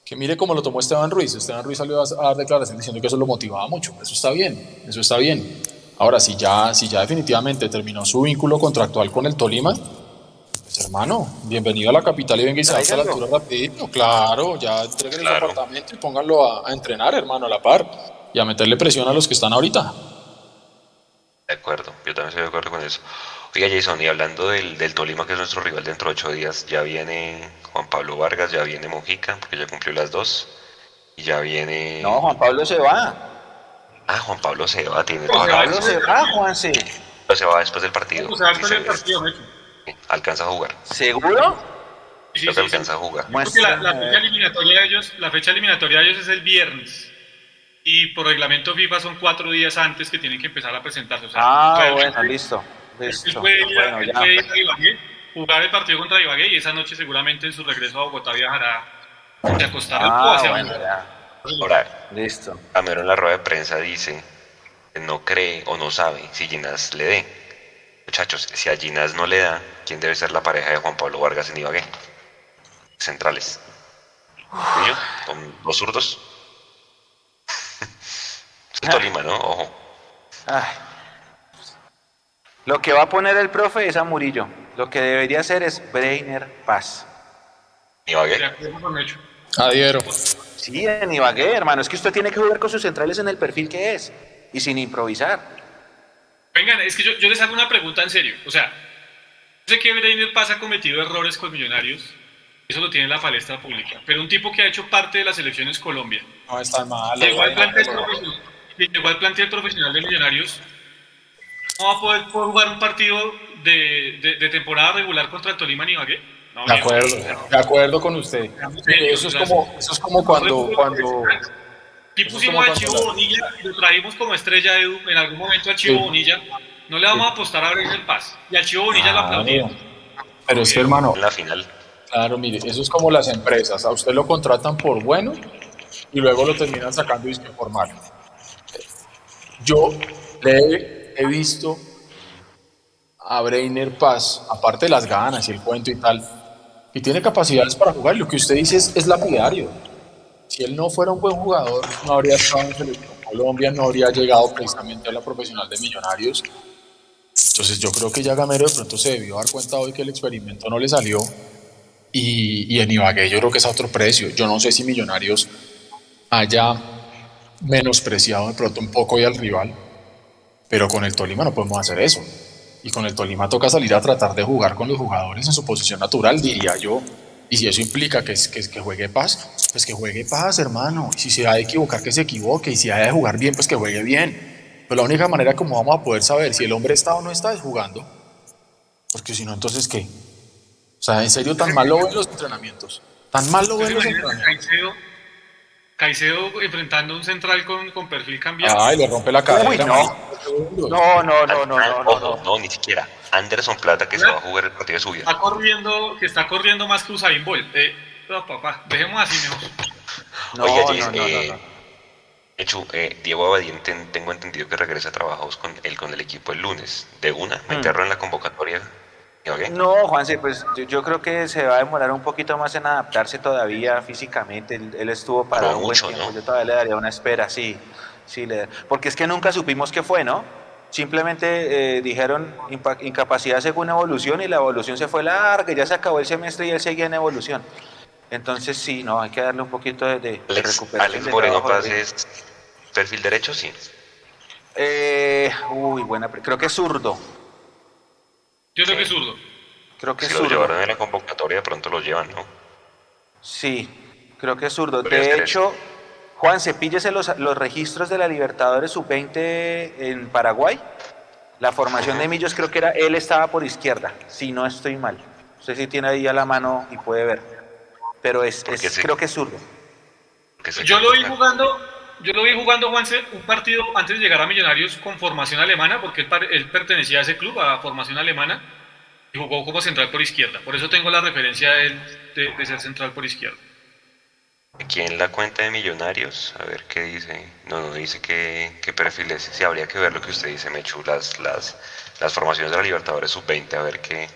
Que 0.05 0.15
mire 0.15 0.35
cómo 0.35 0.53
lo 0.53 0.61
tomó 0.61 0.79
Esteban 0.79 1.09
Ruiz. 1.09 1.33
Esteban 1.33 1.63
Ruiz 1.63 1.77
salió 1.77 2.01
a 2.01 2.03
a 2.03 2.23
dar 2.29 2.35
declaraciones 2.37 2.81
diciendo 2.81 2.99
que 3.01 3.07
eso 3.07 3.17
lo 3.17 3.25
motivaba 3.25 3.67
mucho. 3.67 3.93
Eso 4.01 4.13
está 4.13 4.31
bien, 4.31 4.81
eso 4.87 4.99
está 5.01 5.17
bien. 5.17 5.61
Ahora, 5.97 6.19
si 6.19 6.35
ya, 6.35 6.73
si 6.73 6.87
ya 6.87 7.01
definitivamente 7.01 7.69
terminó 7.69 8.05
su 8.05 8.21
vínculo 8.21 8.59
contractual 8.59 9.11
con 9.11 9.25
el 9.25 9.35
Tolima, 9.35 9.73
pues 9.73 10.79
hermano, 10.85 11.27
bienvenido 11.43 11.89
a 11.89 11.93
la 11.93 12.01
capital 12.01 12.39
y 12.41 12.45
venga 12.45 12.59
y 12.59 12.63
se 12.63 12.75
hace 12.75 12.93
a 12.93 12.97
la 12.97 13.03
altura 13.03 13.27
rapidito. 13.31 13.87
Claro, 13.87 14.59
ya 14.59 14.83
entreguen 14.83 15.21
Claro. 15.21 15.45
el 15.45 15.51
apartamento 15.51 15.95
y 15.95 15.97
pónganlo 15.97 16.43
a, 16.45 16.69
a 16.69 16.73
entrenar, 16.73 17.13
hermano, 17.15 17.45
a 17.45 17.49
la 17.49 17.61
par. 17.61 17.89
Y 18.33 18.39
a 18.39 18.45
meterle 18.45 18.75
presión 18.75 19.07
a 19.07 19.13
los 19.13 19.27
que 19.27 19.35
están 19.35 19.53
ahorita. 19.53 19.93
De 21.47 21.53
acuerdo, 21.55 21.93
yo 22.05 22.13
también 22.13 22.29
estoy 22.29 22.41
de 22.43 22.47
acuerdo 22.47 22.71
con 22.71 22.81
eso. 22.83 23.01
Oiga, 23.55 23.67
Jason, 23.69 24.01
y 24.01 24.07
hablando 24.07 24.49
del, 24.49 24.77
del 24.77 24.93
Tolima, 24.93 25.25
que 25.27 25.33
es 25.33 25.37
nuestro 25.39 25.61
rival 25.61 25.83
dentro 25.83 26.07
de 26.09 26.13
ocho 26.13 26.31
días, 26.31 26.65
ya 26.65 26.81
viene 26.81 27.49
Juan 27.71 27.87
Pablo 27.89 28.17
Vargas, 28.17 28.51
ya 28.51 28.63
viene 28.63 28.87
Mojica, 28.87 29.37
porque 29.39 29.57
ya 29.57 29.67
cumplió 29.67 29.93
las 29.93 30.09
dos, 30.11 30.47
y 31.17 31.23
ya 31.23 31.39
viene... 31.41 32.01
No, 32.01 32.21
Juan 32.21 32.37
Pablo 32.39 32.65
se 32.65 32.77
va. 32.79 33.13
Ah, 34.07 34.17
Juan 34.19 34.39
Pablo 34.39 34.67
se 34.67 34.83
va, 34.87 35.03
tiene 35.03 35.27
Juan 35.27 35.37
toda 35.37 35.47
la 35.47 35.53
Pablo 35.63 35.75
razón. 35.77 35.91
se 35.91 35.99
va, 35.99 36.31
Juanse. 36.33 36.71
Pero 37.27 37.37
se 37.37 37.45
va 37.45 37.59
después 37.59 37.83
del 37.83 37.91
partido. 37.91 38.29
O 38.29 38.35
sea, 38.35 38.47
Sí, 38.47 38.53
después 38.53 38.69
del 38.71 38.85
partido, 38.85 39.27
hecho. 39.27 39.97
alcanza 40.09 40.43
a 40.45 40.47
jugar, 40.47 40.75
¿Seguro? 40.83 41.57
Sí, 42.33 42.39
sí, 42.41 42.47
sí, 42.47 42.53
sí. 42.53 42.59
alcanza 42.59 42.93
a 42.93 42.97
jugar. 42.97 43.27
Porque 43.31 43.61
la, 43.61 43.75
la 43.77 43.93
fecha 43.93 44.17
eliminatoria 44.17 44.79
de 44.79 44.85
ellos, 44.87 45.13
la 45.19 45.29
fecha 45.29 45.51
eliminatoria 45.51 45.99
de 45.99 46.09
ellos 46.09 46.21
es 46.23 46.27
el 46.29 46.41
viernes. 46.41 47.11
Y 47.85 48.07
por 48.07 48.25
reglamento 48.27 48.73
FIFA 48.73 48.99
son 48.99 49.15
cuatro 49.15 49.51
días 49.51 49.77
antes 49.77 50.09
que 50.09 50.17
tienen 50.17 50.39
que 50.39 50.47
empezar 50.47 50.73
a 50.73 50.81
presentarse. 50.81 51.25
O 51.25 51.29
sea, 51.29 51.41
Ah, 51.43 51.89
bueno, 51.91 52.23
listo. 52.23 52.63
Él 52.99 53.07
Listo. 53.07 53.41
puede 53.41 53.57
ir, 53.69 53.79
a- 53.79 53.81
Bueno, 53.81 53.97
él 53.99 54.07
ya. 54.07 54.13
puede 54.19 54.33
ir 54.35 54.51
a 54.51 54.57
Ibagué, 54.57 54.99
jugar 55.33 55.61
el 55.63 55.71
partido 55.71 55.99
contra 55.99 56.21
Ibagué 56.21 56.47
y 56.47 56.55
esa 56.57 56.71
noche 56.71 56.95
seguramente 56.95 57.47
en 57.47 57.53
su 57.53 57.63
regreso 57.63 57.99
a 57.99 58.03
Bogotá 58.05 58.31
viajará 58.33 58.85
de 59.57 59.63
acostar 59.65 60.01
al 60.01 60.09
Ah, 60.11 60.35
hacia 60.35 60.51
bueno, 60.51 60.79
ya. 60.79 61.05
Ahora, 61.59 62.07
Listo. 62.11 62.57
Gamero 62.73 63.01
en 63.01 63.07
la 63.07 63.15
rueda 63.17 63.37
de 63.37 63.43
prensa 63.43 63.77
dice 63.77 64.23
que 64.93 64.99
no 65.01 65.25
cree 65.25 65.63
o 65.65 65.75
no 65.75 65.91
sabe 65.91 66.29
si 66.31 66.47
Ginás 66.47 66.93
le 66.93 67.03
dé. 67.03 67.25
Muchachos, 68.05 68.47
si 68.53 68.69
a 68.69 68.77
Ginás 68.77 69.13
no 69.15 69.25
le 69.25 69.39
da, 69.39 69.61
¿quién 69.85 69.99
debe 69.99 70.15
ser 70.15 70.31
la 70.31 70.41
pareja 70.43 70.69
de 70.69 70.77
Juan 70.77 70.95
Pablo 70.95 71.19
Vargas 71.19 71.49
en 71.49 71.57
Ibagué? 71.57 71.83
Centrales. 72.97 73.59
¿Y 74.39 74.87
yo? 74.87 74.93
¿Con 75.25 75.55
los 75.65 75.77
zurdos? 75.77 76.19
Es 78.83 78.89
Tolima, 78.89 79.23
¿no? 79.23 79.35
Ojo. 79.35 79.75
Ay. 80.47 80.63
Lo 82.65 82.81
que 82.81 82.93
va 82.93 83.03
a 83.03 83.09
poner 83.09 83.35
el 83.37 83.49
profe 83.49 83.87
es 83.87 83.97
a 83.97 84.03
Murillo. 84.03 84.47
Lo 84.77 84.89
que 84.89 85.01
debería 85.01 85.39
hacer 85.41 85.63
es 85.63 85.81
Breiner 85.91 86.47
Paz. 86.65 87.05
Ibagué. 88.05 88.51
Adhiero. 89.57 89.99
Sí, 90.11 90.85
en 90.85 91.13
Ibagué, 91.13 91.53
hermano. 91.53 91.81
Es 91.81 91.89
que 91.89 91.95
usted 91.95 92.11
tiene 92.11 92.31
que 92.31 92.39
jugar 92.39 92.59
con 92.59 92.69
sus 92.69 92.81
centrales 92.81 93.19
en 93.19 93.27
el 93.27 93.37
perfil 93.37 93.69
que 93.69 93.95
es. 93.95 94.11
Y 94.53 94.59
sin 94.59 94.77
improvisar. 94.77 95.39
Vengan, 96.53 96.81
es 96.81 96.95
que 96.95 97.03
yo, 97.03 97.13
yo 97.19 97.29
les 97.29 97.41
hago 97.41 97.53
una 97.53 97.67
pregunta 97.67 98.03
en 98.03 98.09
serio. 98.09 98.35
O 98.45 98.51
sea, 98.51 98.71
yo 99.65 99.75
sé 99.75 99.79
que 99.79 99.93
Breiner 99.93 100.33
Paz 100.33 100.51
ha 100.51 100.59
cometido 100.59 101.01
errores 101.01 101.37
con 101.37 101.51
Millonarios. 101.51 102.13
Eso 102.67 102.79
lo 102.79 102.89
tiene 102.89 103.05
en 103.05 103.09
la 103.09 103.21
palestra 103.21 103.61
pública. 103.61 104.01
Pero 104.05 104.21
un 104.21 104.29
tipo 104.29 104.51
que 104.51 104.61
ha 104.61 104.67
hecho 104.67 104.89
parte 104.89 105.19
de 105.19 105.25
las 105.25 105.37
elecciones 105.37 105.79
Colombia. 105.79 106.23
No 106.47 106.59
es 106.59 106.71
tan 106.71 106.87
malo. 106.87 107.23
Llegó 107.23 107.43
profesional, 108.75 108.93
llegó 108.93 109.07
al 109.09 109.17
plantel 109.19 109.49
profesional 109.49 109.93
de 109.93 110.01
Millonarios. 110.01 110.59
No 111.79 111.85
va 111.87 111.93
a 111.93 111.99
poder, 112.01 112.27
poder 112.27 112.49
jugar 112.51 112.67
un 112.69 112.79
partido 112.79 113.17
de, 113.63 114.19
de- 114.21 114.35
de 114.39 114.49
temporada 114.49 114.93
regular 114.93 115.29
contra 115.29 115.51
el 115.51 115.57
Tolima 115.57 115.85
ni 115.85 115.93
Ibagué. 115.93 116.21
No, 116.53 116.65
De 116.65 116.73
bien. 116.73 116.79
acuerdo, 116.83 117.47
de 117.49 117.57
acuerdo 117.57 118.01
con 118.01 118.15
usted. 118.15 118.49
Eso 118.87 119.27
es 119.27 119.35
como, 119.35 119.75
eso 119.77 119.91
es 119.93 119.99
como 119.99 120.23
cuando, 120.23 120.69
cuando, 120.75 121.23
Aquí 122.11 122.25
pusimos 122.25 122.67
a 122.69 122.73
Chivo 122.73 122.93
la- 122.93 123.01
Bonilla 123.05 123.47
y 123.63 123.67
lo 123.67 123.75
trajimos 123.75 124.13
como 124.15 124.35
estrella 124.35 124.79
Edu 124.79 124.99
en 125.09 125.17
algún 125.17 125.39
momento 125.39 125.71
a 125.71 125.75
Chivo 125.75 125.97
Sí. 125.97 126.03
Bonilla. 126.03 126.41
No 126.89 126.99
le 126.99 127.07
vamos 127.07 127.25
a 127.25 127.29
apostar 127.31 127.63
a 127.63 127.71
Breiner 127.71 128.05
Paz. 128.05 128.37
Y 128.51 128.55
a 128.55 128.61
Chivo 128.63 128.83
Bonilla 128.85 129.11
lo 129.13 129.19
aplaudimos. 129.19 129.71
pero 130.45 130.61
es 130.61 130.73
que 130.73 130.79
hermano, 130.81 131.13
En 131.15 131.21
la 131.21 131.31
final. 131.31 131.65
Claro, 132.11 132.37
mire, 132.37 132.59
eso 132.69 132.83
es 132.83 132.89
como 132.89 133.09
las 133.09 133.27
empresas. 133.29 133.83
A 133.85 133.89
usted 133.89 134.11
lo 134.13 134.27
contratan 134.27 134.77
por 134.77 135.01
bueno 135.01 135.33
y 136.11 136.19
luego 136.19 136.45
lo 136.45 136.53
terminan 136.55 136.93
sacando 136.93 137.27
y 137.27 137.33
formal. 137.57 137.89
Yo 139.65 139.93
le 140.41 141.13
he 141.15 141.25
visto 141.25 141.77
a 143.19 143.41
Breiner 143.41 143.97
Paz, 143.97 144.41
aparte 144.49 144.85
de 144.85 144.89
las 144.89 145.05
ganas 145.05 145.47
y 145.47 145.51
el 145.51 145.61
cuento 145.61 145.91
y 145.91 145.95
tal, 145.95 146.23
y 146.93 147.01
tiene 147.01 147.21
capacidades 147.21 147.75
para 147.75 147.93
jugar. 147.93 148.15
Lo 148.15 148.27
que 148.27 148.35
usted 148.35 148.55
dice 148.55 148.77
es, 148.77 148.91
es 148.95 149.07
lapidario. 149.07 149.69
Si 150.47 150.63
él 150.63 150.75
no 150.75 150.89
fuera 150.89 151.11
un 151.11 151.21
buen 151.21 151.35
jugador, 151.35 151.85
no 152.05 152.13
habría 152.13 152.35
estado 152.35 152.63
en 152.63 152.75
selección 152.75 153.13
Colombia, 153.23 153.71
no 153.71 153.83
habría 153.83 154.11
llegado 154.11 154.53
precisamente 154.53 155.09
a 155.09 155.11
la 155.11 155.21
profesional 155.21 155.67
de 155.67 155.77
Millonarios. 155.79 156.43
Entonces 157.49 157.79
yo 157.79 157.91
creo 157.91 158.11
que 158.11 158.21
ya 158.21 158.35
Gamero 158.35 158.67
de 158.67 158.73
pronto 158.73 158.97
se 158.97 159.11
debió 159.13 159.37
dar 159.37 159.49
cuenta 159.49 159.77
hoy 159.77 159.91
que 159.91 160.03
el 160.03 160.09
experimento 160.09 160.69
no 160.69 160.77
le 160.77 160.87
salió 160.87 161.19
y, 162.11 162.75
y 162.75 162.79
en 162.79 162.91
Ibagué 162.91 163.29
yo 163.29 163.39
creo 163.39 163.51
que 163.51 163.57
es 163.57 163.65
a 163.65 163.69
otro 163.69 163.87
precio. 163.87 164.29
Yo 164.29 164.45
no 164.45 164.59
sé 164.59 164.71
si 164.71 164.83
Millonarios 164.83 165.47
haya 166.29 166.92
menospreciado 167.63 168.47
de 168.47 168.53
pronto 168.53 168.79
un 168.79 168.87
poco 168.87 169.19
y 169.19 169.23
al 169.23 169.35
rival, 169.35 169.73
pero 170.69 170.87
con 170.87 171.03
el 171.03 171.15
Tolima 171.15 171.43
no 171.43 171.53
podemos 171.53 171.79
hacer 171.79 171.99
eso. 171.99 172.21
Y 172.83 172.91
con 172.91 173.05
el 173.05 173.15
Tolima 173.15 173.47
toca 173.47 173.69
salir 173.69 173.93
a 173.93 174.01
tratar 174.01 174.35
de 174.35 174.43
jugar 174.43 174.75
con 174.75 174.89
los 174.89 174.97
jugadores 174.97 175.47
en 175.47 175.53
su 175.53 175.63
posición 175.63 175.99
natural, 175.99 176.41
diría 176.41 176.75
yo. 176.77 177.01
Y 177.49 177.57
si 177.57 177.67
eso 177.67 177.81
implica 177.81 178.23
que, 178.23 178.33
que, 178.51 178.69
que 178.69 178.79
juegue 178.79 179.07
paz, 179.07 179.49
pues 179.71 179.85
que 179.85 179.93
juegue 179.93 180.25
paz, 180.25 180.59
hermano. 180.59 181.09
Y 181.15 181.19
si 181.19 181.29
se 181.29 181.47
ha 181.47 181.53
de 181.53 181.61
equivocar, 181.61 182.01
que 182.01 182.11
se 182.11 182.21
equivoque. 182.21 182.71
Y 182.71 182.75
si 182.75 182.89
ha 182.89 182.97
de 182.97 183.11
jugar 183.11 183.37
bien, 183.37 183.53
pues 183.55 183.67
que 183.67 183.75
juegue 183.75 184.03
bien. 184.03 184.85
Pero 184.89 185.01
la 185.01 185.05
única 185.05 185.27
manera 185.27 185.53
como 185.53 185.75
vamos 185.77 185.99
a 185.99 186.03
poder 186.03 186.23
saber 186.23 186.53
si 186.53 186.65
el 186.65 186.73
hombre 186.73 186.93
está 186.93 187.15
o 187.15 187.21
no 187.21 187.31
está 187.31 187.53
es 187.53 187.61
jugando. 187.61 188.05
Porque 189.11 189.33
si 189.33 189.45
no, 189.45 189.53
entonces 189.53 189.87
¿qué? 189.87 189.99
O 189.99 191.01
sea, 191.01 191.23
en 191.23 191.29
serio, 191.29 191.55
tan 191.55 191.73
malo 191.73 191.97
ven 191.97 192.15
los 192.15 192.27
entrenamientos. 192.27 193.01
Tan 193.29 193.49
malo 193.51 193.77
ven 193.77 193.93
los 193.93 194.05
entrenamientos. 194.05 194.67
Caicedo 195.95 196.61
enfrentando 196.61 197.15
un 197.15 197.23
central 197.23 197.63
con, 197.65 197.91
con 197.91 198.09
perfil 198.09 198.39
cambiado. 198.39 198.81
Ay, 198.81 198.97
le 198.97 199.07
rompe 199.07 199.31
la 199.31 199.43
cara. 199.43 199.63
no. 199.63 200.33
No, 200.89 201.23
no, 201.23 201.45
no, 201.45 201.65
no, 201.65 202.03
no, 202.03 202.43
no, 202.43 202.59
ni 202.59 202.69
siquiera. 202.69 203.07
Anderson 203.31 203.77
Plata 203.77 204.07
que 204.07 204.19
se 204.19 204.25
va 204.25 204.37
a 204.37 204.41
jugar 204.41 204.65
el 204.65 204.71
partido 204.71 204.97
de 204.97 204.99
su 204.99 205.11
vida. 205.11 205.23
Está 205.23 205.39
corriendo, 205.39 206.17
que 206.19 206.25
está 206.25 206.47
corriendo 206.47 206.87
más 206.87 207.03
que 207.03 207.13
Usain 207.13 207.43
Bolt. 207.45 207.65
Eh, 207.75 207.95
no, 208.29 208.45
papá, 208.45 208.83
dejemos 208.87 209.21
así 209.21 209.47
mejor. 209.47 209.69
No, 210.55 210.63
Oiga, 210.65 211.11
no, 211.11 211.25
eh, 211.25 211.57
hecho, 212.57 212.85
eh, 212.93 213.19
Diego 213.23 213.47
Abadien 213.47 213.79
tengo 214.11 214.31
entendido 214.31 214.67
que 214.67 214.75
regresa 214.75 215.09
a 215.09 215.11
trabajos 215.11 215.57
con 215.57 215.73
él 215.83 215.97
con 215.97 216.13
el 216.13 216.21
equipo 216.21 216.51
el 216.51 216.61
lunes. 216.61 217.07
De 217.21 217.31
una, 217.31 217.61
meterlo 217.69 218.01
mm. 218.01 218.03
en 218.03 218.09
la 218.09 218.17
convocatoria 218.17 218.81
no, 219.71 220.07
Juanse, 220.07 220.37
pues 220.37 220.65
yo, 220.87 221.03
creo 221.03 221.21
que 221.21 221.47
se 221.47 221.65
va 221.65 221.75
a 221.75 221.77
demorar 221.79 222.11
un 222.11 222.21
poquito 222.21 222.57
más 222.57 222.73
en 222.75 222.85
adaptarse 222.85 223.39
todavía 223.39 224.01
físicamente. 224.01 224.75
Él, 224.75 225.09
estuvo 225.09 225.43
para 225.45 225.75
un 225.75 225.83
buen 225.83 225.99
tiempo. 225.99 226.31
Yo 226.33 226.41
todavía 226.41 226.65
le 226.65 226.73
daría 226.73 226.95
una 226.95 227.09
espera, 227.09 227.49
sí. 227.49 227.77
sí 228.25 228.45
le, 228.45 228.67
porque 228.87 229.09
es 229.09 229.15
que 229.15 229.27
nunca 229.27 229.51
supimos 229.51 229.91
qué 229.91 230.01
fue, 230.01 230.23
¿no? 230.23 230.43
Simplemente 230.89 231.97
eh, 231.97 232.01
dijeron 232.01 232.53
incapacidad 233.01 233.59
según 233.59 233.89
evolución 233.89 234.41
y 234.41 234.47
la 234.47 234.57
evolución 234.57 234.97
se 234.97 235.07
fue 235.07 235.23
larga, 235.23 235.73
ya 235.73 235.85
se 235.85 235.95
acabó 235.95 236.19
el 236.19 236.25
semestre 236.25 236.67
y 236.67 236.71
él 236.71 236.79
seguía 236.79 237.07
en 237.07 237.15
evolución. 237.15 237.63
Entonces 238.29 238.77
sí, 238.77 239.03
no, 239.03 239.19
hay 239.19 239.31
que 239.31 239.41
darle 239.41 239.63
un 239.63 239.69
poquito 239.69 240.05
de, 240.05 240.19
de 240.19 240.41
recuperación. 240.47 241.01
Alex 241.01 241.27
Moreno 241.27 241.63
Paz 241.63 241.85
es 241.85 242.27
perfil 242.93 243.21
derecho, 243.21 243.53
sí. 243.53 243.71
Eh, 244.75 245.51
uy, 245.71 246.03
buena, 246.03 246.29
creo 246.29 246.57
que 246.57 246.67
es 246.67 246.73
zurdo. 246.73 247.17
Yo 248.75 248.85
creo 248.85 248.97
que 248.97 249.03
es 249.03 249.09
zurdo. 249.09 249.35
Creo 249.99 250.17
que 250.17 250.25
si 250.25 250.31
es 250.31 250.37
zurdo. 250.37 250.49
lo 250.49 250.55
llevaron 250.55 250.81
en 250.81 250.89
la 250.89 250.95
convocatoria, 250.95 251.57
de 251.57 251.61
pronto 251.63 251.89
lo 251.89 251.99
llevan, 251.99 252.29
¿no? 252.31 252.45
Sí, 253.41 253.87
creo 254.39 254.57
que 254.57 254.67
es 254.67 254.73
zurdo. 254.73 255.03
De 255.03 255.37
hecho, 255.37 255.73
Juan, 256.37 256.59
cepíllese 256.59 257.11
los, 257.11 257.37
los 257.37 257.57
registros 257.57 258.09
de 258.09 258.17
la 258.17 258.27
Libertadores 258.27 258.91
Sub-20 258.91 259.93
en 259.97 260.29
Paraguay. 260.29 260.79
La 261.59 261.71
formación 261.71 262.17
de 262.17 262.27
Millos 262.27 262.53
creo 262.55 262.69
que 262.69 262.79
era, 262.79 262.89
él 262.91 263.15
estaba 263.15 263.47
por 263.47 263.63
izquierda, 263.63 264.13
si 264.27 264.51
no 264.51 264.65
estoy 264.65 264.97
mal. 264.97 265.17
No 265.17 265.63
sé 265.63 265.75
si 265.75 265.87
tiene 265.87 266.09
ahí 266.09 266.27
a 266.27 266.33
la 266.33 266.45
mano 266.45 266.87
y 266.91 266.97
puede 266.97 267.23
ver. 267.23 267.41
Pero 268.21 268.43
es, 268.43 268.63
creo 269.01 269.15
que 269.15 269.25
es 269.25 269.31
zurdo. 269.31 269.57
Yo 270.83 270.99
lo 270.99 271.11
vi 271.11 271.23
jugando, 271.23 271.79
yo 272.23 272.33
lo 272.33 272.43
vi 272.43 272.53
jugando, 272.53 272.89
Juanse, 272.89 273.23
un 273.33 273.41
partido 273.41 273.83
antes 273.95 274.17
de 274.17 274.23
llegar 274.23 274.41
a 274.41 274.47
Millonarios 274.47 274.97
con 274.97 275.19
formación 275.19 275.59
alemana, 275.59 276.01
porque 276.01 276.27
él, 276.51 276.69
pertenecía 276.69 277.19
a 277.19 277.21
ese 277.21 277.37
club, 277.37 277.59
a 277.59 277.79
formación 277.79 278.17
alemana, 278.17 278.61
y 279.33 279.37
jugó 279.37 279.65
como 279.65 279.81
central 279.81 280.09
por 280.09 280.21
izquierda. 280.21 280.59
Por 280.63 280.75
eso 280.75 280.89
tengo 280.89 281.09
la 281.09 281.21
referencia 281.21 281.71
de 281.73 281.85
él 281.87 281.99
de, 282.57 282.65
ser 282.65 282.79
central 282.79 283.11
por 283.11 283.25
izquierda. 283.25 283.57
Aquí 284.79 285.01
en 285.01 285.17
la 285.17 285.29
cuenta 285.29 285.63
de 285.63 285.71
Millonarios, 285.71 286.55
a 286.59 286.65
ver 286.65 286.83
qué 286.87 287.03
dice. 287.03 287.45
No, 287.67 287.81
no 287.81 287.93
dice 287.93 288.21
qué, 288.21 288.71
qué 288.81 288.91
perfil 288.93 289.29
es. 289.31 289.43
Sí, 289.43 289.63
habría 289.63 289.87
que 289.87 289.99
ver 289.99 290.13
lo 290.13 290.21
que 290.21 290.31
usted 290.31 290.47
dice, 290.47 290.69
Mechu, 290.69 291.03
las, 291.05 291.39
las, 291.39 291.77
las 292.19 292.33
formaciones 292.33 292.71
de 292.71 292.77
la 292.77 292.83
Libertadores 292.83 293.29
sub-20, 293.31 293.73
a 293.75 293.83
ver 293.83 293.99
qué, 293.99 294.27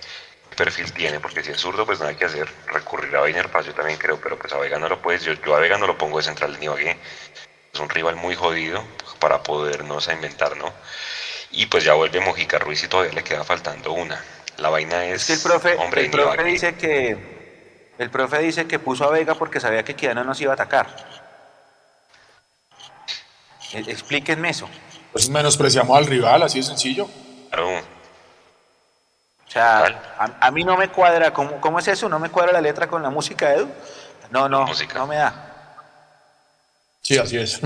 perfil 0.57 0.91
tiene, 0.91 1.19
porque 1.21 1.43
si 1.43 1.51
es 1.51 1.59
zurdo, 1.59 1.85
pues 1.85 2.01
hay 2.01 2.15
que 2.15 2.25
hacer, 2.25 2.49
recurrir 2.65 3.15
a 3.15 3.21
Weiner 3.21 3.49
yo 3.63 3.73
también 3.73 3.97
creo, 3.97 4.19
pero 4.19 4.37
pues 4.37 4.51
a 4.51 4.57
Vega 4.57 4.79
no 4.79 4.89
lo 4.89 5.01
puedes, 5.01 5.23
yo, 5.23 5.33
yo 5.33 5.55
a 5.55 5.59
Vega 5.59 5.77
no 5.77 5.87
lo 5.87 5.97
pongo 5.97 6.17
de 6.17 6.23
central 6.23 6.57
de 6.57 6.65
Ibagué, 6.65 6.97
es 7.77 7.81
un 7.81 7.89
rival 7.89 8.15
muy 8.15 8.35
jodido 8.35 8.83
para 9.19 9.43
podernos 9.43 10.07
a 10.07 10.13
inventar, 10.13 10.57
¿no? 10.57 10.73
Y 11.51 11.67
pues 11.67 11.83
ya 11.83 11.93
vuelve 11.93 12.19
Mojica 12.19 12.57
Ruiz 12.57 12.83
y 12.83 12.87
todavía 12.87 13.13
le 13.13 13.23
queda 13.23 13.43
faltando 13.43 13.93
una. 13.93 14.23
La 14.57 14.69
vaina 14.69 15.05
es, 15.05 15.25
que 15.25 15.33
el 15.33 15.41
profe, 15.41 15.75
hombre, 15.75 16.05
el 16.05 16.11
profe 16.11 16.43
dice 16.43 16.75
que 16.75 17.37
el 17.99 18.09
profe 18.09 18.39
dice 18.39 18.67
que 18.67 18.79
puso 18.79 19.05
a 19.05 19.11
Vega 19.11 19.35
porque 19.35 19.59
sabía 19.59 19.83
que 19.83 19.95
Kiana 19.95 20.23
nos 20.23 20.41
iba 20.41 20.51
a 20.51 20.55
atacar. 20.55 20.87
E, 23.73 23.79
explíquenme 23.79 24.49
eso. 24.49 24.67
Pues 25.11 25.29
menospreciamos 25.29 25.95
al 25.95 26.07
rival, 26.07 26.41
así 26.41 26.59
de 26.59 26.65
sencillo. 26.65 27.07
Claro. 27.49 27.77
O 27.77 29.51
sea, 29.51 29.85
a, 30.39 30.51
mí 30.51 30.63
no 30.63 30.75
me 30.75 30.89
cuadra, 30.89 31.31
¿cómo, 31.31 31.61
¿cómo 31.61 31.79
es 31.79 31.87
eso? 31.87 32.09
¿No 32.09 32.19
me 32.19 32.29
cuadra 32.29 32.51
la 32.51 32.61
letra 32.61 32.87
con 32.87 33.01
la 33.03 33.09
música, 33.09 33.53
Edu? 33.53 33.69
No, 34.31 34.49
no, 34.49 34.65
no 34.95 35.07
me 35.07 35.15
da. 35.15 35.56
Sí, 37.07 37.17
así 37.17 37.37
es. 37.37 37.61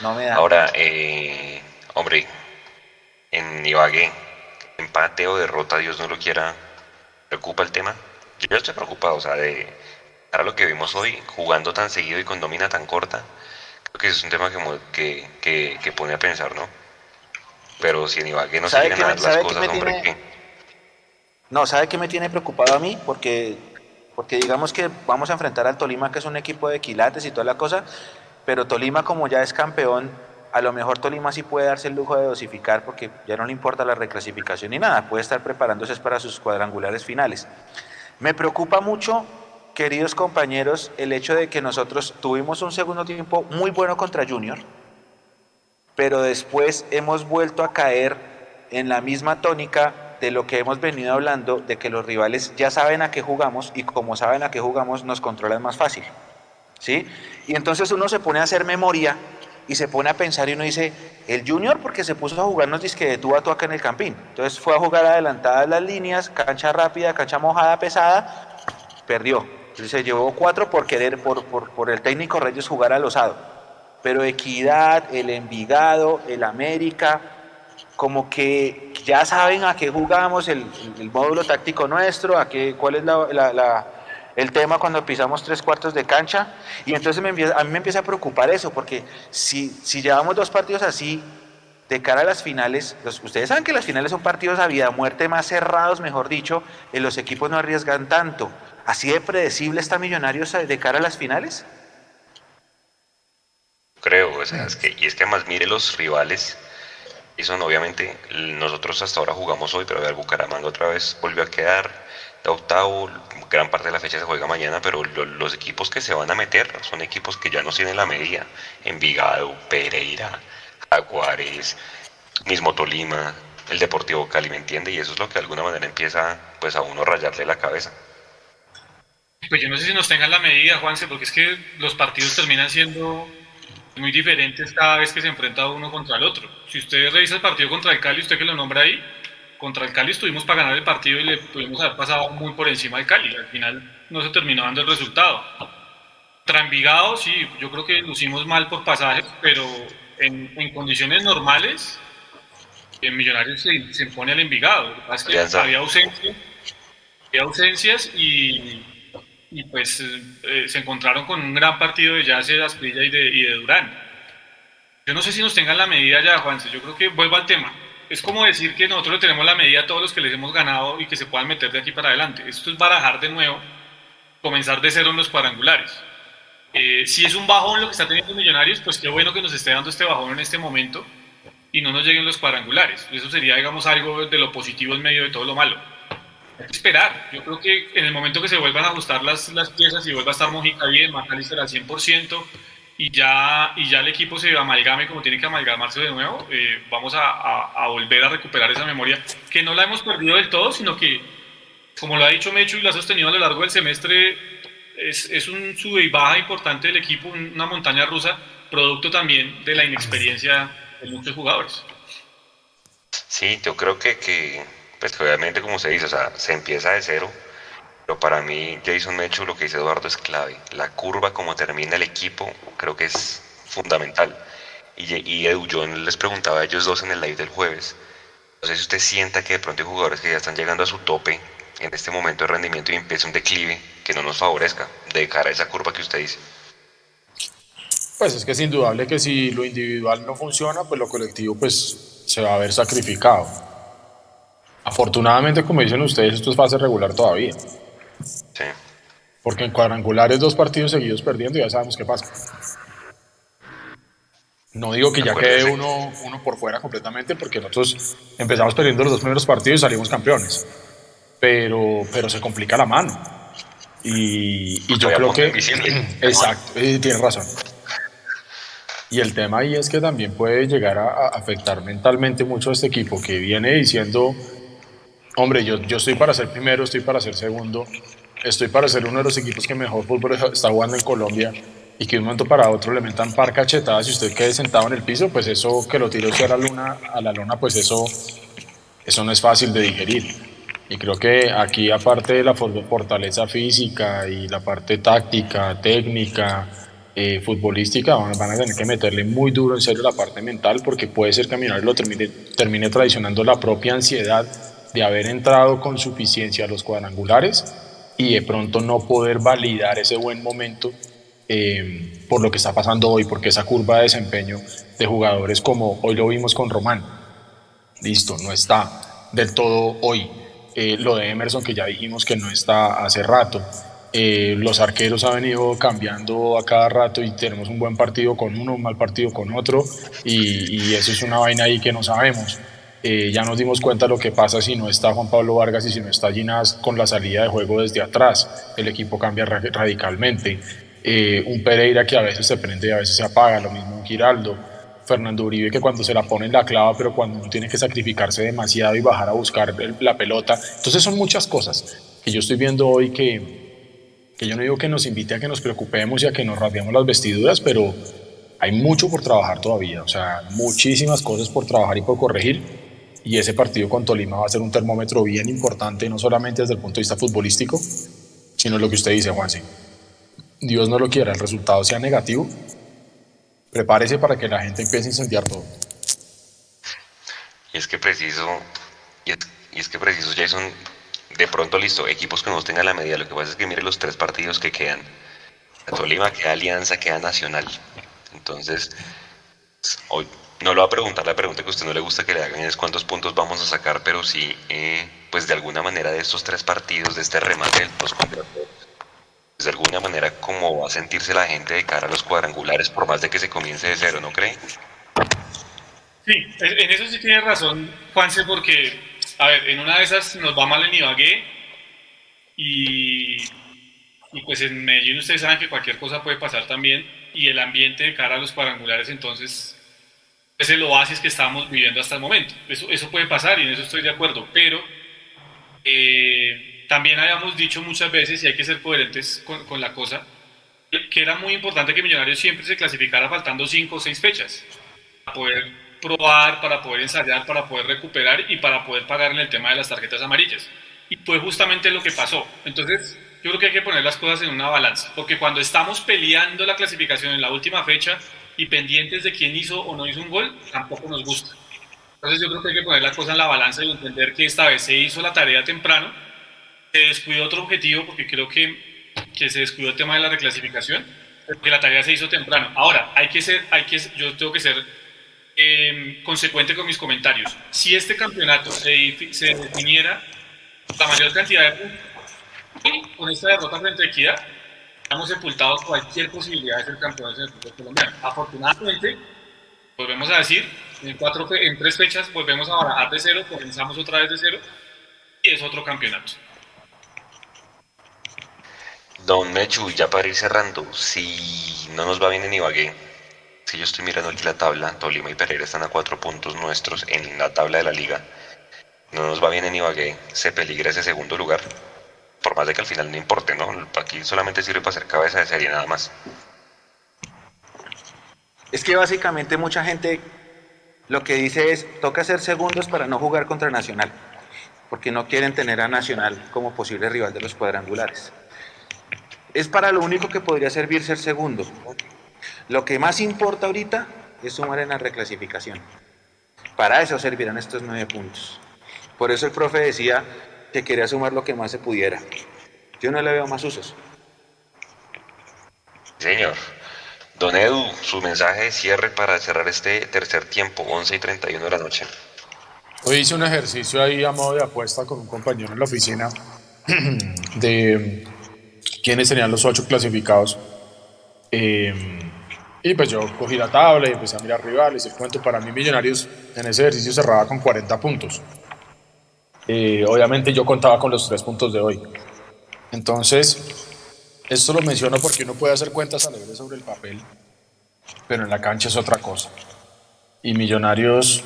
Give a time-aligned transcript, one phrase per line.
[0.00, 0.36] No, me da.
[0.36, 1.60] Ahora, eh,
[1.92, 2.26] hombre,
[3.30, 4.10] en Ibagué,
[4.78, 6.54] empate o derrota, Dios no lo quiera,
[7.28, 7.94] ¿preocupa el tema?
[8.40, 9.68] Yo estoy preocupado, o sea, de
[10.32, 13.22] ahora lo que vimos hoy, jugando tan seguido y con domina tan corta,
[13.82, 14.50] creo que es un tema
[14.90, 16.66] que, que, que, pone a pensar, ¿no?
[17.82, 20.16] Pero si en Ibagué no se quieren dar las cosas, hombre, ¿qué?
[21.50, 22.98] No, ¿sabe qué me tiene preocupado a mí?
[23.04, 23.58] Porque
[24.22, 27.32] porque digamos que vamos a enfrentar al Tolima, que es un equipo de quilates y
[27.32, 27.82] toda la cosa,
[28.46, 30.12] pero Tolima como ya es campeón,
[30.52, 33.50] a lo mejor Tolima sí puede darse el lujo de dosificar porque ya no le
[33.50, 37.48] importa la reclasificación ni nada, puede estar preparándose para sus cuadrangulares finales.
[38.20, 39.26] Me preocupa mucho,
[39.74, 44.60] queridos compañeros, el hecho de que nosotros tuvimos un segundo tiempo muy bueno contra Junior,
[45.96, 48.16] pero después hemos vuelto a caer
[48.70, 49.92] en la misma tónica
[50.22, 53.72] de lo que hemos venido hablando, de que los rivales ya saben a qué jugamos
[53.74, 56.04] y como saben a qué jugamos nos controlan más fácil.
[56.78, 57.08] ¿sí?
[57.48, 59.16] Y entonces uno se pone a hacer memoria
[59.66, 60.92] y se pone a pensar y uno dice,
[61.26, 64.14] el Junior porque se puso a jugarnos disque de tú a tú en el campín.
[64.28, 68.58] Entonces fue a jugar adelantadas las líneas, cancha rápida, cancha mojada, pesada,
[69.04, 69.44] perdió.
[69.70, 73.34] Entonces se llevó cuatro por querer, por, por, por el técnico Reyes jugar al osado.
[74.04, 77.20] Pero Equidad, el Envigado, el América,
[77.96, 80.64] como que ya saben a qué jugamos, el,
[81.12, 83.02] módulo táctico nuestro, a qué, cuál es
[84.34, 86.54] el tema cuando pisamos tres cuartos de cancha.
[86.84, 89.70] Y entonces me a mí me empieza a preocupar eso, porque si,
[90.02, 91.22] llevamos dos partidos así,
[91.88, 95.28] de cara a las finales, ustedes saben que las finales son partidos a vida muerte
[95.28, 96.62] más cerrados, mejor dicho,
[96.92, 98.50] y los equipos no arriesgan tanto.
[98.86, 101.66] ¿Así de predecible está Millonarios de cara a las finales?
[104.02, 106.58] creo, o sea, es que, y es que además mire los rivales,
[107.36, 111.50] y son obviamente, nosotros hasta ahora jugamos hoy, pero el Bucaramanga otra vez volvió a
[111.50, 111.90] quedar
[112.44, 113.10] de octavo,
[113.50, 116.34] gran parte de la fecha se juega mañana, pero los equipos que se van a
[116.34, 118.46] meter son equipos que ya no tienen la medida,
[118.84, 120.40] Envigado, Pereira,
[120.90, 121.76] Jaguares,
[122.46, 123.34] mismo Tolima,
[123.70, 124.90] el Deportivo Cali, ¿me entiende?
[124.90, 127.92] Y eso es lo que de alguna manera empieza pues a uno rayarle la cabeza.
[129.48, 132.34] Pues yo no sé si nos tengan la medida, Juanse, porque es que los partidos
[132.34, 133.28] terminan siendo
[133.96, 136.48] muy diferentes cada vez que se enfrenta uno contra el otro.
[136.68, 139.02] Si usted revisa el partido contra el Cali, usted que lo nombra ahí,
[139.58, 142.68] contra el Cali estuvimos para ganar el partido y le pudimos haber pasado muy por
[142.68, 143.34] encima del Cali.
[143.34, 145.44] Al final no se terminó dando el resultado.
[146.44, 149.64] Contra Envigado, sí, yo creo que lucimos mal por pasajes, pero
[150.18, 152.00] en, en condiciones normales,
[153.00, 154.88] en Millonarios se, se impone al Envigado.
[154.88, 156.36] Lo que pasa es que había ausencias,
[157.28, 158.82] había ausencias y
[159.54, 163.42] y pues eh, se encontraron con un gran partido de Yacer, Asprilla y de, y
[163.42, 163.92] de Durán.
[165.06, 167.44] Yo no sé si nos tengan la medida ya, Juanse, yo creo que vuelvo al
[167.44, 167.72] tema.
[168.08, 170.52] Es como decir que nosotros le tenemos la medida a todos los que les hemos
[170.52, 172.42] ganado y que se puedan meter de aquí para adelante.
[172.46, 173.58] Esto es barajar de nuevo,
[174.40, 176.02] comenzar de cero en los cuadrangulares.
[176.72, 179.52] Eh, si es un bajón lo que está teniendo Millonarios, pues qué bueno que nos
[179.52, 181.04] esté dando este bajón en este momento
[181.72, 183.06] y no nos lleguen los cuadrangulares.
[183.12, 185.91] Eso sería, digamos, algo de lo positivo en medio de todo lo malo
[186.70, 187.30] esperar.
[187.32, 190.12] Yo creo que en el momento que se vuelvan a ajustar las, las piezas y
[190.12, 192.44] vuelva a estar Mojica bien, Macalister al 100%
[192.98, 196.82] y ya, y ya el equipo se amalgame como tiene que amalgamarse de nuevo, eh,
[196.90, 200.72] vamos a, a, volver a recuperar esa memoria que no la hemos perdido del todo,
[200.72, 201.20] sino que,
[201.98, 204.36] como lo ha dicho Mecho y lo ha sostenido a lo largo del semestre,
[204.96, 208.38] es, es un sube y baja importante del equipo, una montaña rusa,
[208.70, 211.82] producto también de la inexperiencia de muchos jugadores.
[213.10, 214.64] Sí, yo creo que, que
[215.10, 217.28] pues obviamente como se dice, o sea, se empieza de cero,
[218.06, 220.56] pero para mí Jason Mecho lo que dice Eduardo es clave.
[220.70, 224.36] La curva como termina el equipo creo que es fundamental.
[224.96, 227.96] Y, y Edu, yo les preguntaba a ellos dos en el live del jueves,
[228.62, 230.86] no sé si usted sienta que de pronto hay jugadores que ya están llegando a
[230.86, 231.40] su tope
[231.80, 235.48] en este momento de rendimiento y empieza un declive que no nos favorezca de cara
[235.48, 236.38] a esa curva que usted dice.
[238.18, 242.24] Pues es que es indudable que si lo individual no funciona, pues lo colectivo pues
[242.24, 243.71] se va a ver sacrificado.
[244.84, 247.52] Afortunadamente, como dicen ustedes, esto es fase regular todavía.
[247.52, 248.64] Sí.
[249.42, 252.26] Porque en cuadrangulares dos partidos seguidos perdiendo y ya sabemos qué pasa.
[254.74, 259.12] No digo que ya quede uno, uno por fuera completamente, porque nosotros empezamos perdiendo los
[259.12, 260.66] dos primeros partidos y salimos campeones.
[261.38, 263.20] Pero, pero se complica la mano.
[264.02, 265.48] Y, y yo creo que...
[266.22, 267.44] Exacto, tienes razón.
[269.12, 272.86] Y el tema ahí es que también puede llegar a, afectar mentalmente mucho a este
[272.86, 274.34] equipo que viene diciendo
[275.36, 277.86] Hombre, yo, yo estoy para ser primero, estoy para ser segundo,
[278.44, 281.52] estoy para ser uno de los equipos que mejor fútbol está jugando en Colombia
[281.98, 284.86] y que de un momento para otro le metan par cachetadas y usted quede sentado
[284.88, 287.58] en el piso, pues eso que lo tire usted a la luna, a la luna,
[287.58, 288.04] pues eso,
[289.06, 290.52] eso no es fácil de digerir.
[290.90, 296.68] Y creo que aquí, aparte de la fortaleza física y la parte táctica, técnica,
[297.14, 301.06] eh, futbolística, van, a tener que meterle muy duro en serio la parte mental, porque
[301.06, 304.46] puede ser que a lo termine, termine traicionando la propia ansiedad
[304.92, 307.64] de haber entrado con suficiencia a los cuadrangulares
[308.16, 310.92] y de pronto no poder validar ese buen momento
[311.48, 314.60] eh, por lo que está pasando hoy, porque esa curva de desempeño
[314.98, 317.04] de jugadores como hoy lo vimos con Román,
[318.00, 320.30] listo, no está del todo hoy.
[320.74, 323.60] Eh, lo de Emerson, que ya dijimos que no está hace rato.
[324.14, 328.58] Eh, los arqueros han venido cambiando a cada rato y tenemos un buen partido con
[328.58, 329.84] uno, un mal partido con otro,
[330.24, 332.58] y, y eso es una vaina ahí que no sabemos.
[333.02, 335.84] Eh, ya nos dimos cuenta de lo que pasa si no está Juan Pablo Vargas
[335.86, 338.72] y si no está Ginás con la salida de juego desde atrás.
[338.76, 340.60] El equipo cambia radicalmente.
[341.02, 343.96] Eh, un Pereira que a veces se prende y a veces se apaga, lo mismo
[343.96, 344.56] un Giraldo.
[345.04, 347.76] Fernando Uribe que cuando se la pone en la clava, pero cuando no tiene que
[347.76, 350.56] sacrificarse demasiado y bajar a buscar la pelota.
[350.76, 354.88] Entonces son muchas cosas que yo estoy viendo hoy que, que yo no digo que
[354.88, 357.92] nos invite a que nos preocupemos y a que nos rasguemos las vestiduras, pero
[358.60, 362.81] hay mucho por trabajar todavía, o sea, muchísimas cosas por trabajar y por corregir
[363.24, 366.74] y ese partido con Tolima va a ser un termómetro bien importante, no solamente desde
[366.74, 367.80] el punto de vista futbolístico,
[368.56, 369.62] sino lo que usted dice, Juanse.
[370.60, 372.48] Dios no lo quiera, el resultado sea negativo,
[373.70, 375.64] prepárese para que la gente empiece a incendiar todo.
[377.72, 378.46] Y es que preciso,
[379.24, 379.32] y
[379.78, 380.62] es, que preciso, Jason,
[381.36, 383.82] de pronto listo, equipos que no tengan la medida, lo que pasa es que mire
[383.82, 385.00] los tres partidos que quedan.
[385.96, 387.66] Tolima, queda Alianza, queda Nacional.
[388.34, 388.90] Entonces,
[390.10, 390.26] hoy
[390.62, 392.42] no lo va a preguntar, la pregunta que a usted no le gusta que le
[392.42, 396.20] hagan es cuántos puntos vamos a sacar, pero sí, eh, pues de alguna manera de
[396.20, 398.42] estos tres partidos, de este remate del 2 contra
[399.64, 403.06] de alguna manera cómo va a sentirse la gente de cara a los cuadrangulares, por
[403.06, 404.56] más de que se comience de cero, ¿no cree?
[406.24, 408.98] Sí, en eso sí tiene razón, Juanse, porque,
[409.38, 411.44] a ver, en una de esas nos va mal en Ibagué
[412.56, 413.36] y,
[414.32, 418.04] y pues en Medellín ustedes saben que cualquier cosa puede pasar también y el ambiente
[418.04, 419.76] de cara a los cuadrangulares entonces
[420.62, 422.54] es el oasis que estábamos viviendo hasta el momento.
[422.68, 424.82] Eso, eso puede pasar y en eso estoy de acuerdo, pero
[425.84, 430.26] eh, también habíamos dicho muchas veces, y hay que ser coherentes con, con, la cosa,
[430.90, 434.64] que era muy importante que Millonarios siempre se clasificara faltando cinco o seis fechas,
[435.24, 439.48] para poder probar, para poder ensayar, para poder recuperar y para poder pagar en el
[439.48, 440.68] tema de las tarjetas amarillas.
[441.08, 442.46] Y fue justamente lo que pasó.
[442.64, 446.00] Entonces, yo creo que hay que poner las cosas en una balanza, porque cuando estamos
[446.00, 448.18] peleando la clasificación en la última fecha
[448.56, 451.56] y pendientes de quién hizo o no hizo un gol, tampoco nos gusta.
[452.14, 454.44] Entonces yo creo que hay que poner las cosas en la balanza y entender que
[454.44, 456.12] esta vez se hizo la tarea temprano,
[456.92, 461.04] se descuidó otro objetivo porque creo que, que se descuidó el tema de la reclasificación,
[461.46, 462.70] porque la tarea se hizo temprano.
[462.76, 464.76] Ahora, hay que ser, hay que, yo tengo que ser
[465.56, 467.56] eh, consecuente con mis comentarios.
[467.70, 470.22] Si este campeonato se, se definiera
[470.98, 474.46] la mayor cantidad de puntos, con esta derrota frente a Equidad,
[475.12, 478.16] hemos sepultado cualquier posibilidad de ser campeones en el fútbol colombiano.
[478.22, 479.18] Afortunadamente,
[479.96, 480.68] volvemos a decir,
[481.02, 484.58] en, cuatro, en tres fechas volvemos a barajar de cero, comenzamos otra vez de cero
[485.42, 486.32] y es otro campeonato.
[489.26, 492.92] Don Mechu, ya para ir cerrando, si no nos va bien en Ibagué,
[493.66, 497.04] si yo estoy mirando aquí la tabla, Tolima y Pereira están a cuatro puntos nuestros
[497.08, 498.24] en la tabla de la liga.
[499.12, 501.60] No nos va bien en Ibagué, se peligra ese segundo lugar
[502.42, 503.68] por más de que al final no importe, ¿no?
[503.98, 506.10] Aquí solamente sirve para hacer cabeza de serie nada más.
[508.72, 510.20] Es que básicamente mucha gente
[511.08, 514.10] lo que dice es, toca ser segundos para no jugar contra Nacional,
[514.88, 518.32] porque no quieren tener a Nacional como posible rival de los cuadrangulares.
[519.52, 521.66] Es para lo único que podría servir ser segundo.
[522.68, 524.06] Lo que más importa ahorita
[524.42, 525.80] es sumar en la reclasificación.
[526.76, 528.58] Para eso servirán estos nueve puntos.
[529.18, 530.24] Por eso el profe decía,
[530.72, 532.20] que quería sumar lo que más se pudiera.
[533.00, 533.94] Yo no le veo más usos.
[536.18, 536.54] Señor.
[537.38, 541.70] Don Edu, su mensaje de cierre para cerrar este tercer tiempo, 11 y 31 de
[541.70, 542.06] la noche.
[543.04, 546.28] Hoy hice un ejercicio ahí a modo de apuesta con un compañero en la oficina
[547.56, 548.24] de
[549.02, 550.56] quiénes serían los ocho clasificados.
[551.50, 551.92] Eh,
[552.84, 555.06] y pues yo cogí la tabla y empecé a mirar rivales.
[555.06, 558.40] El cuento para mí, Millonarios en ese ejercicio cerraba con 40 puntos.
[559.66, 562.02] Eh, obviamente yo contaba con los tres puntos de hoy.
[562.90, 563.58] Entonces,
[564.48, 567.20] esto lo menciono porque uno puede hacer cuentas alegres sobre el papel,
[568.26, 569.50] pero en la cancha es otra cosa.
[570.42, 571.42] Y Millonarios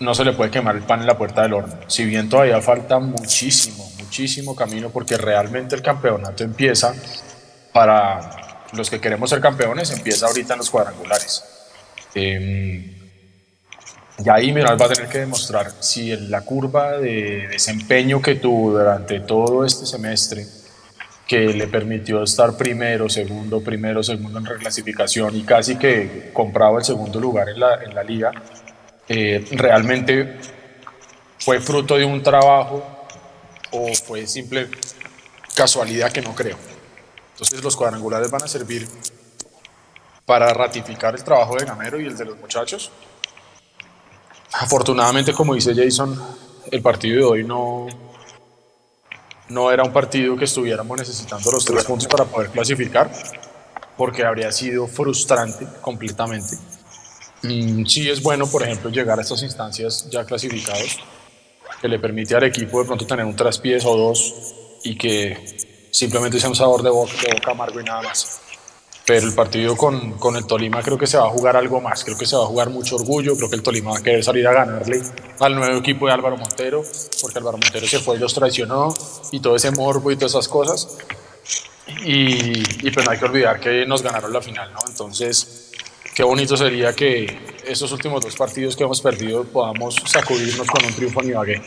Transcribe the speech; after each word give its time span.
no 0.00 0.14
se 0.14 0.24
le 0.24 0.32
puede 0.32 0.50
quemar 0.50 0.76
el 0.76 0.82
pan 0.82 1.00
en 1.00 1.06
la 1.06 1.16
puerta 1.16 1.42
del 1.42 1.54
horno. 1.54 1.78
Si 1.86 2.04
bien 2.04 2.28
todavía 2.28 2.60
falta 2.60 2.98
muchísimo, 2.98 3.88
muchísimo 3.98 4.56
camino, 4.56 4.90
porque 4.90 5.16
realmente 5.16 5.76
el 5.76 5.82
campeonato 5.82 6.42
empieza 6.42 6.94
para 7.72 8.66
los 8.72 8.90
que 8.90 9.00
queremos 9.00 9.30
ser 9.30 9.40
campeones, 9.40 9.90
empieza 9.90 10.26
ahorita 10.26 10.54
en 10.54 10.58
los 10.58 10.70
cuadrangulares. 10.70 11.44
Eh, 12.14 12.99
y 14.24 14.28
ahí 14.28 14.52
Miral 14.52 14.80
va 14.80 14.86
a 14.86 14.88
tener 14.90 15.08
que 15.08 15.18
demostrar 15.18 15.72
si 15.80 16.14
la 16.16 16.42
curva 16.42 16.98
de 16.98 17.48
desempeño 17.48 18.20
que 18.20 18.34
tuvo 18.34 18.72
durante 18.72 19.20
todo 19.20 19.64
este 19.64 19.86
semestre, 19.86 20.46
que 21.26 21.38
le 21.38 21.68
permitió 21.68 22.22
estar 22.22 22.56
primero, 22.56 23.08
segundo, 23.08 23.62
primero, 23.62 24.02
segundo 24.02 24.38
en 24.40 24.46
reclasificación 24.46 25.36
y 25.36 25.42
casi 25.42 25.76
que 25.76 26.30
compraba 26.32 26.78
el 26.78 26.84
segundo 26.84 27.20
lugar 27.20 27.48
en 27.48 27.60
la, 27.60 27.82
en 27.82 27.94
la 27.94 28.02
liga, 28.02 28.32
eh, 29.08 29.44
realmente 29.52 30.38
fue 31.38 31.60
fruto 31.60 31.96
de 31.96 32.04
un 32.04 32.22
trabajo 32.22 33.06
o 33.70 33.94
fue 33.94 34.26
simple 34.26 34.68
casualidad 35.54 36.10
que 36.10 36.20
no 36.20 36.34
creo. 36.34 36.56
Entonces 37.32 37.62
los 37.62 37.76
cuadrangulares 37.76 38.30
van 38.30 38.42
a 38.42 38.48
servir 38.48 38.86
para 40.26 40.52
ratificar 40.52 41.14
el 41.14 41.24
trabajo 41.24 41.56
de 41.56 41.64
Gamero 41.64 42.00
y 42.00 42.06
el 42.06 42.16
de 42.16 42.24
los 42.24 42.38
muchachos 42.38 42.90
Afortunadamente, 44.52 45.32
como 45.32 45.54
dice 45.54 45.74
Jason, 45.74 46.20
el 46.70 46.82
partido 46.82 47.16
de 47.16 47.24
hoy 47.24 47.44
no, 47.44 47.86
no 49.48 49.70
era 49.70 49.84
un 49.84 49.92
partido 49.92 50.36
que 50.36 50.44
estuviéramos 50.44 50.98
necesitando 50.98 51.52
los 51.52 51.64
tres 51.64 51.84
puntos 51.84 52.08
para 52.08 52.24
poder 52.24 52.50
clasificar, 52.50 53.10
porque 53.96 54.24
habría 54.24 54.50
sido 54.50 54.86
frustrante 54.86 55.66
completamente. 55.80 56.56
Mm, 57.42 57.84
sí 57.84 58.10
es 58.10 58.22
bueno, 58.22 58.46
por 58.46 58.62
ejemplo, 58.62 58.90
llegar 58.90 59.18
a 59.18 59.22
estas 59.22 59.42
instancias 59.42 60.08
ya 60.10 60.24
clasificados, 60.24 60.98
que 61.80 61.88
le 61.88 61.98
permite 61.98 62.34
al 62.34 62.44
equipo 62.44 62.80
de 62.80 62.86
pronto 62.86 63.06
tener 63.06 63.24
un 63.24 63.36
traspiés 63.36 63.84
o 63.86 63.96
dos 63.96 64.54
y 64.82 64.96
que 64.96 65.88
simplemente 65.90 66.38
sea 66.38 66.48
un 66.48 66.56
sabor 66.56 66.82
de 66.82 66.90
boca, 66.90 67.12
de 67.26 67.34
boca 67.34 67.52
amargo 67.52 67.80
y 67.80 67.84
nada 67.84 68.02
más 68.02 68.40
pero 69.10 69.26
el 69.26 69.34
partido 69.34 69.76
con, 69.76 70.12
con, 70.12 70.36
el 70.36 70.46
Tolima 70.46 70.82
creo 70.84 70.96
que 70.96 71.08
se 71.08 71.18
va 71.18 71.26
a 71.26 71.30
jugar 71.30 71.56
algo 71.56 71.80
más, 71.80 72.04
creo 72.04 72.16
que 72.16 72.26
se 72.26 72.36
va 72.36 72.44
a 72.44 72.46
jugar 72.46 72.70
mucho 72.70 72.94
orgullo, 72.94 73.36
creo 73.36 73.50
que 73.50 73.56
el 73.56 73.62
Tolima 73.64 73.90
va 73.90 73.98
a 73.98 74.02
querer 74.04 74.22
salir 74.22 74.46
a 74.46 74.52
ganarle 74.52 75.02
al 75.40 75.56
nuevo 75.56 75.78
equipo 75.78 76.06
de 76.06 76.12
Álvaro 76.12 76.36
Montero, 76.36 76.84
porque 77.20 77.38
Álvaro 77.38 77.58
Montero 77.58 77.88
se 77.88 77.98
fue 77.98 78.14
y 78.14 78.18
los 78.20 78.32
traicionó 78.32 78.94
y 79.32 79.40
todo 79.40 79.56
ese 79.56 79.72
morbo 79.72 80.12
y 80.12 80.14
todas 80.14 80.30
esas 80.34 80.46
cosas. 80.46 80.96
Y, 82.06 82.86
y 82.86 82.90
pues 82.92 83.04
no 83.04 83.10
hay 83.10 83.18
que 83.18 83.24
olvidar 83.24 83.58
que 83.58 83.84
nos 83.84 84.00
ganaron 84.00 84.32
la 84.32 84.40
final, 84.40 84.72
¿no? 84.72 84.78
Entonces, 84.86 85.72
qué 86.14 86.22
bonito 86.22 86.56
sería 86.56 86.92
que 86.92 87.58
esos 87.66 87.90
últimos 87.90 88.22
dos 88.24 88.36
partidos 88.36 88.76
que 88.76 88.84
hemos 88.84 89.00
perdido 89.00 89.42
podamos 89.42 89.96
sacudirnos 90.06 90.68
con 90.68 90.84
un 90.84 90.92
triunfo 90.92 91.20
en 91.22 91.30
Ibagué. 91.30 91.62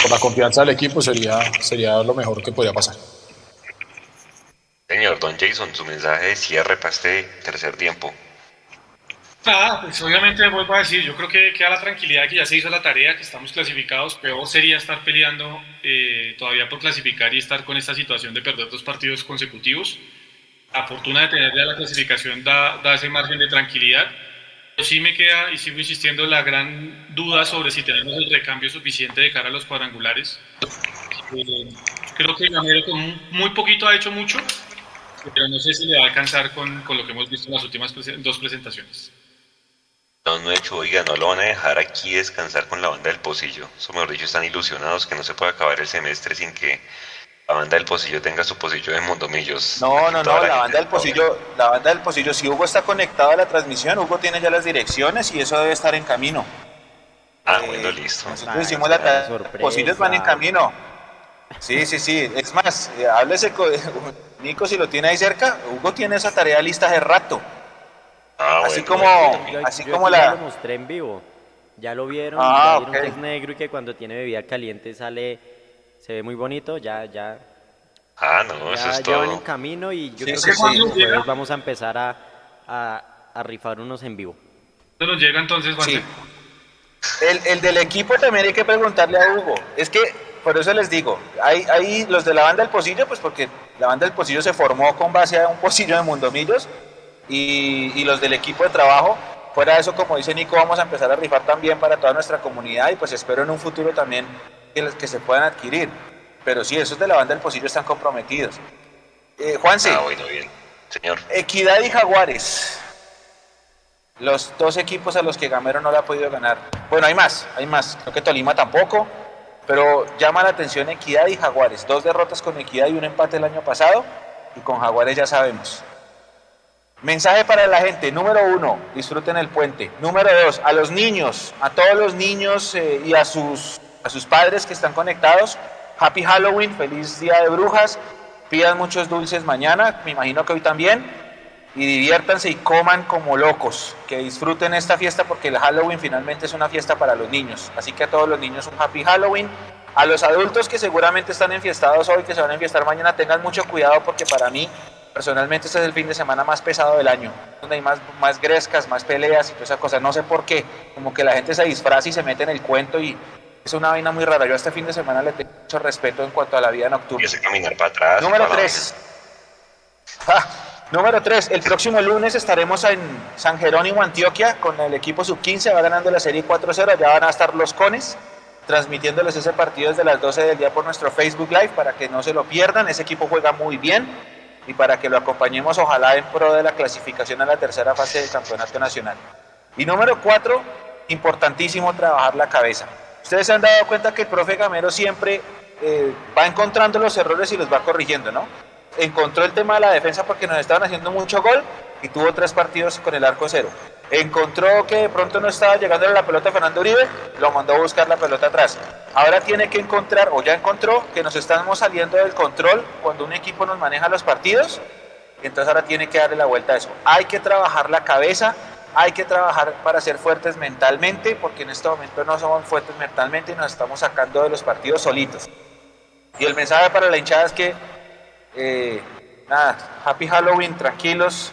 Por 0.00 0.10
la 0.10 0.18
confianza 0.18 0.62
del 0.62 0.70
equipo 0.70 1.02
sería, 1.02 1.40
sería 1.60 2.02
lo 2.02 2.14
mejor 2.14 2.42
que 2.42 2.52
podría 2.52 2.72
pasar. 2.72 2.96
Señor 4.88 5.18
Don 5.18 5.36
Jason, 5.36 5.74
su 5.74 5.84
mensaje 5.84 6.26
de 6.26 6.36
cierre 6.36 6.76
para 6.76 6.90
este 6.90 7.24
tercer 7.44 7.76
tiempo. 7.76 8.14
Ah, 9.44 9.80
pues 9.82 10.00
obviamente 10.02 10.46
vuelvo 10.48 10.74
a 10.74 10.78
decir, 10.78 11.02
yo 11.02 11.16
creo 11.16 11.28
que 11.28 11.52
queda 11.52 11.70
la 11.70 11.80
tranquilidad 11.80 12.28
que 12.28 12.36
ya 12.36 12.46
se 12.46 12.56
hizo 12.56 12.68
la 12.68 12.82
tarea, 12.82 13.16
que 13.16 13.22
estamos 13.22 13.52
clasificados. 13.52 14.14
Peor 14.16 14.46
sería 14.46 14.76
estar 14.76 15.02
peleando 15.02 15.60
eh, 15.82 16.36
todavía 16.38 16.68
por 16.68 16.78
clasificar 16.78 17.34
y 17.34 17.38
estar 17.38 17.64
con 17.64 17.76
esta 17.76 17.94
situación 17.94 18.32
de 18.32 18.42
perder 18.42 18.68
dos 18.70 18.82
partidos 18.84 19.24
consecutivos. 19.24 19.98
La 20.72 20.86
fortuna 20.86 21.22
de 21.22 21.28
tener 21.28 21.52
ya 21.54 21.64
la 21.64 21.76
clasificación 21.76 22.44
da, 22.44 22.78
da 22.78 22.94
ese 22.94 23.08
margen 23.08 23.38
de 23.38 23.48
tranquilidad. 23.48 24.08
Pero 24.76 24.86
sí 24.86 25.00
me 25.00 25.14
queda, 25.14 25.50
y 25.50 25.58
sigo 25.58 25.78
insistiendo, 25.78 26.26
la 26.26 26.42
gran 26.42 27.14
duda 27.14 27.44
sobre 27.44 27.72
si 27.72 27.82
tenemos 27.82 28.14
el 28.18 28.30
recambio 28.30 28.70
suficiente 28.70 29.20
de 29.20 29.32
cara 29.32 29.48
a 29.48 29.52
los 29.52 29.64
cuadrangulares. 29.64 30.38
Eh, 31.36 31.68
creo 32.16 32.36
que 32.36 32.48
Gamero 32.48 32.84
con 32.84 33.20
muy 33.32 33.50
poquito 33.50 33.88
ha 33.88 33.96
hecho 33.96 34.12
mucho 34.12 34.38
pero 35.34 35.48
no 35.48 35.58
sé 35.58 35.72
si 35.74 35.86
le 35.86 35.98
va 35.98 36.04
a 36.04 36.08
alcanzar 36.08 36.52
con, 36.52 36.82
con 36.82 36.96
lo 36.96 37.06
que 37.06 37.12
hemos 37.12 37.28
visto 37.28 37.48
en 37.48 37.54
las 37.54 37.64
últimas 37.64 37.94
dos 37.94 38.38
presentaciones. 38.38 39.12
No, 40.24 40.40
no, 40.40 40.50
hecho, 40.50 40.76
oiga, 40.78 41.04
no 41.04 41.14
lo 41.14 41.28
van 41.28 41.38
a 41.38 41.44
dejar 41.44 41.78
aquí 41.78 42.14
descansar 42.14 42.66
con 42.66 42.82
la 42.82 42.88
banda 42.88 43.10
del 43.10 43.20
pocillo. 43.20 43.68
Eso 43.78 43.92
mejor 43.92 44.10
dicho, 44.10 44.24
están 44.24 44.42
ilusionados 44.42 45.06
que 45.06 45.14
no 45.14 45.22
se 45.22 45.34
puede 45.34 45.52
acabar 45.52 45.78
el 45.78 45.86
semestre 45.86 46.34
sin 46.34 46.52
que 46.52 46.80
la 47.46 47.54
banda 47.54 47.76
del 47.76 47.84
pocillo 47.84 48.20
tenga 48.20 48.42
su 48.42 48.56
pocillo 48.56 48.92
de 48.92 49.00
Mondomillos. 49.02 49.78
No, 49.80 50.10
no, 50.10 50.24
no, 50.24 50.42
la, 50.42 50.56
banda 50.56 50.78
del 50.78 50.88
pocillo, 50.88 51.38
la 51.56 51.68
banda 51.68 51.90
del 51.90 52.00
pocillo, 52.00 52.34
si 52.34 52.48
Hugo 52.48 52.64
está 52.64 52.82
conectado 52.82 53.30
a 53.30 53.36
la 53.36 53.46
transmisión, 53.46 53.98
Hugo 53.98 54.18
tiene 54.18 54.40
ya 54.40 54.50
las 54.50 54.64
direcciones 54.64 55.32
y 55.32 55.40
eso 55.40 55.60
debe 55.60 55.72
estar 55.72 55.94
en 55.94 56.02
camino. 56.02 56.44
Ah, 57.44 57.60
bueno, 57.64 57.92
listo. 57.92 58.28
Nosotros 58.28 58.62
hicimos 58.62 58.88
la 58.88 59.28
pocillos 59.60 59.96
van 59.96 60.14
en 60.14 60.22
camino. 60.22 60.72
Sí, 61.60 61.86
sí, 61.86 62.00
sí. 62.00 62.28
Es 62.34 62.52
más, 62.52 62.90
eh, 62.98 63.06
háblese 63.06 63.52
con 63.52 63.70
Nico 64.46 64.66
si 64.66 64.76
lo 64.76 64.88
tiene 64.88 65.08
ahí 65.08 65.16
cerca. 65.16 65.58
Hugo 65.72 65.92
tiene 65.92 66.16
esa 66.16 66.32
tarea 66.32 66.60
lista 66.62 66.86
hace 66.86 67.00
rato. 67.00 67.40
Ah, 68.38 68.62
así 68.66 68.82
bueno, 68.82 69.02
como, 69.04 69.66
así 69.66 69.84
Yo 69.84 69.92
como 69.92 70.08
la. 70.10 70.32
lo 70.32 70.38
mostré 70.38 70.74
en 70.74 70.86
vivo. 70.86 71.22
Ya 71.78 71.94
lo 71.94 72.06
vieron, 72.06 72.40
Ah, 72.42 72.78
ya 72.80 72.86
vieron 72.90 73.02
que 73.02 73.08
es 73.08 73.16
negro 73.18 73.52
y 73.52 73.56
que 73.56 73.68
cuando 73.68 73.94
tiene 73.94 74.14
bebida 74.14 74.42
caliente 74.44 74.94
sale, 74.94 75.38
se 76.00 76.14
ve 76.14 76.22
muy 76.22 76.34
bonito, 76.34 76.78
ya, 76.78 77.04
ya, 77.04 77.38
Ah, 78.18 78.42
no, 78.48 78.72
eso 78.72 78.86
ya, 78.86 78.90
es 78.92 79.02
ya 79.02 79.16
van 79.18 79.24
en 79.28 79.30
todo. 79.36 79.44
camino 79.44 79.92
y 79.92 80.10
yo 80.12 80.18
Sí, 80.18 80.24
creo 80.24 80.38
sí, 80.38 80.46
que 80.50 80.56
sí. 80.56 80.62
jueves 80.62 81.26
vamos 81.26 81.50
a 81.50 81.54
empezar 81.54 81.98
a, 81.98 82.16
a, 82.66 83.02
a 83.34 83.42
rifar 83.42 83.78
unos 83.78 84.02
en 84.04 84.16
vivo. 84.16 84.34
¿Dónde 84.98 85.12
nos 85.14 85.22
llega 85.22 85.38
entonces, 85.40 85.74
Juan? 85.74 85.86
Sí. 85.86 86.02
El, 87.20 87.40
el 87.46 87.60
del 87.60 87.76
equipo 87.76 88.14
también 88.14 88.46
hay 88.46 88.52
que 88.54 88.64
preguntarle 88.64 89.18
a 89.18 89.34
Hugo. 89.34 89.54
Es 89.76 89.90
que, 89.90 90.00
por 90.46 90.56
eso 90.56 90.72
les 90.72 90.88
digo, 90.88 91.18
hay, 91.42 91.66
hay 91.68 92.06
los 92.06 92.24
de 92.24 92.32
la 92.32 92.44
banda 92.44 92.62
del 92.62 92.70
Pocillo, 92.70 93.04
pues 93.08 93.18
porque 93.18 93.48
la 93.80 93.88
banda 93.88 94.06
del 94.06 94.14
Pocillo 94.14 94.40
se 94.40 94.52
formó 94.52 94.94
con 94.94 95.12
base 95.12 95.40
a 95.40 95.48
un 95.48 95.56
pocillo 95.56 95.96
de 95.96 96.02
Mundomillos, 96.02 96.68
y, 97.28 97.90
y 97.96 98.04
los 98.04 98.20
del 98.20 98.32
equipo 98.32 98.62
de 98.62 98.70
trabajo. 98.70 99.18
Fuera 99.56 99.74
de 99.74 99.80
eso, 99.80 99.92
como 99.96 100.16
dice 100.16 100.32
Nico, 100.32 100.54
vamos 100.54 100.78
a 100.78 100.82
empezar 100.82 101.10
a 101.10 101.16
rifar 101.16 101.44
también 101.44 101.80
para 101.80 101.96
toda 101.96 102.12
nuestra 102.12 102.38
comunidad 102.38 102.90
y 102.90 102.94
pues 102.94 103.10
espero 103.10 103.42
en 103.42 103.50
un 103.50 103.58
futuro 103.58 103.92
también 103.92 104.24
que, 104.72 104.88
que 104.90 105.08
se 105.08 105.18
puedan 105.18 105.42
adquirir. 105.42 105.88
Pero 106.44 106.62
sí, 106.64 106.76
esos 106.76 106.96
de 106.96 107.08
la 107.08 107.16
banda 107.16 107.34
del 107.34 107.42
Pocillo 107.42 107.66
están 107.66 107.82
comprometidos. 107.82 108.54
Eh, 109.40 109.58
Juanse, 109.60 109.90
Ah, 109.90 110.02
bueno, 110.04 110.26
bien. 110.26 110.48
Señor. 110.90 111.18
Equidad 111.30 111.80
y 111.80 111.90
Jaguares. 111.90 112.78
Los 114.20 114.52
dos 114.56 114.76
equipos 114.76 115.16
a 115.16 115.22
los 115.22 115.36
que 115.36 115.48
Gamero 115.48 115.80
no 115.80 115.90
le 115.90 115.98
ha 115.98 116.04
podido 116.04 116.30
ganar. 116.30 116.56
Bueno, 116.88 117.08
hay 117.08 117.14
más, 117.14 117.48
hay 117.56 117.66
más. 117.66 117.98
Creo 118.02 118.14
que 118.14 118.22
Tolima 118.22 118.54
tampoco. 118.54 119.08
Pero 119.66 120.06
llama 120.18 120.42
la 120.42 120.50
atención 120.50 120.88
Equidad 120.88 121.26
y 121.26 121.36
Jaguares. 121.36 121.86
Dos 121.86 122.04
derrotas 122.04 122.40
con 122.42 122.58
Equidad 122.58 122.86
y 122.88 122.92
un 122.92 123.04
empate 123.04 123.36
el 123.36 123.44
año 123.44 123.62
pasado. 123.62 124.04
Y 124.54 124.60
con 124.60 124.78
Jaguares 124.78 125.16
ya 125.16 125.26
sabemos. 125.26 125.82
Mensaje 127.02 127.44
para 127.44 127.66
la 127.66 127.78
gente. 127.78 128.10
Número 128.10 128.40
uno, 128.44 128.78
disfruten 128.94 129.36
el 129.36 129.48
puente. 129.48 129.90
Número 130.00 130.30
dos, 130.44 130.60
a 130.64 130.72
los 130.72 130.90
niños, 130.90 131.52
a 131.60 131.70
todos 131.70 131.94
los 131.94 132.14
niños 132.14 132.74
eh, 132.74 133.02
y 133.04 133.14
a 133.14 133.24
sus, 133.24 133.80
a 134.02 134.08
sus 134.08 134.24
padres 134.24 134.64
que 134.64 134.72
están 134.72 134.92
conectados. 134.92 135.58
Happy 135.98 136.22
Halloween, 136.22 136.74
feliz 136.76 137.20
Día 137.20 137.42
de 137.42 137.48
Brujas. 137.48 137.98
Pidan 138.48 138.78
muchos 138.78 139.08
dulces 139.08 139.44
mañana, 139.44 140.00
me 140.04 140.12
imagino 140.12 140.44
que 140.44 140.54
hoy 140.54 140.60
también. 140.60 141.04
Y 141.76 141.86
diviértanse 141.86 142.50
y 142.50 142.54
coman 142.56 143.04
como 143.04 143.36
locos. 143.36 143.94
Que 144.08 144.18
disfruten 144.18 144.74
esta 144.74 144.96
fiesta 144.98 145.24
porque 145.24 145.48
el 145.48 145.58
Halloween 145.58 146.00
finalmente 146.00 146.46
es 146.46 146.54
una 146.54 146.68
fiesta 146.68 146.96
para 146.96 147.14
los 147.14 147.30
niños. 147.30 147.70
Así 147.76 147.92
que 147.92 148.04
a 148.04 148.06
todos 148.08 148.28
los 148.28 148.40
niños 148.40 148.66
un 148.66 148.80
Happy 148.80 149.04
Halloween. 149.04 149.48
A 149.94 150.04
los 150.04 150.22
adultos 150.22 150.68
que 150.68 150.78
seguramente 150.78 151.32
están 151.32 151.52
enfiestados 151.52 152.08
hoy, 152.08 152.22
que 152.22 152.34
se 152.34 152.40
van 152.40 152.50
a 152.50 152.54
enfiestar 152.54 152.84
mañana, 152.84 153.16
tengan 153.16 153.42
mucho 153.42 153.64
cuidado 153.64 154.02
porque 154.04 154.26
para 154.26 154.50
mí 154.50 154.68
Personalmente 155.16 155.66
este 155.66 155.78
es 155.78 155.86
el 155.86 155.94
fin 155.94 156.06
de 156.06 156.12
semana 156.12 156.44
más 156.44 156.60
pesado 156.60 156.98
del 156.98 157.08
año, 157.08 157.32
donde 157.62 157.76
hay 157.76 157.80
más, 157.80 157.98
más 158.20 158.38
grescas, 158.38 158.86
más 158.86 159.02
peleas 159.02 159.48
y 159.48 159.52
toda 159.54 159.64
esa 159.64 159.78
cosa. 159.78 159.98
No 159.98 160.12
sé 160.12 160.22
por 160.22 160.44
qué, 160.44 160.62
como 160.94 161.14
que 161.14 161.24
la 161.24 161.32
gente 161.32 161.54
se 161.54 161.64
disfraza 161.64 162.10
y 162.10 162.12
se 162.12 162.22
mete 162.22 162.42
en 162.42 162.50
el 162.50 162.60
cuento 162.60 163.00
y 163.00 163.16
es 163.64 163.72
una 163.72 163.88
vaina 163.88 164.12
muy 164.12 164.26
rara. 164.26 164.44
Yo 164.44 164.52
a 164.52 164.56
este 164.56 164.70
fin 164.70 164.84
de 164.84 164.92
semana 164.92 165.22
le 165.22 165.32
tengo 165.32 165.50
mucho 165.62 165.78
respeto 165.78 166.22
en 166.22 166.32
cuanto 166.32 166.58
a 166.58 166.60
la 166.60 166.70
vida 166.70 166.90
nocturna. 166.90 167.26
Caminar 167.42 167.74
para 167.78 167.88
atrás. 167.88 168.20
Número 168.20 168.44
para 168.46 168.56
la 168.56 168.60
3. 168.60 168.94
Número 170.92 171.22
3. 171.22 171.50
El 171.50 171.62
próximo 171.62 172.00
lunes 172.00 172.34
estaremos 172.34 172.84
en 172.84 173.00
San 173.36 173.58
Jerónimo, 173.58 174.02
Antioquia, 174.02 174.56
con 174.60 174.78
el 174.80 174.94
equipo 174.94 175.24
sub-15. 175.24 175.74
Va 175.74 175.82
ganando 175.82 176.10
la 176.10 176.20
serie 176.20 176.44
4-0. 176.46 176.90
Allá 176.90 177.08
van 177.08 177.24
a 177.24 177.30
estar 177.30 177.54
los 177.54 177.72
cones, 177.72 178.16
transmitiéndoles 178.66 179.36
ese 179.36 179.52
partido 179.52 179.90
desde 179.90 180.04
las 180.04 180.20
12 180.20 180.42
del 180.42 180.58
día 180.58 180.70
por 180.70 180.84
nuestro 180.84 181.10
Facebook 181.10 181.50
Live 181.50 181.70
para 181.74 181.92
que 181.92 182.08
no 182.08 182.22
se 182.22 182.32
lo 182.32 182.44
pierdan. 182.44 182.88
Ese 182.88 183.02
equipo 183.02 183.26
juega 183.28 183.52
muy 183.52 183.76
bien 183.76 184.06
y 184.66 184.74
para 184.74 184.98
que 184.98 185.08
lo 185.08 185.16
acompañemos, 185.16 185.78
ojalá 185.78 186.16
en 186.16 186.24
pro 186.24 186.52
de 186.52 186.62
la 186.62 186.72
clasificación 186.72 187.40
a 187.40 187.46
la 187.46 187.56
tercera 187.56 187.94
fase 187.94 188.20
del 188.20 188.30
campeonato 188.30 188.78
nacional. 188.78 189.16
Y 189.76 189.86
número 189.86 190.20
4. 190.20 190.86
Importantísimo 191.08 191.94
trabajar 191.94 192.34
la 192.34 192.48
cabeza. 192.48 192.86
Ustedes 193.22 193.46
se 193.46 193.52
han 193.52 193.60
dado 193.60 193.86
cuenta 193.86 194.12
que 194.12 194.22
el 194.22 194.28
profe 194.28 194.56
Gamero 194.56 194.90
siempre 194.90 195.40
eh, 195.80 196.12
va 196.36 196.46
encontrando 196.46 196.98
los 196.98 197.16
errores 197.16 197.52
y 197.52 197.56
los 197.56 197.72
va 197.72 197.80
corrigiendo, 197.80 198.32
¿no? 198.32 198.46
Encontró 198.98 199.44
el 199.44 199.52
tema 199.52 199.74
de 199.74 199.80
la 199.80 199.90
defensa 199.92 200.24
porque 200.24 200.46
nos 200.46 200.58
estaban 200.58 200.82
haciendo 200.82 201.10
mucho 201.10 201.42
gol 201.42 201.62
y 202.02 202.08
tuvo 202.08 202.32
tres 202.32 202.52
partidos 202.52 202.98
con 203.00 203.14
el 203.14 203.24
arco 203.24 203.48
cero. 203.48 203.68
Encontró 204.10 204.86
que 204.86 204.96
de 204.96 205.08
pronto 205.08 205.40
no 205.40 205.48
estaba 205.48 205.76
llegando 205.76 206.08
la 206.08 206.24
pelota 206.24 206.52
Fernando 206.52 206.80
Uribe, 206.80 207.08
lo 207.40 207.50
mandó 207.50 207.74
a 207.74 207.78
buscar 207.78 208.08
la 208.08 208.16
pelota 208.16 208.46
atrás. 208.46 208.78
Ahora 209.14 209.40
tiene 209.40 209.68
que 209.68 209.80
encontrar, 209.80 210.28
o 210.32 210.42
ya 210.42 210.54
encontró, 210.54 211.04
que 211.12 211.22
nos 211.22 211.34
estamos 211.34 211.80
saliendo 211.80 212.16
del 212.16 212.32
control 212.32 212.84
cuando 213.02 213.24
un 213.24 213.32
equipo 213.32 213.66
nos 213.66 213.78
maneja 213.78 214.08
los 214.08 214.22
partidos. 214.22 214.80
Entonces 215.42 215.68
ahora 215.68 215.82
tiene 215.82 216.08
que 216.08 216.18
darle 216.18 216.36
la 216.36 216.46
vuelta 216.46 216.74
a 216.74 216.76
eso. 216.76 216.88
Hay 217.04 217.24
que 217.24 217.40
trabajar 217.40 217.90
la 217.90 218.04
cabeza, 218.04 218.54
hay 218.94 219.12
que 219.12 219.24
trabajar 219.24 219.72
para 219.82 220.00
ser 220.00 220.18
fuertes 220.18 220.56
mentalmente, 220.56 221.34
porque 221.34 221.64
en 221.64 221.70
este 221.70 221.88
momento 221.88 222.24
no 222.24 222.38
somos 222.38 222.64
fuertes 222.64 222.96
mentalmente 222.96 223.52
y 223.52 223.54
nos 223.56 223.72
estamos 223.72 224.00
sacando 224.00 224.42
de 224.42 224.50
los 224.50 224.62
partidos 224.62 225.02
solitos. 225.02 225.48
Y 226.38 226.44
el 226.44 226.54
mensaje 226.54 226.90
para 226.90 227.10
la 227.10 227.16
hinchada 227.16 227.44
es 227.44 227.52
que, 227.52 227.74
eh, 228.56 229.00
nada, 229.48 230.00
happy 230.04 230.26
Halloween, 230.26 230.76
tranquilos. 230.76 231.52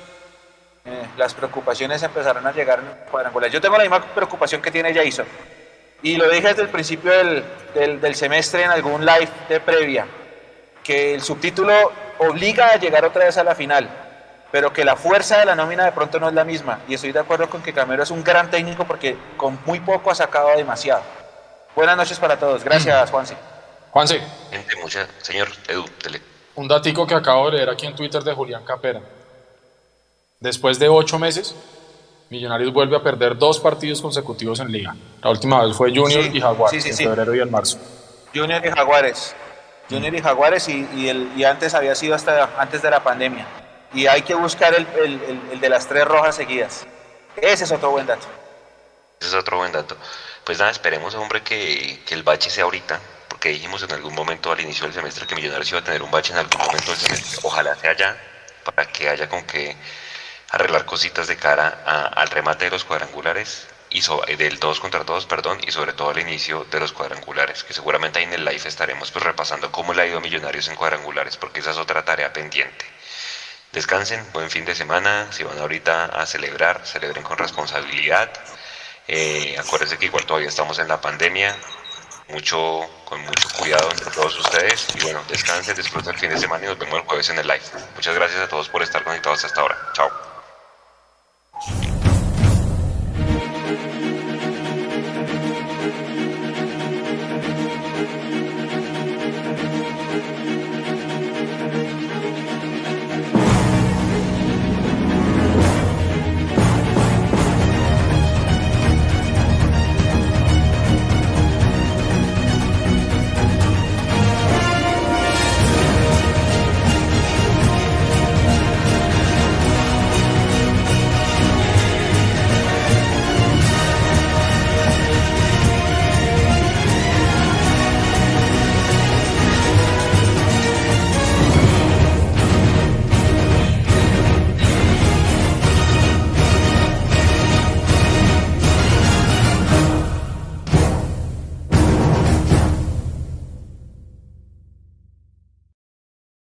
Eh, 0.86 1.08
las 1.18 1.34
preocupaciones 1.34 2.04
empezarán 2.04 2.46
a 2.46 2.52
llegar 2.52 2.80
en 2.80 3.10
cuadrangular. 3.10 3.50
Yo 3.50 3.62
tengo 3.62 3.78
la 3.78 3.84
misma 3.84 4.02
preocupación 4.02 4.62
que 4.62 4.72
tiene 4.72 4.94
Jason. 4.94 5.26
Y 6.02 6.18
lo 6.18 6.30
dije 6.30 6.50
desde 6.50 6.64
el 6.64 6.70
principio 6.70 7.12
del, 7.12 7.44
del, 7.74 8.02
del 8.02 8.16
semestre 8.16 8.64
en 8.64 8.72
algún 8.72 9.06
live 9.06 9.30
de 9.48 9.60
previa, 9.62 10.06
que 10.84 11.14
el 11.14 11.22
subtítulo 11.22 11.74
obliga 12.18 12.72
a 12.72 12.76
llegar 12.76 13.06
otra 13.06 13.24
vez 13.24 13.38
a 13.38 13.44
la 13.46 13.56
final, 13.56 13.90
pero 14.52 14.74
que 14.74 14.84
la 14.84 14.98
fuerza 14.98 15.38
de 15.40 15.46
la 15.46 15.56
nómina 15.56 15.86
de 15.86 15.94
pronto 15.94 16.20
no 16.20 16.28
es 16.28 16.34
la 16.34 16.44
misma. 16.44 16.80
Y 16.90 16.96
estoy 16.96 17.14
de 17.14 17.20
acuerdo 17.20 17.50
con 17.50 17.64
que 17.64 17.72
Camero 17.74 18.04
es 18.04 18.12
un 18.12 18.22
gran 18.22 18.52
técnico 18.52 18.86
porque 18.86 19.16
con 19.38 19.58
muy 19.66 19.80
poco 19.80 20.12
ha 20.12 20.16
sacado 20.16 20.50
demasiado. 20.58 21.04
Buenas 21.76 21.96
noches 21.96 22.20
para 22.20 22.38
todos. 22.38 22.64
Gracias, 22.66 23.10
Juanse. 23.10 23.36
Juanse, 23.92 24.22
Gente, 24.52 24.76
mucha. 24.82 25.08
Señor 25.22 25.48
Edu, 25.68 25.86
tele. 26.02 26.22
Un 26.56 26.68
datico 26.68 27.06
que 27.08 27.16
acabo 27.16 27.50
de 27.50 27.58
leer 27.58 27.70
aquí 27.70 27.86
en 27.86 27.96
Twitter 27.96 28.24
de 28.24 28.34
Julián 28.34 28.64
Capera. 28.64 29.02
Después 30.40 30.78
de 30.80 30.90
ocho 30.90 31.18
meses, 31.20 31.56
Millonarios 32.30 32.74
vuelve 32.74 32.98
a 32.98 33.04
perder 33.04 33.38
dos 33.38 33.60
partidos 33.60 34.02
consecutivos 34.02 34.60
en 34.60 34.72
liga. 34.72 34.96
La 35.22 35.30
última 35.30 35.64
vez 35.64 35.76
fue 35.76 35.90
Junior 35.96 36.24
Sí, 36.24 36.32
y 36.34 36.42
Jaguares, 36.42 36.72
sí, 36.72 36.82
sí, 36.82 36.90
en 36.90 36.96
sí. 36.98 37.04
febrero 37.04 37.36
y 37.36 37.40
en 37.42 37.52
marzo. 37.52 37.78
Junior 38.34 38.66
y 38.66 38.70
Jaguares. 38.72 39.36
Junior 39.90 40.16
y 40.16 40.22
Jaguares 40.22 40.68
y, 40.68 40.88
y 40.96 41.10
el, 41.10 41.32
y 41.36 41.44
antes 41.44 41.76
había 41.76 41.94
sido 41.94 42.16
hasta 42.16 42.50
antes 42.58 42.82
de 42.82 42.90
la 42.90 43.04
pandemia. 43.04 43.46
Y 43.94 44.08
hay 44.08 44.24
que 44.24 44.34
buscar 44.34 44.74
el, 44.74 44.88
el- 45.04 45.22
el- 45.24 45.42
el 45.52 45.60
de 45.60 45.70
las 45.70 45.88
tres 45.88 46.06
rojas 46.06 46.36
seguidas. 46.36 46.88
Ese 47.36 47.66
es 47.66 47.72
otro 47.72 47.92
buen 47.92 48.08
dato. 48.08 48.26
Ese 49.20 49.30
es 49.30 49.36
otro 49.36 49.58
buen 49.58 49.72
dato. 49.72 49.96
Pues 50.44 50.58
nada, 50.58 50.72
esperemos, 50.72 51.14
hombre, 51.14 51.44
que, 51.44 52.02
que 52.06 52.16
el 52.16 52.24
bache 52.24 52.50
sea 52.50 52.64
ahorita, 52.64 53.00
porque 53.44 53.56
dijimos 53.56 53.84
en 53.84 53.92
algún 53.92 54.16
momento 54.16 54.54
al 54.54 54.62
inicio 54.62 54.86
del 54.86 54.94
semestre 54.94 55.28
que 55.28 55.36
Millonarios 55.36 55.70
iba 55.70 55.82
a 55.82 55.84
tener 55.84 56.02
un 56.02 56.10
bache 56.10 56.32
en 56.32 56.40
algún 56.40 56.62
momento 56.62 56.92
del 56.92 57.00
semestre. 57.02 57.40
Ojalá 57.44 57.76
sea 57.76 57.94
ya, 57.94 58.18
para 58.64 58.86
que 58.86 59.10
haya 59.10 59.28
con 59.28 59.44
que 59.44 59.76
arreglar 60.52 60.86
cositas 60.86 61.28
de 61.28 61.36
cara 61.36 61.84
al 62.16 62.30
remate 62.30 62.64
de 62.64 62.72
los 62.72 62.86
cuadrangulares 62.86 63.68
y 63.90 64.00
eh, 64.00 64.38
del 64.38 64.60
todos 64.60 64.80
contra 64.80 65.04
todos, 65.04 65.26
perdón, 65.26 65.60
y 65.68 65.74
sobre 65.74 65.92
todo 65.92 66.12
al 66.12 66.20
inicio 66.20 66.66
de 66.72 66.80
los 66.80 66.94
cuadrangulares, 66.94 67.66
que 67.66 67.74
seguramente 67.74 68.20
ahí 68.20 68.24
en 68.24 68.32
el 68.32 68.46
live 68.46 68.66
estaremos 68.66 69.12
pues 69.12 69.26
repasando 69.26 69.74
cómo 69.74 69.94
le 69.94 70.04
ha 70.04 70.06
ido 70.08 70.20
a 70.20 70.22
Millonarios 70.22 70.70
en 70.70 70.78
cuadrangulares, 70.78 71.36
porque 71.36 71.60
esa 71.60 71.72
es 71.72 71.78
otra 71.78 72.06
tarea 72.06 72.32
pendiente. 72.32 72.86
Descansen, 73.74 74.26
buen 74.32 74.50
fin 74.50 74.64
de 74.64 74.74
semana. 74.74 75.28
Si 75.34 75.44
van 75.44 75.60
ahorita 75.60 76.06
a 76.06 76.26
celebrar, 76.26 76.80
celebren 76.86 77.24
con 77.24 77.38
responsabilidad. 77.38 78.32
Eh, 79.06 79.58
acuérdense 79.60 79.98
que 79.98 80.06
igual 80.06 80.26
todavía 80.26 80.48
estamos 80.48 80.80
en 80.80 80.88
la 80.88 81.02
pandemia 81.02 81.54
mucho, 82.34 82.82
con 83.06 83.22
mucho 83.22 83.48
cuidado 83.58 83.90
entre 83.92 84.12
todos 84.12 84.38
ustedes. 84.40 84.88
Y 84.96 85.04
bueno, 85.04 85.22
descansen, 85.30 85.76
disfruten 85.76 86.14
el 86.14 86.20
fin 86.20 86.30
de 86.30 86.38
semana 86.38 86.66
y 86.66 86.68
nos 86.68 86.78
vemos 86.78 87.00
el 87.00 87.06
jueves 87.06 87.30
en 87.30 87.40
el 87.40 87.48
live. 87.48 87.64
Muchas 87.96 88.16
gracias 88.16 88.42
a 88.42 88.48
todos 88.48 88.68
por 88.70 88.82
estar 88.82 89.04
conectados 89.04 89.46
hasta 89.46 89.62
ahora. 89.62 89.78
Chao. 89.94 90.12